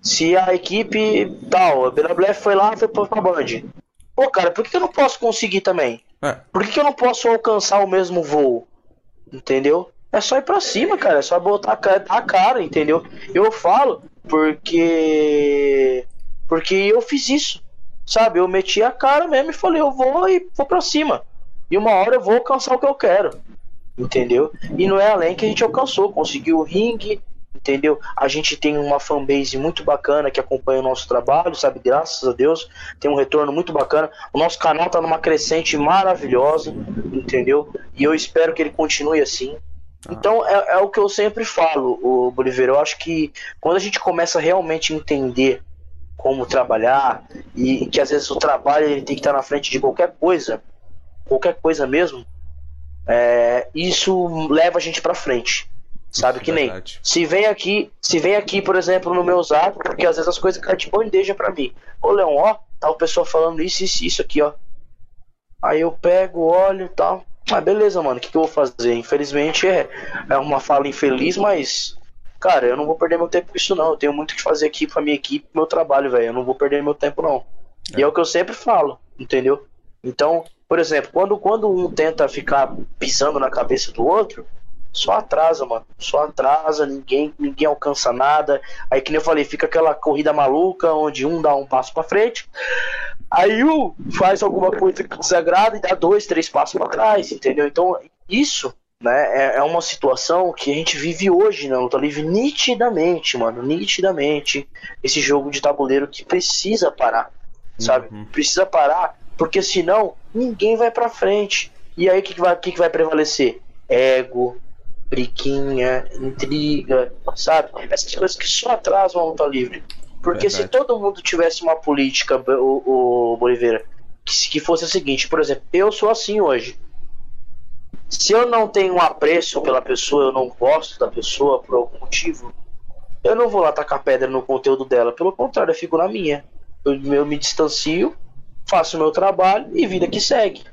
[0.00, 3.68] se a equipe tal, a BWF foi lá, foi pra Band.
[4.14, 6.00] Pô, cara, por que eu não posso conseguir também?
[6.22, 6.38] É.
[6.50, 8.66] Por que eu não posso alcançar o mesmo voo?
[9.30, 9.90] Entendeu?
[10.10, 11.18] É só ir pra cima, cara.
[11.18, 11.78] É só botar
[12.08, 13.04] a cara, entendeu?
[13.34, 16.06] Eu falo porque.
[16.48, 17.62] Porque eu fiz isso.
[18.06, 18.38] Sabe?
[18.38, 21.22] Eu meti a cara mesmo e falei, eu vou e vou pra cima.
[21.70, 23.38] E uma hora eu vou alcançar o que eu quero
[23.96, 24.52] entendeu?
[24.76, 27.20] E não é além que a gente alcançou, conseguiu o ringue,
[27.54, 27.98] entendeu?
[28.16, 31.80] A gente tem uma fanbase muito bacana que acompanha o nosso trabalho, sabe?
[31.82, 32.68] Graças a Deus,
[33.00, 34.10] tem um retorno muito bacana.
[34.32, 36.74] O nosso canal tá numa crescente maravilhosa,
[37.12, 37.72] entendeu?
[37.94, 39.56] E eu espero que ele continue assim.
[40.10, 42.68] Então é, é o que eu sempre falo, o Bolivar.
[42.68, 45.62] Eu acho que quando a gente começa a realmente entender
[46.16, 47.24] como trabalhar
[47.54, 50.62] e que às vezes o trabalho ele tem que estar na frente de qualquer coisa,
[51.24, 52.24] qualquer coisa mesmo,
[53.06, 55.68] é, isso leva a gente para frente.
[56.10, 56.72] Sabe que nem
[57.02, 60.38] se vem aqui, se vem aqui, por exemplo, no meu zap, porque às vezes as
[60.38, 61.74] coisas caem de bandeja pra mim.
[62.00, 64.54] Ô Leão, ó, tá o pessoal falando isso, isso, isso aqui, ó.
[65.62, 67.24] Aí eu pego, olho e tal.
[67.50, 68.94] Ah, beleza, mano, o que, que eu vou fazer?
[68.94, 69.88] Infelizmente é,
[70.28, 71.96] é uma fala infeliz, mas.
[72.40, 73.90] Cara, eu não vou perder meu tempo com isso, não.
[73.90, 76.26] Eu tenho muito que fazer aqui pra minha equipe, meu trabalho, velho.
[76.26, 77.44] Eu não vou perder meu tempo, não.
[77.94, 78.00] É.
[78.00, 79.66] E é o que eu sempre falo, entendeu?
[80.02, 84.46] Então, por exemplo, quando, quando um tenta ficar pisando na cabeça do outro,
[84.96, 85.86] só atrasa, mano.
[85.98, 88.60] Só atrasa, ninguém, ninguém alcança nada.
[88.90, 92.02] Aí, que nem eu falei, fica aquela corrida maluca onde um dá um passo para
[92.02, 92.48] frente,
[93.30, 97.66] aí um faz alguma coisa que desagrada e dá dois, três passos para trás, entendeu?
[97.66, 97.98] Então,
[98.28, 103.36] isso né, é, é uma situação que a gente vive hoje na luta livre nitidamente,
[103.36, 103.62] mano.
[103.62, 104.66] Nitidamente.
[105.02, 107.30] Esse jogo de tabuleiro que precisa parar,
[107.78, 108.08] sabe?
[108.10, 108.24] Uhum.
[108.26, 111.72] Precisa parar, porque senão ninguém vai para frente.
[111.96, 113.60] E aí o que, que, vai, que, que vai prevalecer?
[113.88, 114.56] Ego,
[115.08, 117.70] briquinha, intriga, sabe?
[117.90, 119.82] Essas coisas que só atrasam a luta livre.
[120.22, 120.64] Porque Verdade.
[120.64, 123.84] se todo mundo tivesse uma política, o, o Boliveira,
[124.24, 126.78] que, que fosse o seguinte, por exemplo, eu sou assim hoje.
[128.08, 131.98] Se eu não tenho um apreço pela pessoa, eu não gosto da pessoa por algum
[132.00, 132.52] motivo,
[133.22, 135.12] eu não vou lá tacar pedra no conteúdo dela.
[135.12, 136.44] Pelo contrário, eu fico na minha.
[136.84, 138.16] Eu, eu me distancio,
[138.66, 140.64] faço o meu trabalho e vida que segue.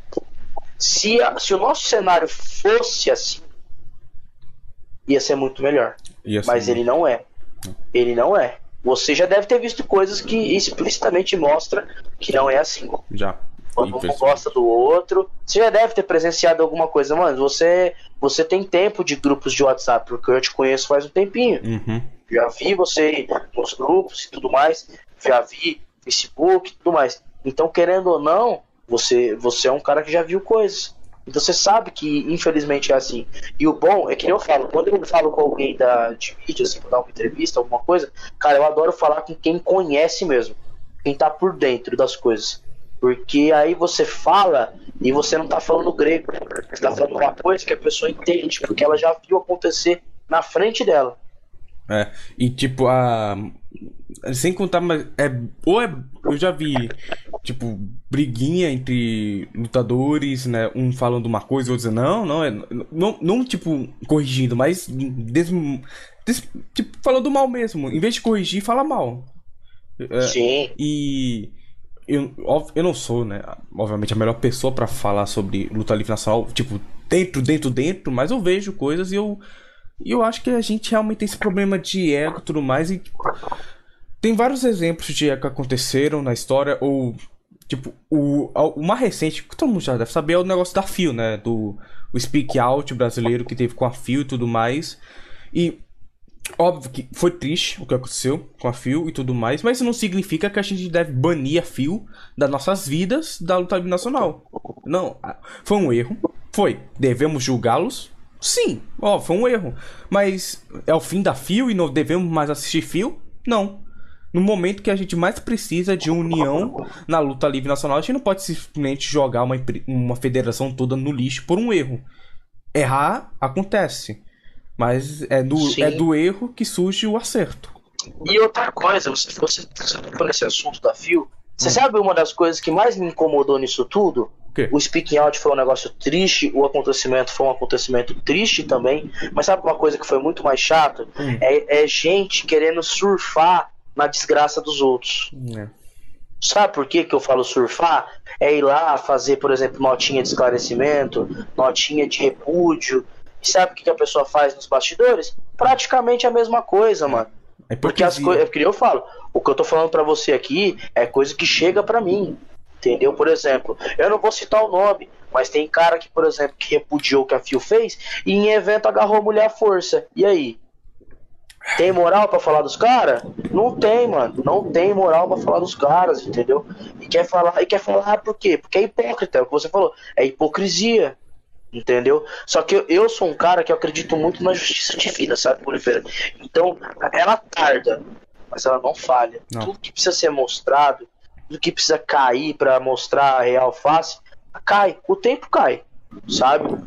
[0.78, 3.42] Se, a, se o nosso cenário fosse assim,
[5.08, 5.96] ia ser muito melhor.
[6.46, 7.24] Mas ele não é.
[7.94, 8.58] Ele não é.
[8.84, 11.88] Você já deve ter visto coisas que explicitamente mostra
[12.20, 12.90] que não é assim.
[13.12, 13.38] Já.
[13.74, 17.38] Quando um gosta do outro, você já deve ter presenciado alguma coisa, mano.
[17.38, 21.62] Você, você tem tempo de grupos de WhatsApp, porque eu te conheço faz um tempinho.
[21.64, 22.02] Uhum.
[22.30, 24.90] Já vi você nos grupos e tudo mais.
[25.24, 27.24] Já vi Facebook e tudo mais.
[27.46, 30.96] Então, querendo ou não, você, você é um cara que já viu coisas.
[31.26, 33.26] Então você sabe que infelizmente é assim.
[33.58, 36.64] E o bom é que eu falo, quando eu falo com alguém da, de mídia,
[36.64, 40.56] assim, pra dar uma entrevista, alguma coisa, cara, eu adoro falar com quem conhece mesmo.
[41.02, 42.62] Quem tá por dentro das coisas.
[43.00, 46.32] Porque aí você fala e você não tá falando grego.
[46.70, 50.42] Você tá falando uma coisa que a pessoa entende, porque ela já viu acontecer na
[50.42, 51.18] frente dela.
[51.90, 53.38] É, e tipo, a.
[54.34, 55.32] Sem contar, mas é.
[55.66, 55.94] Ou é.
[56.26, 56.74] Eu já vi,
[57.44, 57.80] tipo,
[58.10, 60.72] briguinha entre lutadores, né?
[60.76, 62.52] Um falando uma coisa, outro dizendo, não, não, é.
[62.92, 64.88] Não, não tipo, corrigindo, mas.
[64.88, 65.52] Des,
[66.26, 67.90] des, tipo, falando mal mesmo.
[67.90, 69.26] Em vez de corrigir, fala mal.
[70.00, 70.70] É, Sim.
[70.78, 71.52] E.
[72.06, 72.34] Eu,
[72.76, 73.42] eu não sou, né?
[73.74, 78.30] Obviamente, a melhor pessoa para falar sobre luta livre nacional, tipo, dentro, dentro, dentro, mas
[78.30, 79.40] eu vejo coisas e eu
[80.04, 82.92] e eu acho que a gente realmente tem esse problema de ego e tudo mais.
[82.92, 83.02] E
[84.24, 87.14] tem vários exemplos de que aconteceram na história, ou.
[87.68, 90.82] Tipo, o, o mais recente, que todo mundo já deve saber, é o negócio da
[90.82, 91.36] Fio, né?
[91.36, 91.78] Do
[92.14, 94.98] o Speak Out brasileiro que teve com a Fio e tudo mais.
[95.54, 95.78] E
[96.58, 99.86] Óbvio que foi triste o que aconteceu com a Fio e tudo mais, mas isso
[99.86, 102.06] não significa que a gente deve banir a Fio
[102.38, 104.46] das nossas vidas da luta nacional.
[104.86, 105.18] Não,
[105.64, 106.18] foi um erro.
[106.52, 106.80] Foi.
[107.00, 109.74] Devemos julgá-los, Sim, ó, foi um erro.
[110.10, 113.22] Mas é o fim da Fio e não devemos mais assistir Fio?
[113.48, 113.83] Não.
[114.34, 118.14] No momento que a gente mais precisa de união na luta livre nacional, a gente
[118.14, 119.56] não pode simplesmente jogar uma,
[119.88, 122.04] uma federação toda no lixo por um erro.
[122.74, 124.24] Errar acontece.
[124.76, 127.72] Mas é do, é do erro que surge o acerto.
[128.26, 131.72] E outra coisa, você, você, você por esse assunto da Fio, você hum.
[131.72, 134.32] sabe uma das coisas que mais me incomodou nisso tudo?
[134.72, 139.12] O speaking out foi um negócio triste, o acontecimento foi um acontecimento triste também.
[139.32, 141.08] Mas sabe uma coisa que foi muito mais chato?
[141.20, 141.38] Hum.
[141.42, 145.32] É, é, gente querendo surfar na desgraça dos outros.
[145.58, 145.68] É.
[146.42, 148.06] Sabe por que, que eu falo surfar?
[148.40, 153.06] É ir lá fazer, por exemplo, notinha de esclarecimento, notinha de repúdio.
[153.42, 155.38] E sabe o que, que a pessoa faz nos bastidores?
[155.56, 157.30] Praticamente a mesma coisa, mano.
[157.70, 158.44] É porque as coisas.
[158.44, 161.46] É porque eu falo, o que eu tô falando para você aqui é coisa que
[161.46, 162.38] chega para mim.
[162.78, 163.14] Entendeu?
[163.14, 166.76] Por exemplo, eu não vou citar o nome, mas tem cara que, por exemplo, que
[166.76, 170.06] repudiou o que a Fio fez e em evento agarrou a mulher à força.
[170.14, 170.60] E aí?
[171.78, 173.24] Tem moral para falar dos caras?
[173.52, 174.36] Não tem, mano.
[174.44, 176.66] Não tem moral para falar dos caras, entendeu?
[177.00, 178.58] E quer falar, e quer falar por quê?
[178.58, 179.94] Porque é hipócrita, é o que você falou.
[180.16, 181.18] É hipocrisia.
[181.72, 182.24] Entendeu?
[182.46, 185.64] Só que eu, eu sou um cara que eu acredito muito na justiça divina, sabe,
[185.66, 186.04] Oliveira?
[186.40, 186.78] Então,
[187.12, 188.00] ela tarda,
[188.52, 189.42] mas ela não falha.
[189.52, 189.62] Não.
[189.62, 191.08] Tudo que precisa ser mostrado
[191.50, 194.20] do que precisa cair para mostrar a real face,
[194.64, 195.84] cai, o tempo cai,
[196.28, 196.78] sabe?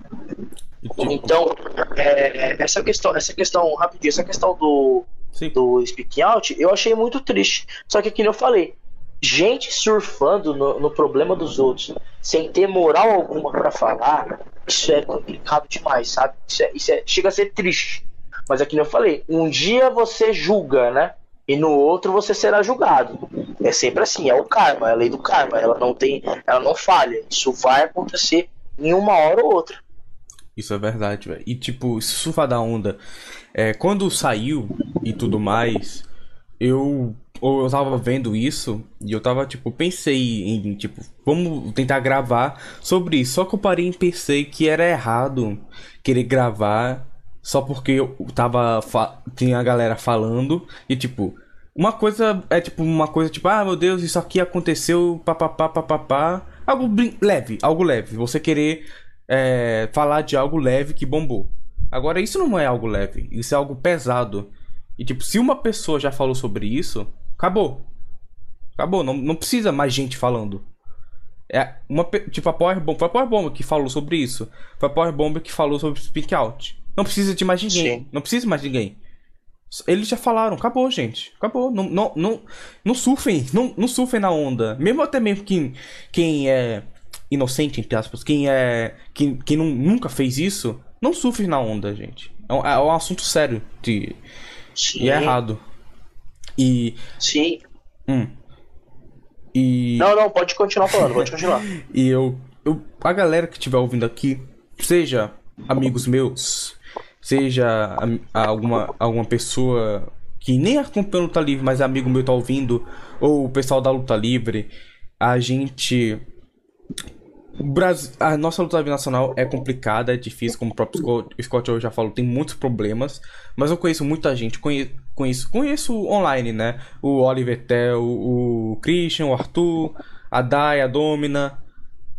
[0.99, 1.55] Então,
[1.97, 5.05] é, essa questão, essa questão, rapidinho, essa questão do,
[5.53, 7.67] do speaking out, eu achei muito triste.
[7.89, 8.75] Só que, como eu falei,
[9.21, 15.03] gente surfando no, no, problema dos outros, sem ter moral alguma para falar, isso é
[15.03, 16.35] complicado demais, sabe?
[16.47, 18.07] Isso, é, isso é, chega a ser triste.
[18.49, 21.15] Mas é que eu falei, um dia você julga, né?
[21.49, 23.29] E no outro você será julgado.
[23.63, 25.59] É sempre assim, é o karma, é a lei do karma.
[25.59, 27.23] Ela não tem, ela não falha.
[27.31, 28.49] Isso vai acontecer
[28.79, 29.79] em uma hora ou outra.
[30.57, 31.43] Isso é verdade, velho.
[31.47, 32.99] E tipo, surfar da onda,
[33.53, 34.69] é, quando saiu
[35.05, 36.03] e tudo mais,
[36.59, 42.61] eu eu tava vendo isso e eu tava tipo, pensei em tipo, vamos tentar gravar
[42.81, 43.35] sobre isso.
[43.35, 45.59] Só que eu parei e pensei que era errado
[46.03, 47.07] querer gravar
[47.43, 48.81] só porque eu tava
[49.37, 51.35] tinha a galera falando e tipo,
[51.74, 56.47] uma coisa é tipo uma coisa tipo, ah, meu Deus, isso aqui aconteceu, papapá, papapá,
[56.66, 56.89] algo
[57.20, 58.16] leve, algo leve.
[58.16, 58.87] Você querer
[59.28, 61.48] é, falar de algo leve que bombou.
[61.90, 64.51] Agora, isso não é algo leve, isso é algo pesado.
[64.98, 67.81] E, tipo, se uma pessoa já falou sobre isso, acabou.
[68.74, 70.65] Acabou, não, não precisa mais gente falando.
[71.53, 74.51] É uma, tipo, a Power Bomb, foi a Power Bomb que falou sobre isso.
[74.78, 76.78] Foi a Power Bomb que falou sobre Speak Out.
[76.97, 78.01] Não precisa de mais ninguém.
[78.01, 78.07] Sim.
[78.11, 78.97] Não precisa mais ninguém.
[79.86, 81.32] Eles já falaram, acabou, gente.
[81.36, 81.70] Acabou.
[81.70, 82.40] Não, não, não,
[82.85, 84.74] não surfem, não, não surfem na onda.
[84.77, 85.74] Mesmo até mesmo quem,
[86.11, 86.82] quem é
[87.31, 88.94] inocente, entre aspas, quem é.
[89.12, 92.35] Quem, quem não, nunca fez isso, não surfe na onda, gente.
[92.48, 94.15] É um, é um assunto sério de,
[94.74, 95.05] Sim.
[95.05, 95.59] e é errado.
[96.57, 96.94] E.
[97.19, 97.61] Sim.
[98.09, 98.28] Hum.
[99.55, 99.97] E.
[99.98, 101.62] Não, não, pode continuar falando, pode continuar.
[101.93, 102.82] e eu, eu.
[103.01, 104.40] A galera que estiver ouvindo aqui,
[104.78, 105.32] seja
[105.69, 106.77] amigos meus,
[107.20, 112.09] seja a, a alguma, alguma pessoa que nem acompanha a luta livre, mas é amigo
[112.09, 112.86] meu tá ouvindo,
[113.20, 114.69] ou o pessoal da luta livre,
[115.19, 116.20] a gente
[117.59, 121.91] Brasil, a nossa luta nacional é complicada, é difícil, como o próprio Scott, Scott já
[121.91, 123.20] falou, tem muitos problemas,
[123.57, 126.78] mas eu conheço muita gente, conheço, conheço, conheço online, né?
[127.01, 129.95] O Oliver Tell, o Christian, o Arthur,
[130.31, 131.59] a Dai, a Domina,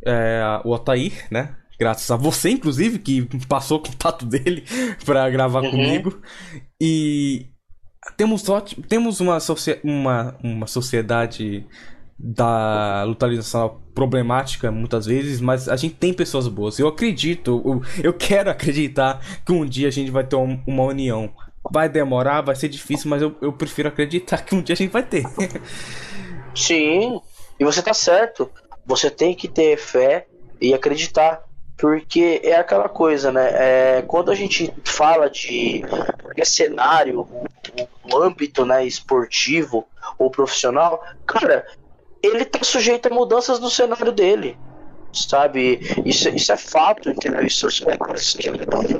[0.04, 1.56] é, o Otair, né?
[1.80, 4.64] Graças a você, inclusive, que passou o contato dele
[5.06, 5.72] para gravar uhum.
[5.72, 6.20] comigo.
[6.82, 7.46] E
[8.16, 8.44] temos,
[8.88, 9.38] temos uma,
[9.84, 11.66] uma, uma sociedade
[12.20, 16.80] da luta nacional problemática muitas vezes, mas a gente tem pessoas boas.
[16.80, 21.32] Eu acredito, eu, quero acreditar que um dia a gente vai ter um, uma união.
[21.70, 24.92] Vai demorar, vai ser difícil, mas eu, eu prefiro acreditar que um dia a gente
[24.92, 25.26] vai ter.
[26.56, 27.22] Sim,
[27.60, 28.50] e você tá certo.
[28.86, 30.28] Você tem que ter fé
[30.60, 31.46] e acreditar.
[31.78, 33.50] Porque é aquela coisa, né?
[33.52, 35.84] É, quando a gente fala de
[36.44, 37.48] cenário, o,
[38.12, 39.86] o âmbito né, esportivo
[40.18, 41.68] ou profissional, cara,
[42.28, 44.58] ele tá sujeito a mudanças no cenário dele.
[45.14, 45.80] Sabe?
[46.06, 47.46] Isso, isso é fato, entendeu?
[47.46, 48.50] Isso são coisas que,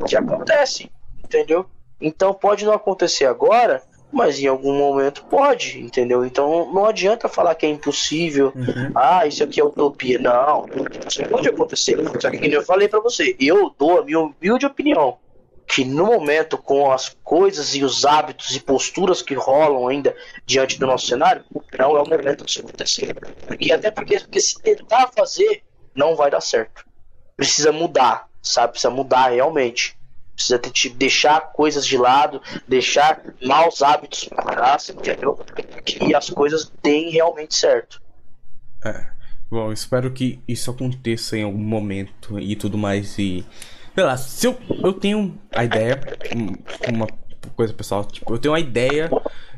[0.08, 0.90] que acontecem,
[1.24, 1.66] entendeu?
[2.00, 6.26] Então pode não acontecer agora, mas em algum momento pode, entendeu?
[6.26, 8.92] Então não adianta falar que é impossível, uhum.
[8.96, 10.18] ah, isso aqui é utopia.
[10.18, 10.66] Não,
[11.08, 11.98] isso pode acontecer.
[12.20, 15.18] Só que, eu falei para você, eu dou a minha humilde opinião
[15.68, 20.16] que no momento, com as coisas e os hábitos e posturas que rolam ainda
[20.46, 21.44] diante do nosso cenário,
[21.78, 23.16] não é o momento disso acontecer.
[23.60, 25.64] E até porque, porque se tentar fazer,
[25.94, 26.86] não vai dar certo.
[27.36, 28.72] Precisa mudar, sabe?
[28.72, 29.98] Precisa mudar realmente.
[30.34, 35.36] Precisa te deixar coisas de lado, deixar maus hábitos para trás, entendeu?
[35.84, 38.02] Que as coisas deem realmente certo.
[38.86, 39.18] É.
[39.50, 43.18] Bom, espero que isso aconteça em algum momento e tudo mais.
[43.18, 43.46] E
[43.98, 46.00] sei lá, se eu, eu tenho a ideia,
[46.88, 47.08] uma
[47.56, 49.10] coisa pessoal, tipo, eu tenho a ideia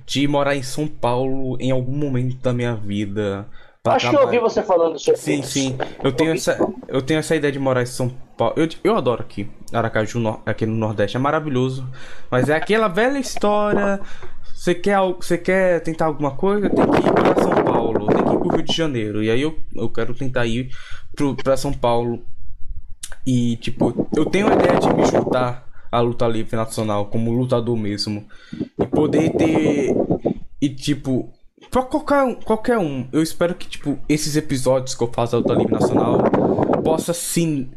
[0.06, 3.46] de morar em São Paulo em algum momento da minha vida.
[3.86, 4.10] Acho trabalhar.
[4.10, 5.50] que eu ouvi você falando sobre sim, isso.
[5.50, 5.78] Sim, sim.
[6.02, 6.58] Eu tenho essa,
[6.88, 8.08] eu tenho essa ideia de morar em São
[8.38, 8.54] Paulo.
[8.56, 11.86] Eu, eu adoro aqui, Aracaju, aqui no Nordeste, é maravilhoso.
[12.32, 14.00] Mas é aquela velha história.
[14.56, 16.70] Você quer, você quer tentar alguma coisa?
[16.70, 19.22] Tem que ir para São Paulo, tem que ir pro Rio de Janeiro.
[19.22, 20.70] E aí eu, eu quero tentar ir
[21.14, 22.24] pro, pra São Paulo
[23.26, 27.76] e, tipo, eu tenho a ideia de me juntar à luta livre nacional como lutador
[27.76, 28.26] mesmo.
[28.78, 29.96] E poder ter.
[30.62, 31.32] E, tipo,
[31.70, 35.38] pra qualquer um, qualquer um, eu espero que, tipo, esses episódios que eu faço da
[35.40, 36.24] luta livre nacional
[36.84, 37.70] possa sim.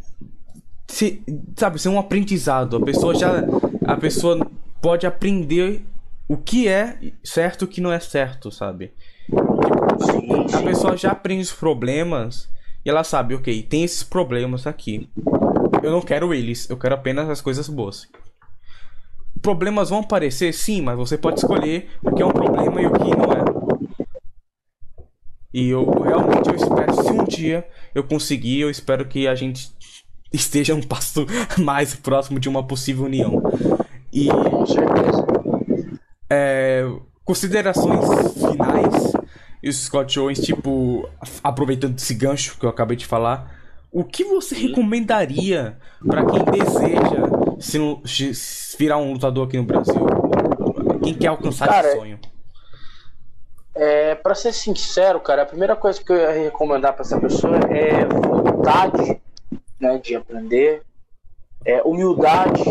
[0.89, 1.23] Ser,
[1.57, 2.77] sabe, ser um aprendizado.
[2.77, 3.45] A pessoa já.
[3.87, 4.47] A pessoa
[4.81, 5.85] pode aprender
[6.29, 8.93] o que é certo e o que não é certo, sabe?
[10.55, 12.49] A pessoa já aprende os problemas
[12.85, 15.09] e ela sabe, ok, tem esses problemas aqui.
[15.83, 18.09] Eu não quero eles, eu quero apenas as coisas boas.
[19.41, 22.93] Problemas vão aparecer, sim, mas você pode escolher o que é um problema e o
[22.93, 23.53] que não é.
[25.55, 29.71] E eu realmente eu espero, se um dia eu conseguir, eu espero que a gente
[30.33, 31.27] esteja um passo
[31.59, 33.43] mais próximo de uma possível união.
[34.13, 34.29] E.
[34.29, 35.27] Com certeza.
[36.31, 36.87] É,
[37.25, 38.01] considerações
[39.63, 41.09] e o Scott Owens, tipo,
[41.43, 43.55] aproveitando esse gancho que eu acabei de falar,
[43.93, 47.23] o que você recomendaria para quem deseja
[47.61, 50.07] se, se virar um lutador aqui no Brasil?
[51.05, 52.19] Quem quer alcançar Cara, esse sonho?
[53.75, 57.57] É, para ser sincero, cara, a primeira coisa que eu ia recomendar para essa pessoa
[57.71, 59.21] é vontade
[59.81, 60.83] né, de aprender,
[61.65, 62.63] é, humildade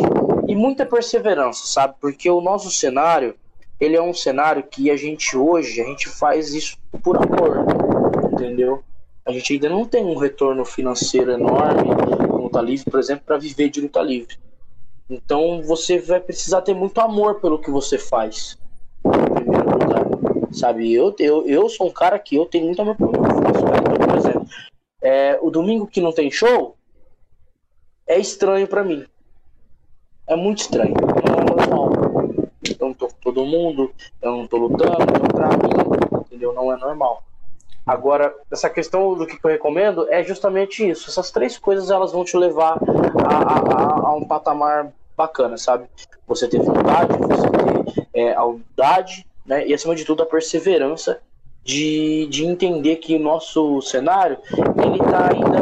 [0.48, 1.96] e muita perseverança, sabe?
[2.00, 3.36] Porque o nosso cenário,
[3.82, 7.66] ele é um cenário que a gente hoje, a gente faz isso por amor,
[8.32, 8.84] entendeu?
[9.26, 11.90] A gente ainda não tem um retorno financeiro enorme
[12.28, 14.38] no luta livre, por exemplo, para viver de luta livre.
[15.10, 18.56] Então você vai precisar ter muito amor pelo que você faz.
[20.52, 23.24] Sabe, eu, eu, eu sou um cara que eu tenho muito amor pelo que eu
[23.24, 23.66] faço.
[23.66, 23.72] Né?
[23.80, 24.48] Então, por exemplo,
[25.02, 26.78] é, o domingo que não tem show
[28.06, 29.06] é estranho para mim.
[30.28, 30.94] É muito estranho.
[30.94, 31.92] Não é normal.
[32.64, 33.92] Eu não tô com todo mundo,
[34.22, 36.54] eu não tô lutando, então pra mim, entendeu?
[36.54, 37.24] Não é normal.
[37.86, 41.10] Agora, essa questão do que eu recomendo é justamente isso.
[41.10, 42.78] Essas três coisas elas vão te levar
[43.26, 45.86] a, a, a um patamar bacana, sabe?
[46.28, 49.68] Você ter vontade, você ter é, a humildade, né?
[49.68, 51.20] E acima de tudo a perseverança
[51.64, 54.38] de, de entender que o nosso cenário
[54.84, 55.62] ele está ainda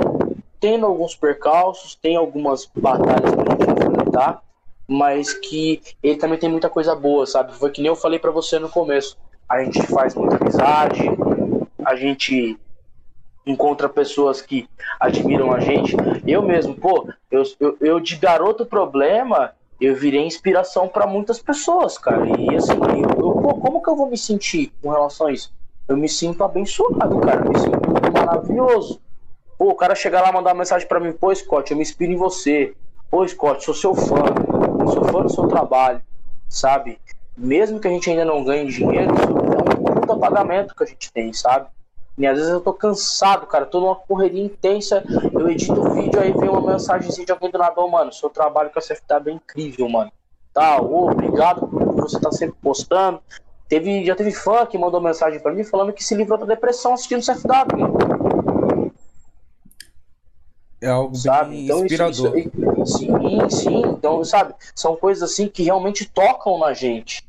[0.60, 4.42] tendo alguns percalços, tem algumas batalhas para gente enfrentar,
[4.90, 7.54] mas que ele também tem muita coisa boa, sabe?
[7.54, 9.16] Foi que nem eu falei para você no começo.
[9.48, 11.04] A gente faz muita amizade,
[11.86, 12.60] a gente
[13.46, 14.68] encontra pessoas que
[15.00, 15.96] admiram a gente.
[16.26, 21.98] Eu mesmo, pô, eu, eu, eu de garoto problema, eu virei inspiração para muitas pessoas,
[21.98, 22.26] cara.
[22.28, 25.54] E assim, eu, eu, pô, como que eu vou me sentir com relação a isso?
[25.88, 27.46] Eu me sinto abençoado, cara.
[27.46, 27.80] Eu me sinto
[28.14, 29.00] maravilhoso.
[29.58, 32.12] Pô, o cara chegar lá mandar uma mensagem para mim, pô, Scott, eu me inspiro
[32.12, 32.74] em você.
[33.10, 34.24] Pô, Scott, sou seu fã.
[34.92, 36.02] Sou fã do seu trabalho,
[36.48, 37.00] sabe?
[37.38, 40.88] Mesmo que a gente ainda não ganhe dinheiro, isso é um puta pagamento que a
[40.88, 41.68] gente tem, sabe?
[42.18, 46.20] E às vezes eu tô cansado, cara, tô numa correria intensa, eu edito o vídeo,
[46.20, 49.32] aí vem uma mensagem de alguém do nada, mano, seu trabalho com a CFW é
[49.32, 50.12] incrível, mano.
[50.54, 53.22] Tá, oh, obrigado por você tá sempre postando.
[53.70, 56.94] Teve, já teve fã que mandou mensagem para mim falando que se livrou da depressão
[56.94, 58.90] assistindo CFW.
[60.82, 61.52] É algo sabe?
[61.52, 62.38] bem então, inspirador.
[62.38, 63.82] Isso, isso, sim, sim.
[63.86, 67.28] Então, sabe, são coisas assim que realmente tocam na gente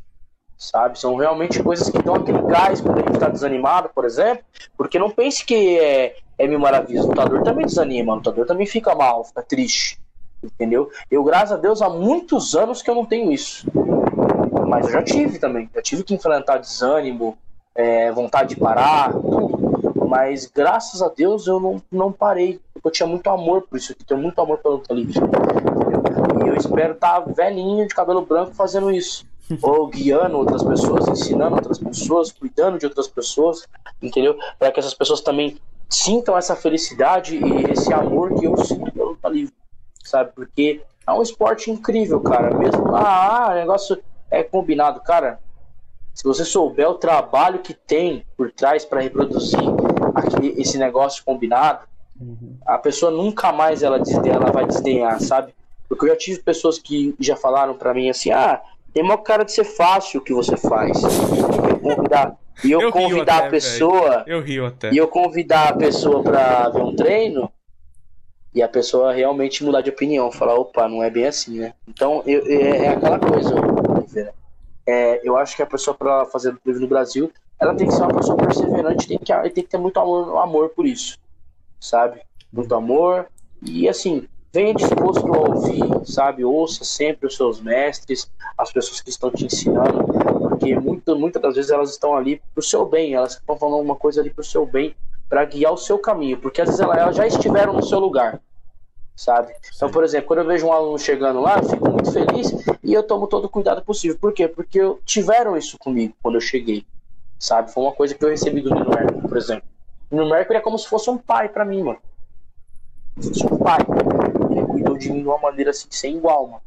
[0.61, 0.99] sabe?
[0.99, 4.45] São realmente coisas que dão aquele gás quando a gente está desanimado, por exemplo,
[4.77, 8.67] porque não pense que é, é mil maravilhas, o lutador também desanima, o lutador também
[8.67, 9.99] fica mal, fica triste,
[10.45, 10.91] entendeu?
[11.11, 13.67] Eu, graças a Deus, há muitos anos que eu não tenho isso,
[14.69, 17.39] mas eu já tive também, já tive que enfrentar desânimo,
[17.75, 22.93] é, vontade de parar, tudo, mas graças a Deus eu não, não parei, porque eu
[22.93, 26.47] tinha muito amor por isso, eu tenho muito amor pela luta livre, entendeu?
[26.47, 29.27] E eu espero estar tá velhinho, de cabelo branco, fazendo isso
[29.63, 33.67] ou guiando outras pessoas, ensinando outras pessoas, cuidando de outras pessoas,
[34.01, 34.37] entendeu?
[34.59, 35.59] Para que essas pessoas também
[35.89, 39.53] sintam essa felicidade e esse amor que eu sinto pelo luta livre,
[40.05, 40.33] sabe?
[40.35, 42.57] Porque é um esporte incrível, cara.
[42.57, 44.01] Mesmo ah, o negócio
[44.31, 45.41] é combinado, cara.
[46.15, 49.59] Se você souber o trabalho que tem por trás para reproduzir
[50.15, 51.87] aqui, esse negócio combinado,
[52.21, 52.57] uhum.
[52.67, 55.55] a pessoa nunca mais ela, desdenha, ela vai desdenhar, sabe?
[55.89, 58.61] Porque eu já tive pessoas que já falaram para mim assim: ah,
[58.93, 60.99] tem uma cara de ser fácil o que você faz.
[62.63, 64.25] E eu, eu convidar até, a pessoa.
[64.25, 64.37] Véio.
[64.37, 64.93] Eu rio até.
[64.93, 67.51] E eu convidar a pessoa para ver um treino
[68.55, 71.73] e a pessoa realmente mudar de opinião, falar, opa, não é bem assim, né?
[71.87, 73.55] Então eu, é, é aquela coisa,
[74.87, 78.03] é, eu acho que a pessoa para fazer livro no Brasil, ela tem que ser
[78.03, 81.17] uma pessoa perseverante, tem que, tem que ter muito amor, amor por isso,
[81.81, 82.21] sabe?
[82.53, 83.27] Muito amor
[83.63, 86.45] e assim, venha disposto a ouvir, sabe?
[86.45, 90.05] Ouça sempre os seus mestres, as pessoas que estão te ensinando,
[90.49, 93.83] porque muitas muita das vezes elas estão ali para o seu bem, elas estão falando
[93.83, 94.95] uma coisa ali para o seu bem,
[95.29, 98.41] para guiar o seu caminho, porque às vezes elas, já estiveram no seu lugar,
[99.15, 99.53] sabe?
[99.75, 102.53] Então, por exemplo, quando eu vejo um aluno chegando lá, eu fico muito feliz
[102.83, 104.19] e eu tomo todo o cuidado possível.
[104.19, 104.49] Por quê?
[104.49, 106.85] Porque tiveram isso comigo quando eu cheguei,
[107.39, 107.73] sabe?
[107.73, 108.91] Foi uma coisa que eu recebi do Nino
[109.29, 109.69] por exemplo.
[110.11, 111.99] O Nino Mercury é como se fosse um pai para mim, mano.
[113.17, 113.79] Fosse um pai
[114.71, 116.63] cuidou de mim de uma maneira assim, sem igual, mano.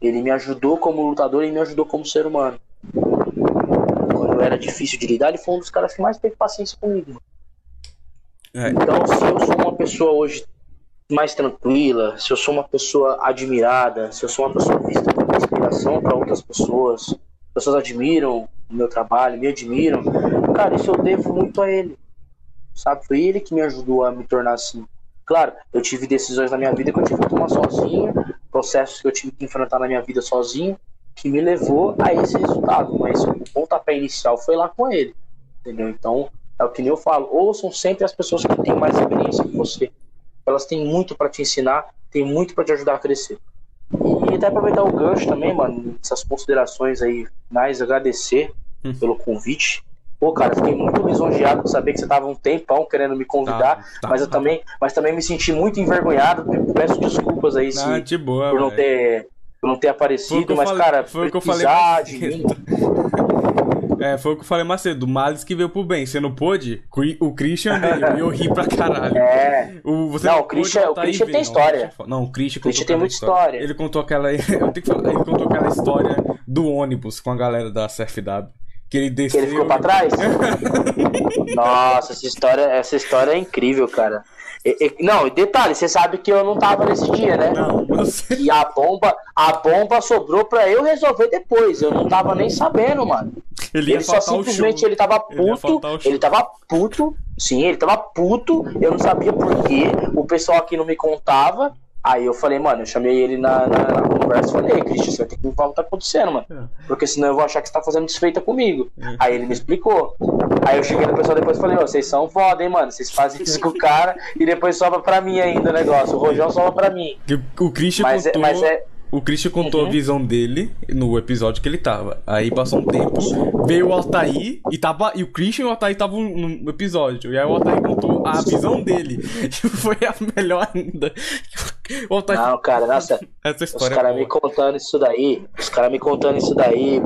[0.00, 2.58] Ele me ajudou como lutador e me ajudou como ser humano.
[2.92, 6.76] Quando eu era difícil de lidar, ele foi um dos caras que mais teve paciência
[6.80, 7.20] comigo.
[8.52, 8.70] É.
[8.70, 10.44] Então, se eu sou uma pessoa hoje
[11.10, 15.36] mais tranquila, se eu sou uma pessoa admirada, se eu sou uma pessoa vista como
[15.36, 17.14] inspiração para outras pessoas,
[17.52, 20.02] pessoas admiram o meu trabalho, me admiram,
[20.54, 21.98] cara, isso eu devo muito a ele.
[22.74, 23.06] Sabe?
[23.06, 24.84] Foi ele que me ajudou a me tornar assim.
[25.24, 28.12] Claro, eu tive decisões na minha vida que eu tive que tomar sozinho,
[28.50, 30.78] processos que eu tive que enfrentar na minha vida sozinho,
[31.14, 32.98] que me levou a esse resultado.
[32.98, 35.14] Mas o pontapé inicial foi lá com ele.
[35.60, 35.88] Entendeu?
[35.88, 36.28] Então,
[36.58, 37.28] é o que eu falo.
[37.30, 39.90] Ouçam sempre as pessoas que têm mais experiência que você.
[40.44, 43.38] Elas têm muito para te ensinar, têm muito para te ajudar a crescer.
[44.30, 48.52] E até aproveitar o gancho também, mano, essas considerações aí, mais agradecer
[48.84, 48.92] Hum.
[48.92, 49.82] pelo convite.
[50.24, 53.76] Pô, cara, fiquei muito lisonjeado de saber que você tava um tempão querendo me convidar,
[53.76, 54.08] Tá, tá.
[54.08, 56.46] mas eu também, mas também me senti muito envergonhado.
[56.72, 59.28] Peço desculpas aí se, Ah, de boa, por não ter
[59.60, 61.66] por não ter o aparecido, mas falei- cara, foi o que eu falei.
[64.00, 65.04] É, foi o que eu falei mais cedo.
[65.04, 66.04] O Males que veio pro bem.
[66.04, 66.82] Você não pôde?
[67.20, 68.16] O Christian veio.
[68.16, 69.16] E eu ri pra caralho.
[69.16, 71.90] É, O, você Não, o pôde, Christian- o Christian tem história.
[72.00, 73.58] Não, Não, o Christian, O Christian tem muita história.
[73.62, 74.30] Ele contou aquela.
[74.34, 75.08] Eu tenho que falar.
[75.08, 78.48] Ele contou aquela história do ônibus com a galera da CFW.
[78.94, 79.40] Que ele que desceu.
[79.42, 80.12] ele ficou pra trás.
[81.56, 84.22] Nossa, essa história, essa história é incrível, cara.
[84.64, 87.52] E- e- não, e detalhe, você sabe que eu não tava nesse dia, né?
[87.52, 88.36] Não, sei.
[88.42, 91.82] E a bomba, a bomba sobrou pra eu resolver depois.
[91.82, 93.32] Eu não tava nem sabendo, mano.
[93.74, 96.00] Ele Ele só simplesmente ele tava Ele puto, show.
[96.04, 100.76] ele tava puto, sim, ele tava puto, eu não sabia por quê, o pessoal aqui
[100.76, 101.74] não me contava.
[102.04, 105.10] Aí eu falei, mano, eu chamei ele na, na, na conversa e falei, "Ei, Christian,
[105.10, 106.46] você vai ter que me falar o que tá acontecendo, mano.
[106.50, 106.84] É.
[106.86, 108.90] Porque senão eu vou achar que você tá fazendo desfeita comigo.
[109.00, 109.16] É.
[109.18, 110.14] Aí ele me explicou.
[110.66, 112.92] Aí eu cheguei no pessoal depois e falei, ô, vocês são foda, hein, mano.
[112.92, 116.14] Vocês fazem isso com o cara e depois sobra pra mim ainda o negócio.
[116.16, 117.18] O rojão sobra pra mim.
[117.58, 118.42] O Christian Mas é, contou.
[118.42, 118.84] mas é.
[119.14, 119.86] O Christian contou Uhum.
[119.86, 122.20] a visão dele no episódio que ele tava.
[122.26, 125.12] Aí passou um tempo, veio o Altair e tava.
[125.14, 127.32] E o Christian e o Altair estavam no episódio.
[127.32, 129.18] E aí o Altair contou a visão dele.
[129.44, 131.12] E foi a melhor ainda.
[132.10, 132.40] O Altair.
[132.40, 133.20] Não, cara, nossa.
[133.44, 136.98] essa Os história caras é me contando isso daí, os caras me contando isso daí,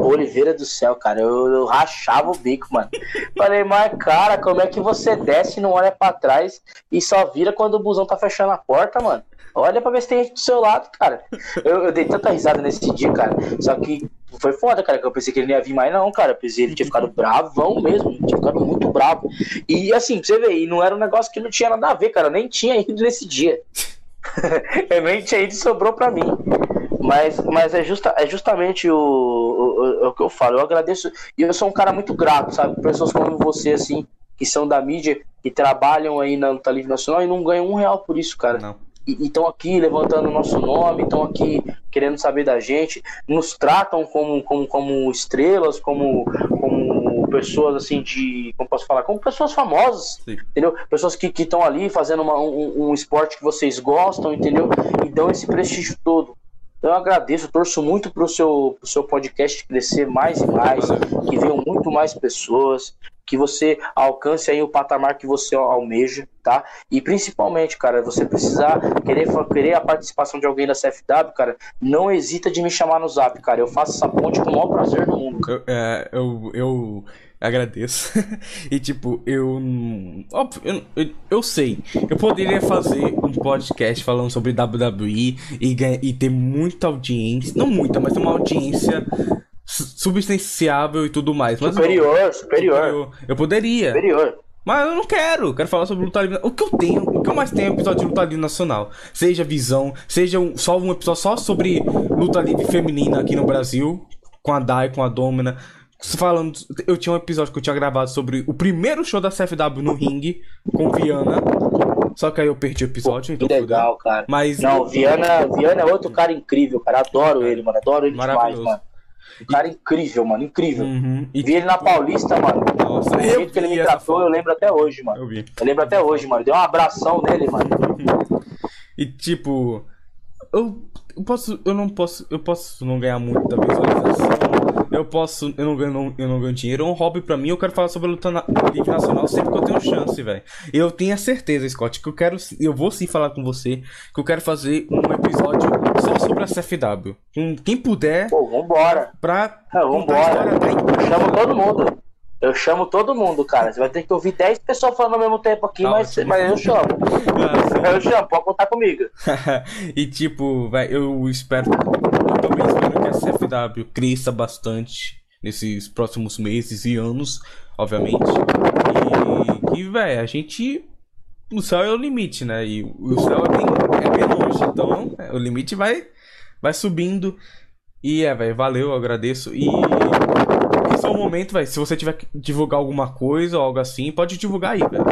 [0.00, 2.88] Oliveira do céu, cara, eu, eu rachava o bico, mano.
[3.36, 7.26] Falei, mas cara, como é que você desce e não olha pra trás e só
[7.26, 9.22] vira quando o busão tá fechando a porta, mano?
[9.54, 11.22] Olha pra ver se tem gente do seu lado, cara.
[11.64, 13.36] Eu, eu dei tanta risada nesse dia, cara.
[13.60, 14.08] Só que
[14.40, 16.32] foi foda, cara, que eu pensei que ele não ia vir mais, não, cara.
[16.32, 19.28] Eu pensei que ele tinha ficado bravão mesmo, tinha ficado muito bravo.
[19.68, 21.94] E assim, pra você ver, e não era um negócio que não tinha nada a
[21.94, 22.28] ver, cara.
[22.28, 23.60] Eu nem tinha ido nesse dia.
[24.88, 26.24] eu nem tinha ido e sobrou pra mim.
[27.00, 30.58] Mas, mas é, justa, é justamente o, o, o, o que eu falo.
[30.58, 31.10] Eu agradeço.
[31.36, 32.80] E eu sou um cara muito grato, sabe?
[32.80, 34.06] Pessoas como você, assim,
[34.38, 37.74] que são da mídia, que trabalham aí na luta livre nacional e não ganham um
[37.74, 38.58] real por isso, cara.
[38.58, 38.76] Não.
[39.06, 44.04] E estão aqui levantando o nosso nome, estão aqui querendo saber da gente, nos tratam
[44.04, 48.54] como, como, como estrelas, como, como pessoas assim de.
[48.56, 49.02] Como posso falar?
[49.02, 50.36] Como pessoas famosas, Sim.
[50.50, 50.74] entendeu?
[50.88, 54.68] Pessoas que estão ali fazendo uma- um, um esporte que vocês gostam, entendeu?
[55.04, 56.36] E dão esse prestígio todo.
[56.78, 60.84] Então eu agradeço, torço muito pro seu, pro seu podcast crescer mais e mais,
[61.28, 62.96] que venham muito mais pessoas,
[63.26, 66.64] que você alcance aí o patamar que você almeja, tá?
[66.90, 72.10] E principalmente, cara, você precisar querer, querer a participação de alguém da CFW, cara, não
[72.10, 73.60] hesita de me chamar no zap, cara.
[73.60, 75.38] Eu faço essa ponte com o maior prazer do mundo.
[75.48, 77.04] Eu, é, eu, eu
[77.40, 78.12] agradeço.
[78.70, 79.60] e tipo, eu.
[80.32, 81.78] Óbvio, eu, eu, eu sei.
[82.08, 87.52] Eu poderia fazer um podcast falando sobre WWE e, e ter muita audiência.
[87.56, 89.04] Não muita, mas uma audiência
[89.72, 91.60] substanciável e tudo mais.
[91.60, 91.82] Mas não.
[91.82, 93.88] Superior, superior, Eu, poderia.
[93.88, 94.38] superior.
[94.64, 96.38] Mas eu não quero, quero falar sobre luta livre.
[96.42, 98.90] O que eu tenho, o que eu mais tenho é episódio de luta livre nacional.
[99.12, 101.80] Seja visão, seja um- só um episódio só sobre
[102.10, 104.06] luta livre feminina aqui no Brasil,
[104.40, 105.56] com a Dai, com a Domina.
[106.16, 106.52] Falando,
[106.86, 109.94] eu tinha um episódio que eu tinha gravado sobre o primeiro show da CFW no
[109.94, 110.40] ringue
[110.72, 111.40] com Viana.
[112.16, 114.26] Só que aí eu perdi o episódio, então Que legal, cara.
[114.28, 117.00] Mas Não, Viana, Viana é outro cara incrível, cara.
[117.00, 117.78] Adoro ele, mano.
[117.78, 118.80] Adoro ele demais, mano.
[119.40, 120.44] Um cara incrível, mano.
[120.44, 120.84] Incrível.
[120.84, 122.64] Uhum, e Vi ele na Paulista, mano.
[122.78, 125.18] Nossa, O jeito que ele me tratou, eu lembro até hoje, mano.
[125.22, 125.44] eu vi.
[125.58, 126.44] Eu lembro até hoje, mano.
[126.44, 127.68] Deu um abração nele, mano.
[128.98, 129.86] E tipo,
[130.52, 130.82] eu,
[131.16, 134.51] eu posso, eu não posso, eu posso não ganhar muito da visualização.
[135.02, 136.84] Eu posso, eu não ganho, não- eu não ganho dinheiro.
[136.84, 137.48] É um hobby pra mim.
[137.48, 140.42] Eu quero falar sobre a luta na, livre nacional sempre que eu tenho chance, velho.
[140.72, 143.82] Eu tenho a certeza, Scott, que eu quero, eu vou sim falar com você
[144.14, 145.68] que eu quero fazer um episódio
[146.00, 147.16] só sobre a CFW.
[147.34, 149.10] Com quem puder Pô, vambora.
[149.20, 150.50] pra É, vambora.
[150.52, 151.98] Eu chamo todo mundo.
[152.40, 153.72] Eu chamo todo mundo, cara.
[153.72, 156.28] Você vai ter que ouvir 10 pessoas falando ao mesmo tempo aqui, mas, ótimo.
[156.28, 156.80] mas eu chamo.
[157.84, 159.04] Ah, Eu chamo, pode contar comigo.
[159.96, 161.70] e tipo, vai, eu espero.
[163.12, 167.40] CFW cresça bastante nesses próximos meses e anos,
[167.76, 168.30] obviamente.
[169.66, 170.84] E que, velho, a gente.
[171.52, 172.64] O céu é o limite, né?
[172.64, 173.66] E o céu é bem,
[174.06, 174.64] é bem longe.
[174.64, 176.06] Então, é, o limite vai,
[176.62, 177.36] vai subindo.
[178.02, 179.54] E é, velho, valeu, eu agradeço.
[179.54, 179.66] E
[180.94, 181.66] esse é o momento, velho.
[181.66, 185.04] Se você tiver que divulgar alguma coisa ou algo assim, pode divulgar aí, velho.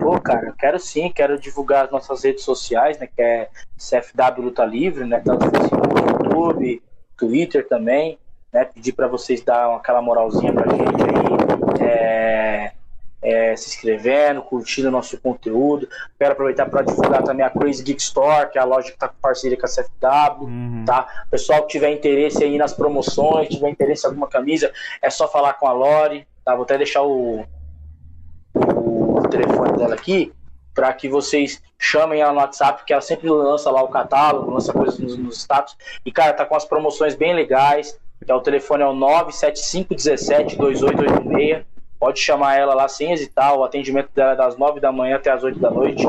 [0.00, 3.06] Pô, cara, quero sim, quero divulgar as nossas redes sociais, né?
[3.06, 5.20] Que é CFW Luta Livre, né?
[5.20, 6.82] Tanto Facebook, YouTube,
[7.18, 8.18] Twitter também,
[8.52, 8.64] né?
[8.64, 11.86] Pedir pra vocês dar aquela moralzinha pra gente aí.
[11.86, 12.72] É,
[13.20, 15.88] é, se inscrevendo, curtindo o nosso conteúdo.
[16.18, 19.08] Quero aproveitar para divulgar também a Crazy Geek Store, que é a loja que está
[19.08, 20.84] com parceria com a CFW, Uhum.
[20.86, 21.06] tá?
[21.30, 24.72] Pessoal que tiver interesse aí nas promoções, tiver interesse em alguma camisa,
[25.02, 26.54] é só falar com a Lori, tá?
[26.54, 27.44] Vou até deixar o,
[28.54, 30.32] o telefone dela aqui
[30.78, 34.72] para que vocês chamem ela no WhatsApp, porque ela sempre lança lá o catálogo, lança
[34.72, 35.76] coisas nos, nos status.
[36.06, 37.98] E, cara, tá com as promoções bem legais.
[38.24, 41.64] Que é o telefone é o 975172886.
[41.98, 43.54] Pode chamar ela lá sem hesitar.
[43.56, 46.04] O atendimento dela é das 9 da manhã até as 8 da noite.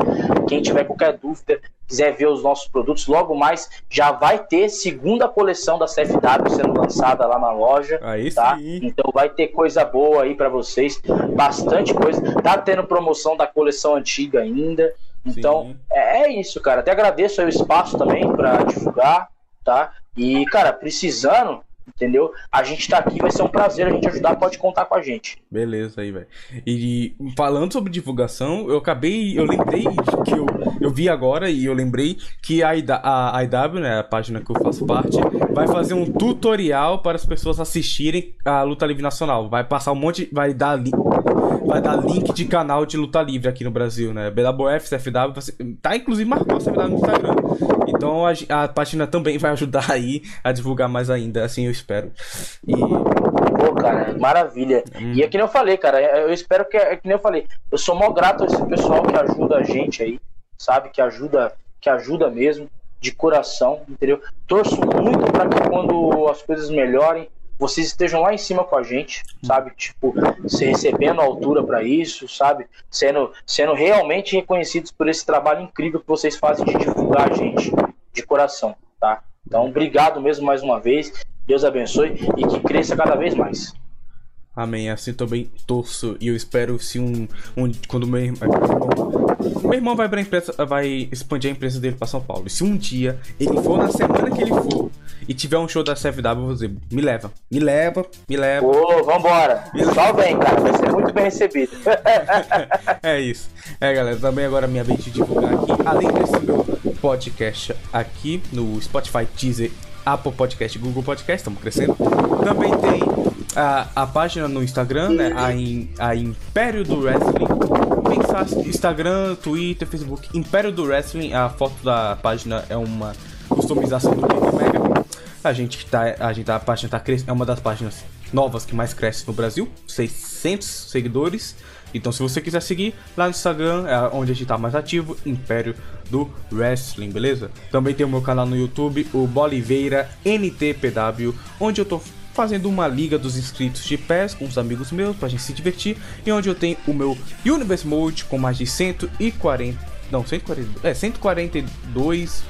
[0.48, 5.26] Quem tiver qualquer dúvida, quiser ver os nossos produtos, logo mais já vai ter segunda
[5.28, 7.98] coleção da CFW sendo lançada lá na loja.
[8.02, 8.56] Aí Tá?
[8.56, 8.80] sim.
[8.82, 11.02] Então vai ter coisa boa aí pra vocês,
[11.34, 12.20] bastante coisa.
[12.40, 14.94] Tá tendo promoção da coleção antiga ainda.
[15.26, 15.76] Então Sim.
[15.90, 16.80] é, é isso, cara.
[16.80, 19.28] Até agradeço o espaço também pra divulgar,
[19.64, 19.92] tá?
[20.16, 21.60] E cara, precisando,
[21.94, 22.32] entendeu?
[22.50, 25.02] A gente tá aqui, vai ser um prazer a gente ajudar, pode contar com a
[25.02, 25.38] gente.
[25.50, 26.26] Beleza aí, velho.
[26.66, 29.38] E falando sobre divulgação, eu acabei.
[29.38, 29.84] Eu lembrei
[30.24, 30.46] que eu,
[30.80, 34.62] eu vi agora e eu lembrei que a, a IW, né, a página que eu
[34.62, 35.18] faço parte,
[35.52, 39.48] vai fazer um tutorial para as pessoas assistirem a luta livre nacional.
[39.48, 40.28] Vai passar um monte.
[40.32, 40.78] Vai dar.
[41.70, 44.30] Vai dar link de canal de luta livre aqui no Brasil, né?
[44.30, 47.34] BWF, CFW, você- tá inclusive marcou a CFW no Instagram.
[47.86, 48.32] Então a,
[48.64, 52.10] a página também vai ajudar aí a divulgar mais ainda, assim eu espero.
[52.66, 54.82] E Pô, cara, maravilha.
[55.14, 57.46] E é que nem eu falei, cara, eu espero que é que nem eu falei.
[57.70, 60.18] Eu sou mó grato a esse pessoal que ajuda a gente aí,
[60.58, 60.88] sabe?
[60.90, 62.68] Que ajuda, que ajuda mesmo,
[63.00, 64.20] de coração, entendeu?
[64.46, 67.28] Torço muito para que quando as coisas melhorem,
[67.60, 69.70] vocês estejam lá em cima com a gente, sabe?
[69.76, 70.14] Tipo,
[70.48, 72.66] se recebendo a altura para isso, sabe?
[72.90, 77.70] Sendo, sendo realmente reconhecidos por esse trabalho incrível que vocês fazem de divulgar a gente
[78.14, 79.22] de coração, tá?
[79.46, 81.12] Então, obrigado mesmo mais uma vez.
[81.46, 83.74] Deus abençoe e que cresça cada vez mais.
[84.56, 84.90] Amém.
[84.90, 88.48] Assim também torço e eu espero se um, um quando meu irmão,
[89.62, 92.46] meu irmão vai pra empresa, vai expandir a empresa dele pra São Paulo.
[92.46, 94.89] E se um dia ele for na semana que ele for
[95.30, 98.66] e tiver um show da CFW, eu vou dizer, me leva, me leva, me leva.
[98.66, 99.62] Ô, vambora.
[99.94, 100.60] Só vem, cara.
[100.60, 101.70] Vai ser muito bem recebido.
[103.00, 103.48] é isso.
[103.80, 106.66] É, galera, também agora minha vez de divulgar aqui, além desse meu
[107.00, 109.70] podcast aqui no Spotify, Deezer,
[110.04, 111.94] Apple Podcast, Google Podcast, estamos crescendo.
[112.42, 113.00] Também tem
[113.54, 115.32] a, a página no Instagram, né?
[115.36, 117.46] A, in- a Império do Wrestling.
[118.66, 120.28] Instagram, Twitter, Facebook.
[120.36, 123.12] Império do Wrestling, a foto da página é uma
[123.48, 124.89] customização do Big Mega.
[125.42, 128.64] A gente tá, a gente tá, a página tá crescendo, é uma das páginas novas
[128.64, 131.56] que mais cresce no Brasil, 600 seguidores.
[131.92, 135.16] Então, se você quiser seguir lá no Instagram, é onde a gente tá mais ativo,
[135.26, 135.74] Império
[136.10, 137.50] do Wrestling, beleza?
[137.70, 142.00] Também tem o meu canal no YouTube, o Boliveira NTPW, onde eu tô
[142.34, 145.96] fazendo uma liga dos inscritos de PES com os amigos meus pra gente se divertir
[146.24, 149.76] e onde eu tenho o meu Universe Mode com mais de 140,
[150.12, 152.44] não, 140, é 142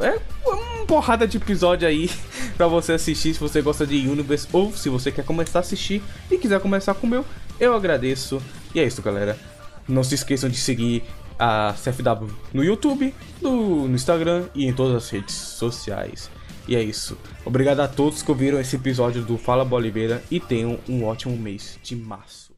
[0.00, 2.10] é uma porrada de episódio aí
[2.56, 6.02] pra você assistir se você gosta de Universe ou se você quer começar a assistir
[6.30, 7.24] e quiser começar com o meu,
[7.60, 8.40] eu agradeço.
[8.74, 9.38] E é isso, galera.
[9.86, 11.04] Não se esqueçam de seguir
[11.38, 16.30] a CFW no YouTube, no, no Instagram e em todas as redes sociais.
[16.68, 17.18] E é isso.
[17.44, 21.78] Obrigado a todos que ouviram esse episódio do Fala Boliveira e tenham um ótimo mês
[21.82, 22.52] de março.